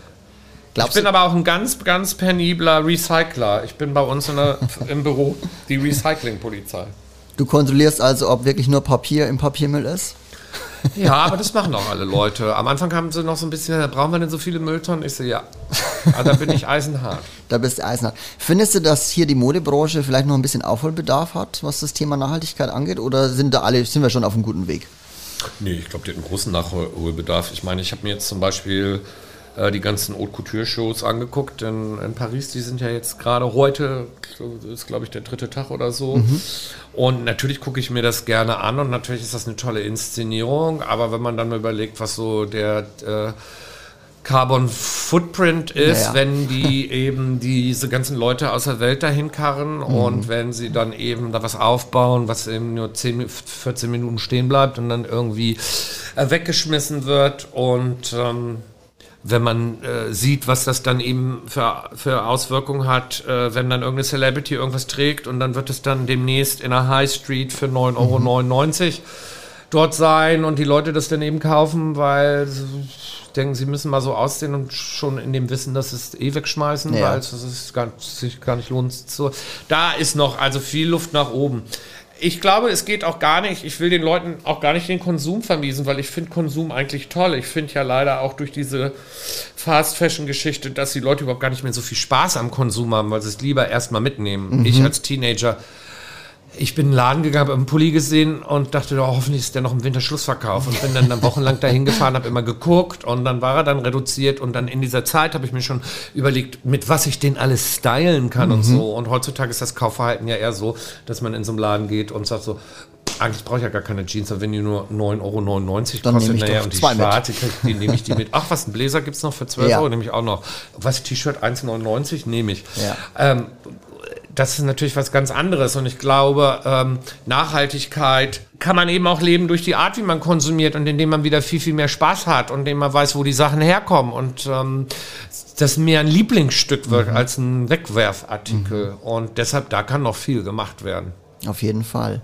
Glaubst 0.78 0.96
ich 0.96 1.02
bin 1.02 1.06
aber 1.06 1.22
auch 1.22 1.34
ein 1.34 1.44
ganz, 1.44 1.78
ganz 1.80 2.14
penibler 2.14 2.84
Recycler. 2.84 3.64
Ich 3.64 3.74
bin 3.74 3.94
bei 3.94 4.00
uns 4.00 4.26
der, 4.26 4.58
im 4.88 5.02
Büro 5.02 5.36
die 5.68 5.76
Recyclingpolizei. 5.76 6.86
Du 7.36 7.46
kontrollierst 7.46 8.00
also, 8.00 8.30
ob 8.30 8.44
wirklich 8.44 8.68
nur 8.68 8.82
Papier 8.82 9.28
im 9.28 9.38
Papiermüll 9.38 9.84
ist? 9.84 10.14
Ja, 10.94 11.14
aber 11.14 11.36
das 11.36 11.52
machen 11.54 11.74
auch 11.74 11.90
alle 11.90 12.04
Leute. 12.04 12.54
Am 12.54 12.68
Anfang 12.68 12.94
haben 12.94 13.10
sie 13.10 13.24
noch 13.24 13.36
so 13.36 13.44
ein 13.44 13.50
bisschen, 13.50 13.90
brauchen 13.90 14.12
wir 14.12 14.20
denn 14.20 14.30
so 14.30 14.38
viele 14.38 14.60
Mülltonnen? 14.60 15.04
Ich 15.04 15.14
so, 15.14 15.24
ja. 15.24 15.42
Aber 16.14 16.22
da 16.22 16.32
bin 16.34 16.50
ich 16.50 16.68
eisenhart. 16.68 17.18
Da 17.48 17.58
bist 17.58 17.78
du 17.78 17.84
eisenhart. 17.84 18.16
Findest 18.38 18.76
du, 18.76 18.80
dass 18.80 19.10
hier 19.10 19.26
die 19.26 19.34
Modebranche 19.34 20.04
vielleicht 20.04 20.26
noch 20.26 20.36
ein 20.36 20.42
bisschen 20.42 20.62
Aufholbedarf 20.62 21.34
hat, 21.34 21.58
was 21.62 21.80
das 21.80 21.94
Thema 21.94 22.16
Nachhaltigkeit 22.16 22.70
angeht? 22.70 23.00
Oder 23.00 23.28
sind 23.28 23.52
da 23.54 23.62
alle, 23.62 23.84
sind 23.84 24.02
wir 24.02 24.10
schon 24.10 24.22
auf 24.22 24.34
einem 24.34 24.44
guten 24.44 24.68
Weg? 24.68 24.86
Nee, 25.58 25.72
ich 25.72 25.88
glaube, 25.88 26.04
die 26.04 26.12
hat 26.12 26.16
einen 26.16 26.26
großen 26.26 26.52
Nachholbedarf. 26.52 27.50
Ich 27.52 27.64
meine, 27.64 27.82
ich 27.82 27.90
habe 27.90 28.02
mir 28.04 28.14
jetzt 28.14 28.28
zum 28.28 28.38
Beispiel 28.38 29.00
äh, 29.58 29.70
die 29.72 29.80
ganzen 29.80 30.16
Haute 30.16 30.30
Couture-Shows 30.32 31.02
angeguckt 31.04 31.62
in, 31.62 31.98
in, 31.98 32.14
Paris. 32.14 32.52
Die 32.52 32.60
sind 32.60 32.80
ja 32.80 32.88
jetzt 32.88 33.18
gerade 33.18 33.52
heute, 33.54 34.06
ist 34.72 34.86
glaube 34.86 35.04
ich 35.04 35.10
der 35.10 35.22
dritte 35.22 35.50
Tag 35.50 35.70
oder 35.70 35.90
so. 35.90 36.16
Mhm. 36.16 36.40
Und 36.92 37.24
natürlich 37.24 37.60
gucke 37.60 37.80
ich 37.80 37.90
mir 37.90 38.02
das 38.02 38.24
gerne 38.24 38.58
an 38.58 38.78
und 38.78 38.90
natürlich 38.90 39.22
ist 39.22 39.34
das 39.34 39.46
eine 39.46 39.56
tolle 39.56 39.80
Inszenierung. 39.80 40.82
Aber 40.82 41.12
wenn 41.12 41.20
man 41.20 41.36
dann 41.36 41.48
mal 41.48 41.58
überlegt, 41.58 41.98
was 42.00 42.14
so 42.14 42.44
der 42.44 42.86
äh, 43.04 43.32
Carbon 44.22 44.68
Footprint 44.68 45.70
ist, 45.70 46.08
naja. 46.08 46.14
wenn 46.14 46.48
die 46.48 46.90
eben 46.90 47.40
diese 47.40 47.88
ganzen 47.88 48.16
Leute 48.16 48.52
aus 48.52 48.64
der 48.64 48.78
Welt 48.78 49.02
dahin 49.02 49.32
karren 49.32 49.78
mhm. 49.78 49.82
und 49.82 50.28
wenn 50.28 50.52
sie 50.52 50.70
dann 50.70 50.92
eben 50.92 51.32
da 51.32 51.42
was 51.42 51.56
aufbauen, 51.56 52.28
was 52.28 52.46
eben 52.46 52.74
nur 52.74 52.94
10, 52.94 53.28
14 53.28 53.90
Minuten 53.90 54.18
stehen 54.18 54.48
bleibt 54.48 54.78
und 54.78 54.88
dann 54.88 55.04
irgendwie 55.04 55.56
äh, 56.14 56.30
weggeschmissen 56.30 57.06
wird 57.06 57.48
und 57.52 58.14
ähm, 58.16 58.58
wenn 59.24 59.42
man 59.42 59.82
äh, 59.82 60.12
sieht, 60.12 60.46
was 60.46 60.64
das 60.64 60.82
dann 60.82 61.00
eben 61.00 61.42
für, 61.46 61.90
für 61.94 62.24
Auswirkungen 62.24 62.86
hat, 62.86 63.24
äh, 63.26 63.54
wenn 63.54 63.68
dann 63.68 63.82
irgendeine 63.82 64.04
Celebrity 64.04 64.54
irgendwas 64.54 64.86
trägt 64.86 65.26
und 65.26 65.40
dann 65.40 65.54
wird 65.54 65.70
es 65.70 65.82
dann 65.82 66.06
demnächst 66.06 66.60
in 66.60 66.70
der 66.70 66.88
High 66.88 67.10
Street 67.10 67.52
für 67.52 67.66
9,99 67.66 68.84
Euro 68.84 68.92
dort 69.70 69.94
sein 69.94 70.44
und 70.44 70.58
die 70.58 70.64
Leute 70.64 70.92
das 70.92 71.08
dann 71.08 71.20
eben 71.22 71.40
kaufen, 71.40 71.96
weil 71.96 72.46
sie 72.46 72.64
denken, 73.36 73.54
sie 73.54 73.66
müssen 73.66 73.90
mal 73.90 74.00
so 74.00 74.14
aussehen 74.14 74.54
und 74.54 74.72
schon 74.72 75.18
in 75.18 75.32
dem 75.32 75.50
Wissen, 75.50 75.74
dass 75.74 75.92
es 75.92 76.14
eh 76.14 76.34
wegschmeißen, 76.34 76.94
ja. 76.94 77.10
weil 77.10 77.18
es, 77.18 77.72
gar, 77.74 77.92
sich 77.98 78.40
gar 78.40 78.56
nicht 78.56 78.70
lohnt. 78.70 78.92
So. 78.92 79.30
Da 79.68 79.92
ist 79.92 80.16
noch 80.16 80.38
also 80.38 80.60
viel 80.60 80.88
Luft 80.88 81.12
nach 81.12 81.30
oben 81.30 81.62
ich 82.20 82.40
glaube, 82.40 82.68
es 82.68 82.84
geht 82.84 83.04
auch 83.04 83.18
gar 83.18 83.40
nicht, 83.40 83.64
ich 83.64 83.78
will 83.80 83.90
den 83.90 84.02
Leuten 84.02 84.36
auch 84.44 84.60
gar 84.60 84.72
nicht 84.72 84.88
den 84.88 85.00
Konsum 85.00 85.42
vermiesen, 85.42 85.86
weil 85.86 85.98
ich 85.98 86.08
finde 86.08 86.30
Konsum 86.30 86.72
eigentlich 86.72 87.08
toll. 87.08 87.34
Ich 87.34 87.46
finde 87.46 87.72
ja 87.74 87.82
leider 87.82 88.20
auch 88.20 88.34
durch 88.34 88.52
diese 88.52 88.92
Fast-Fashion-Geschichte, 89.56 90.70
dass 90.70 90.92
die 90.92 91.00
Leute 91.00 91.24
überhaupt 91.24 91.40
gar 91.40 91.50
nicht 91.50 91.62
mehr 91.62 91.72
so 91.72 91.80
viel 91.80 91.96
Spaß 91.96 92.36
am 92.36 92.50
Konsum 92.50 92.94
haben, 92.94 93.10
weil 93.10 93.22
sie 93.22 93.28
es 93.28 93.40
lieber 93.40 93.68
erstmal 93.68 94.00
mitnehmen. 94.00 94.60
Mhm. 94.60 94.66
Ich 94.66 94.82
als 94.82 95.02
Teenager 95.02 95.58
ich 96.56 96.74
bin 96.74 96.86
in 96.86 96.90
den 96.92 96.96
Laden 96.96 97.22
gegangen, 97.22 97.48
habe 97.48 97.54
einen 97.54 97.66
Pulli 97.66 97.90
gesehen 97.90 98.42
und 98.42 98.74
dachte, 98.74 98.98
oh, 99.00 99.06
hoffentlich 99.06 99.42
ist 99.42 99.54
der 99.54 99.62
noch 99.62 99.72
im 99.72 99.84
Winterschlussverkauf 99.84 100.66
und 100.66 100.80
bin 100.80 100.94
dann 100.94 101.22
wochenlang 101.22 101.60
dahin 101.60 101.84
gefahren, 101.84 102.14
habe 102.14 102.28
immer 102.28 102.42
geguckt 102.42 103.04
und 103.04 103.24
dann 103.24 103.40
war 103.40 103.56
er 103.56 103.64
dann 103.64 103.80
reduziert 103.80 104.40
und 104.40 104.54
dann 104.54 104.66
in 104.68 104.80
dieser 104.80 105.04
Zeit 105.04 105.34
habe 105.34 105.46
ich 105.46 105.52
mir 105.52 105.62
schon 105.62 105.82
überlegt, 106.14 106.64
mit 106.64 106.88
was 106.88 107.06
ich 107.06 107.18
den 107.18 107.36
alles 107.36 107.76
stylen 107.76 108.30
kann 108.30 108.48
mhm. 108.48 108.54
und 108.54 108.62
so. 108.62 108.94
Und 108.94 109.08
heutzutage 109.08 109.50
ist 109.50 109.60
das 109.60 109.74
Kaufverhalten 109.74 110.26
ja 110.26 110.36
eher 110.36 110.52
so, 110.52 110.76
dass 111.06 111.20
man 111.20 111.34
in 111.34 111.44
so 111.44 111.52
einen 111.52 111.58
Laden 111.58 111.88
geht 111.88 112.12
und 112.12 112.26
sagt 112.26 112.42
so, 112.42 112.58
eigentlich 113.18 113.44
brauche 113.44 113.58
ich 113.58 113.62
ja 113.62 113.68
gar 113.68 113.82
keine 113.82 114.06
Jeans, 114.06 114.30
aber 114.30 114.42
wenn 114.42 114.52
die 114.52 114.60
nur 114.60 114.88
9,99 114.90 115.22
Euro 115.22 115.40
Dann 116.02 116.14
kostet, 116.14 116.38
naja, 116.38 116.62
und 116.62 116.72
die 116.72 116.76
schwarze, 116.76 117.32
die 117.64 117.74
nehme 117.74 117.94
ich 117.94 118.02
die 118.02 118.14
mit. 118.14 118.28
Ach, 118.32 118.44
was, 118.48 118.68
ein 118.68 118.72
Bläser 118.72 119.00
gibt 119.00 119.16
es 119.16 119.22
noch 119.22 119.34
für 119.34 119.46
12 119.46 119.70
ja. 119.70 119.78
Euro, 119.78 119.88
nehme 119.88 120.02
ich 120.02 120.10
auch 120.10 120.22
noch. 120.22 120.44
Was, 120.76 121.02
T-Shirt 121.02 121.42
1,99 121.42 122.28
nehme 122.28 122.52
ich. 122.52 122.64
Ja. 122.76 122.96
Ähm, 123.16 123.46
das 124.38 124.58
ist 124.58 124.64
natürlich 124.64 124.94
was 124.94 125.10
ganz 125.10 125.30
anderes. 125.30 125.74
Und 125.76 125.86
ich 125.86 125.98
glaube, 125.98 126.60
ähm, 126.64 126.98
Nachhaltigkeit 127.26 128.40
kann 128.58 128.76
man 128.76 128.88
eben 128.88 129.06
auch 129.06 129.20
leben 129.20 129.48
durch 129.48 129.62
die 129.62 129.74
Art, 129.74 129.96
wie 129.96 130.02
man 130.02 130.20
konsumiert 130.20 130.76
und 130.76 130.86
indem 130.86 131.10
man 131.10 131.24
wieder 131.24 131.42
viel, 131.42 131.60
viel 131.60 131.74
mehr 131.74 131.88
Spaß 131.88 132.26
hat 132.26 132.50
und 132.50 132.60
indem 132.60 132.78
man 132.78 132.92
weiß, 132.92 133.16
wo 133.16 133.24
die 133.24 133.32
Sachen 133.32 133.60
herkommen 133.60 134.12
und 134.12 134.46
ähm, 134.46 134.86
das 135.58 135.76
mehr 135.76 136.00
ein 136.00 136.06
Lieblingsstück 136.06 136.90
wird 136.90 137.08
mhm. 137.08 137.16
als 137.16 137.38
ein 137.38 137.68
Wegwerfartikel. 137.68 138.92
Mhm. 138.92 138.98
Und 138.98 139.38
deshalb, 139.38 139.70
da 139.70 139.82
kann 139.82 140.02
noch 140.02 140.16
viel 140.16 140.42
gemacht 140.42 140.84
werden. 140.84 141.12
Auf 141.46 141.62
jeden 141.62 141.84
Fall. 141.84 142.22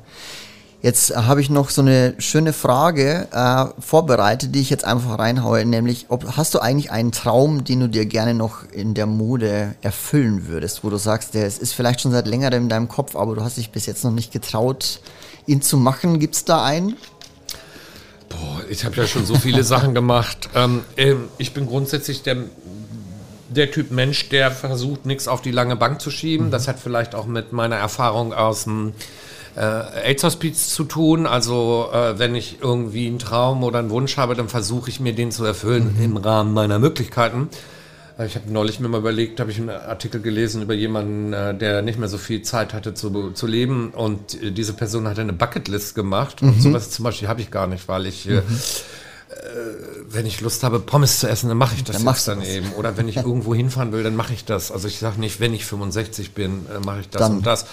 Jetzt 0.85 1.17
habe 1.17 1.41
ich 1.41 1.49
noch 1.49 1.71
so 1.71 1.81
eine 1.81 2.13
schöne 2.19 2.53
Frage 2.53 3.27
äh, 3.33 3.81
vorbereitet, 3.81 4.55
die 4.55 4.61
ich 4.61 4.69
jetzt 4.69 4.85
einfach 4.85 5.19
reinhaue, 5.19 5.65
nämlich, 5.65 6.05
ob, 6.11 6.37
hast 6.37 6.53
du 6.53 6.59
eigentlich 6.59 6.91
einen 6.91 7.11
Traum, 7.11 7.65
den 7.65 7.81
du 7.81 7.89
dir 7.89 8.05
gerne 8.05 8.35
noch 8.35 8.71
in 8.71 8.93
der 8.93 9.07
Mode 9.07 9.77
erfüllen 9.81 10.47
würdest, 10.47 10.85
wo 10.85 10.91
du 10.91 10.99
sagst, 10.99 11.33
der 11.33 11.47
ist 11.47 11.73
vielleicht 11.73 12.03
schon 12.03 12.13
seit 12.13 12.27
längerem 12.27 12.65
in 12.65 12.69
deinem 12.69 12.89
Kopf, 12.89 13.17
aber 13.17 13.35
du 13.35 13.43
hast 13.43 13.57
dich 13.57 13.71
bis 13.71 13.87
jetzt 13.87 14.05
noch 14.05 14.11
nicht 14.11 14.31
getraut, 14.31 15.01
ihn 15.47 15.63
zu 15.63 15.79
machen. 15.79 16.19
Gibt 16.21 16.35
es 16.35 16.45
da 16.45 16.63
einen? 16.63 16.99
Boah, 18.29 18.61
ich 18.69 18.85
habe 18.85 18.95
ja 18.97 19.07
schon 19.07 19.25
so 19.25 19.37
viele 19.37 19.65
Sachen 19.65 19.95
gemacht. 19.95 20.51
Ähm, 20.55 20.83
ähm, 20.99 21.29
ich 21.39 21.55
bin 21.55 21.67
grundsätzlich 21.67 22.25
der 22.25 22.45
der 23.49 23.71
Typ 23.71 23.91
Mensch, 23.91 24.29
der 24.31 24.51
versucht, 24.51 25.07
nichts 25.07 25.29
auf 25.29 25.41
die 25.41 25.53
lange 25.53 25.77
Bank 25.77 26.01
zu 26.01 26.11
schieben. 26.11 26.49
Mhm. 26.49 26.51
Das 26.51 26.69
hat 26.69 26.79
vielleicht 26.79 27.15
auch 27.15 27.25
mit 27.25 27.53
meiner 27.53 27.77
Erfahrung 27.77 28.35
aus 28.35 28.65
dem 28.65 28.93
äh, 29.57 29.61
AIDS-Hospiz 29.61 30.75
zu 30.75 30.85
tun. 30.85 31.27
Also 31.27 31.89
äh, 31.93 32.19
wenn 32.19 32.35
ich 32.35 32.59
irgendwie 32.61 33.07
einen 33.07 33.19
Traum 33.19 33.63
oder 33.63 33.79
einen 33.79 33.91
Wunsch 33.91 34.17
habe, 34.17 34.35
dann 34.35 34.49
versuche 34.49 34.91
ich 34.91 35.01
mir 35.01 35.15
den 35.15 35.31
zu 35.31 35.45
erfüllen 35.45 35.95
mhm. 35.97 36.05
im 36.05 36.17
Rahmen 36.17 36.53
meiner 36.53 36.79
Möglichkeiten. 36.79 37.49
Äh, 38.19 38.27
ich 38.27 38.37
habe 38.37 38.51
neulich 38.51 38.81
mir 38.81 38.89
mal 38.89 38.99
überlegt, 38.99 39.41
habe 39.41 39.51
ich 39.51 39.59
einen 39.59 39.71
Artikel 39.71 40.21
gelesen 40.21 40.63
über 40.63 40.75
jemanden, 40.75 41.33
äh, 41.33 41.55
der 41.55 41.83
nicht 41.83 41.99
mehr 41.99 42.09
so 42.09 42.19
viel 42.19 42.43
Zeit 42.43 42.75
hatte 42.75 42.95
zu, 42.95 43.33
zu 43.33 43.47
leben 43.47 43.91
und 43.91 44.43
äh, 44.43 44.51
diese 44.51 44.73
Person 44.73 45.09
hatte 45.09 45.21
eine 45.21 45.33
Bucketlist 45.33 45.95
gemacht 45.95 46.43
und 46.43 46.57
mhm. 46.57 46.61
sowas 46.61 46.91
zum 46.91 47.05
Beispiel 47.05 47.29
habe 47.29 47.41
ich 47.41 47.51
gar 47.51 47.67
nicht, 47.67 47.89
weil 47.89 48.07
ich 48.07 48.27
mhm. 48.27 48.43
wenn 50.09 50.27
ich 50.27 50.41
Lust 50.41 50.63
habe, 50.63 50.79
Pommes 50.81 51.19
zu 51.19 51.29
essen, 51.29 51.49
dann 51.49 51.59
mache 51.59 51.75
ich 51.75 51.85
das 51.85 51.97
dann 51.97 52.07
jetzt 52.07 52.29
dann 52.29 52.39
das. 52.41 52.49
eben. 52.49 52.73
Oder 52.75 52.97
wenn 52.97 53.09
ich 53.09 53.17
irgendwo 53.25 53.55
hinfahren 53.55 53.93
will, 53.93 54.03
dann 54.03 54.17
mache 54.17 54.33
ich 54.33 54.45
das. 54.45 54.71
Also 54.71 54.89
ich 54.89 54.99
sage 54.99 55.19
nicht, 55.21 55.41
wenn 55.41 55.53
ich 55.53 55.65
65 55.65 56.33
bin, 56.33 56.67
mache 56.85 57.01
ich 57.01 57.09
das 57.09 57.23
dann. 57.23 57.39
und 57.39 57.47
das. 57.47 57.67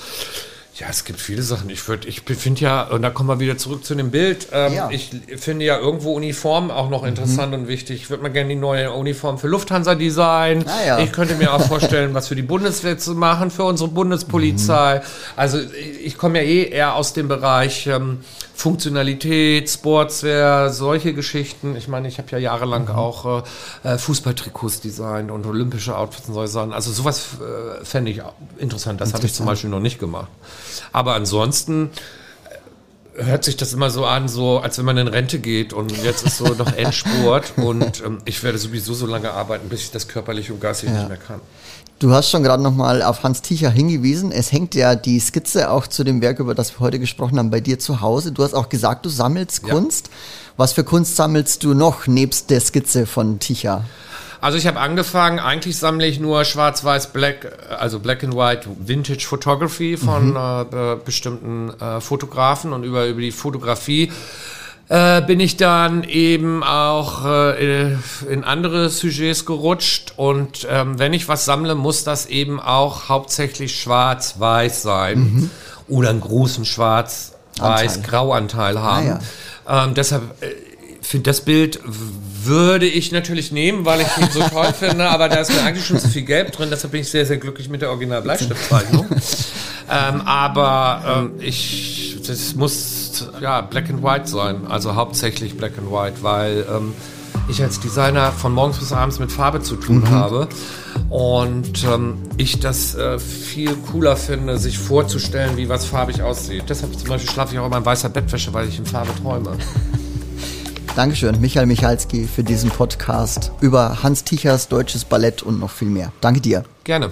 Ja, 0.75 0.87
es 0.89 1.03
gibt 1.03 1.19
viele 1.19 1.43
Sachen. 1.43 1.69
Ich 1.69 1.85
würde, 1.89 2.07
ich 2.07 2.21
finde 2.21 2.61
ja, 2.61 2.83
und 2.83 3.01
da 3.01 3.09
kommen 3.09 3.27
wir 3.27 3.39
wieder 3.39 3.57
zurück 3.57 3.83
zu 3.83 3.93
dem 3.93 4.09
Bild. 4.09 4.47
Ähm, 4.53 4.73
ja. 4.73 4.89
Ich 4.89 5.11
finde 5.35 5.65
ja 5.65 5.77
irgendwo 5.77 6.13
Uniformen 6.13 6.71
auch 6.71 6.89
noch 6.89 7.03
interessant 7.03 7.51
mhm. 7.51 7.61
und 7.61 7.67
wichtig. 7.67 8.03
Ich 8.03 8.09
würde 8.09 8.23
mal 8.23 8.29
gerne 8.29 8.49
die 8.49 8.55
neue 8.55 8.91
Uniform 8.91 9.37
für 9.37 9.47
Lufthansa 9.47 9.95
designen. 9.95 10.65
Ah, 10.67 10.85
ja. 10.85 10.99
Ich 10.99 11.11
könnte 11.11 11.35
mir 11.35 11.53
auch 11.53 11.61
vorstellen, 11.61 12.13
was 12.13 12.29
für 12.29 12.35
die 12.35 12.41
Bundeswehr 12.41 12.97
zu 12.97 13.15
machen, 13.15 13.51
für 13.51 13.65
unsere 13.65 13.89
Bundespolizei. 13.89 14.99
Mhm. 14.99 15.01
Also 15.35 15.59
ich 16.03 16.17
komme 16.17 16.41
ja 16.41 16.45
eh 16.45 16.69
eher 16.69 16.95
aus 16.95 17.11
dem 17.11 17.27
Bereich 17.27 17.87
ähm, 17.87 18.19
Funktionalität, 18.61 19.71
Sportswear, 19.71 20.69
solche 20.69 21.15
Geschichten. 21.15 21.75
Ich 21.75 21.87
meine, 21.87 22.07
ich 22.07 22.19
habe 22.19 22.29
ja 22.29 22.37
jahrelang 22.37 22.83
mhm. 22.83 22.95
auch 22.95 23.43
äh, 23.83 23.97
Fußballtrikots 23.97 24.81
designt 24.81 25.31
und 25.31 25.47
olympische 25.47 25.97
Outfits 25.97 26.27
und 26.27 26.35
solche 26.35 26.53
Sachen. 26.53 26.71
Also 26.71 26.91
sowas 26.91 27.37
äh, 27.41 27.83
fände 27.83 28.11
ich 28.11 28.21
interessant. 28.59 29.01
Das 29.01 29.15
habe 29.15 29.25
ich 29.25 29.33
zum 29.33 29.47
Beispiel 29.47 29.71
noch 29.71 29.79
nicht 29.79 29.99
gemacht. 29.99 30.29
Aber 30.91 31.15
ansonsten 31.15 31.89
äh, 33.15 33.23
hört 33.23 33.45
sich 33.45 33.57
das 33.57 33.73
immer 33.73 33.89
so 33.89 34.05
an, 34.05 34.27
so 34.27 34.59
als 34.59 34.77
wenn 34.77 34.85
man 34.85 34.97
in 34.99 35.07
Rente 35.07 35.39
geht 35.39 35.73
und 35.73 35.91
jetzt 36.03 36.23
ist 36.23 36.37
so 36.37 36.45
noch 36.53 36.71
Endspurt 36.71 37.53
und 37.55 38.03
ähm, 38.05 38.19
ich 38.25 38.43
werde 38.43 38.59
sowieso 38.59 38.93
so 38.93 39.07
lange 39.07 39.31
arbeiten, 39.31 39.69
bis 39.69 39.81
ich 39.81 39.91
das 39.91 40.07
körperlich 40.07 40.51
und 40.51 40.61
geistig 40.61 40.89
ja. 40.89 40.99
nicht 40.99 41.09
mehr 41.09 41.17
kann. 41.17 41.41
Du 42.01 42.11
hast 42.11 42.31
schon 42.31 42.41
gerade 42.41 42.63
nochmal 42.63 43.03
auf 43.03 43.21
Hans 43.21 43.43
Ticher 43.43 43.69
hingewiesen. 43.69 44.31
Es 44.31 44.51
hängt 44.51 44.73
ja 44.73 44.95
die 44.95 45.19
Skizze 45.19 45.69
auch 45.69 45.85
zu 45.85 46.03
dem 46.03 46.19
Werk, 46.19 46.39
über 46.39 46.55
das 46.55 46.73
wir 46.73 46.79
heute 46.79 46.97
gesprochen 46.97 47.37
haben, 47.37 47.51
bei 47.51 47.59
dir 47.59 47.77
zu 47.77 48.01
Hause. 48.01 48.31
Du 48.31 48.43
hast 48.43 48.55
auch 48.55 48.69
gesagt, 48.69 49.05
du 49.05 49.09
sammelst 49.09 49.61
ja. 49.67 49.71
Kunst. 49.71 50.09
Was 50.57 50.73
für 50.73 50.83
Kunst 50.83 51.15
sammelst 51.15 51.63
du 51.63 51.75
noch 51.75 52.07
nebst 52.07 52.49
der 52.49 52.59
Skizze 52.59 53.05
von 53.05 53.37
Ticher? 53.37 53.85
Also 54.41 54.57
ich 54.57 54.65
habe 54.65 54.79
angefangen, 54.79 55.37
eigentlich 55.37 55.77
sammle 55.77 56.07
ich 56.07 56.19
nur 56.19 56.43
schwarz-weiß, 56.43 57.13
black, 57.13 57.51
also 57.69 57.99
black 57.99 58.23
and 58.23 58.35
white 58.35 58.67
Vintage 58.79 59.27
Photography 59.27 59.95
von 59.95 60.31
mhm. 60.31 60.35
äh, 60.35 60.95
bestimmten 61.05 61.69
äh, 61.79 62.01
Fotografen 62.01 62.73
und 62.73 62.83
über, 62.83 63.05
über 63.05 63.21
die 63.21 63.31
Fotografie 63.31 64.11
äh, 64.91 65.21
bin 65.21 65.39
ich 65.39 65.55
dann 65.55 66.03
eben 66.03 66.63
auch 66.63 67.25
äh, 67.25 67.93
in 68.29 68.43
andere 68.43 68.89
Sujets 68.89 69.45
gerutscht. 69.45 70.15
Und 70.17 70.67
ähm, 70.69 70.99
wenn 70.99 71.13
ich 71.13 71.29
was 71.29 71.45
sammle, 71.45 71.75
muss 71.75 72.03
das 72.03 72.25
eben 72.25 72.59
auch 72.59 73.07
hauptsächlich 73.07 73.79
schwarz-weiß 73.79 74.81
sein 74.81 75.19
mhm. 75.19 75.49
oder 75.87 76.09
einen 76.09 76.19
großen 76.19 76.65
schwarz-weiß-grauanteil 76.65 78.81
haben. 78.81 79.07
Ah, 79.07 79.21
ja. 79.65 79.85
ähm, 79.85 79.93
deshalb 79.93 80.23
äh, 80.41 80.47
für 81.01 81.19
das 81.19 81.39
Bild 81.39 81.79
würde 81.85 82.85
ich 82.85 83.13
natürlich 83.13 83.53
nehmen, 83.53 83.85
weil 83.85 84.01
ich 84.01 84.17
ihn 84.17 84.27
so 84.29 84.41
toll 84.49 84.73
finde, 84.77 85.07
aber 85.07 85.29
da 85.29 85.37
ist 85.37 85.53
mir 85.53 85.63
eigentlich 85.63 85.85
schon 85.85 85.99
zu 85.99 86.09
viel 86.09 86.23
Gelb 86.23 86.51
drin, 86.51 86.67
deshalb 86.69 86.91
bin 86.91 86.99
ich 86.99 87.09
sehr, 87.09 87.25
sehr 87.25 87.37
glücklich 87.37 87.69
mit 87.69 87.81
der 87.81 87.91
Original 87.91 88.23
Bleistiftzeichnung. 88.23 89.05
ähm, 89.89 90.19
aber 90.21 91.29
ähm, 91.31 91.39
ich, 91.39 92.17
das 92.27 92.55
muss 92.55 93.00
ja, 93.39 93.61
Black 93.61 93.89
and 93.89 94.03
White 94.03 94.27
sein, 94.27 94.67
also 94.67 94.95
hauptsächlich 94.95 95.57
Black 95.57 95.77
and 95.77 95.91
White, 95.91 96.21
weil 96.21 96.65
ähm, 96.69 96.93
ich 97.49 97.61
als 97.61 97.79
Designer 97.79 98.31
von 98.31 98.53
morgens 98.53 98.77
bis 98.77 98.91
abends 98.91 99.19
mit 99.19 99.31
Farbe 99.31 99.61
zu 99.61 99.75
tun 99.75 100.01
mhm. 100.01 100.09
habe 100.09 100.47
und 101.09 101.83
ähm, 101.83 102.17
ich 102.37 102.59
das 102.59 102.95
äh, 102.95 103.19
viel 103.19 103.75
cooler 103.91 104.15
finde, 104.15 104.57
sich 104.57 104.77
vorzustellen, 104.77 105.57
wie 105.57 105.69
was 105.69 105.85
farbig 105.85 106.21
aussieht. 106.21 106.63
Deshalb 106.69 106.97
zum 106.97 107.09
Beispiel 107.09 107.29
schlafe 107.29 107.53
ich 107.53 107.59
auch 107.59 107.65
immer 107.65 107.77
in 107.77 107.85
weißer 107.85 108.09
Bettwäsche, 108.09 108.53
weil 108.53 108.67
ich 108.67 108.79
in 108.79 108.85
Farbe 108.85 109.11
träume. 109.21 109.51
Dankeschön, 110.95 111.39
Michael 111.39 111.67
Michalski, 111.67 112.27
für 112.27 112.43
diesen 112.43 112.69
Podcast 112.69 113.51
über 113.61 114.03
Hans 114.03 114.25
Tichers 114.25 114.67
deutsches 114.67 115.05
Ballett 115.05 115.41
und 115.41 115.59
noch 115.59 115.71
viel 115.71 115.89
mehr. 115.89 116.11
Danke 116.19 116.41
dir. 116.41 116.63
Gerne. 116.83 117.11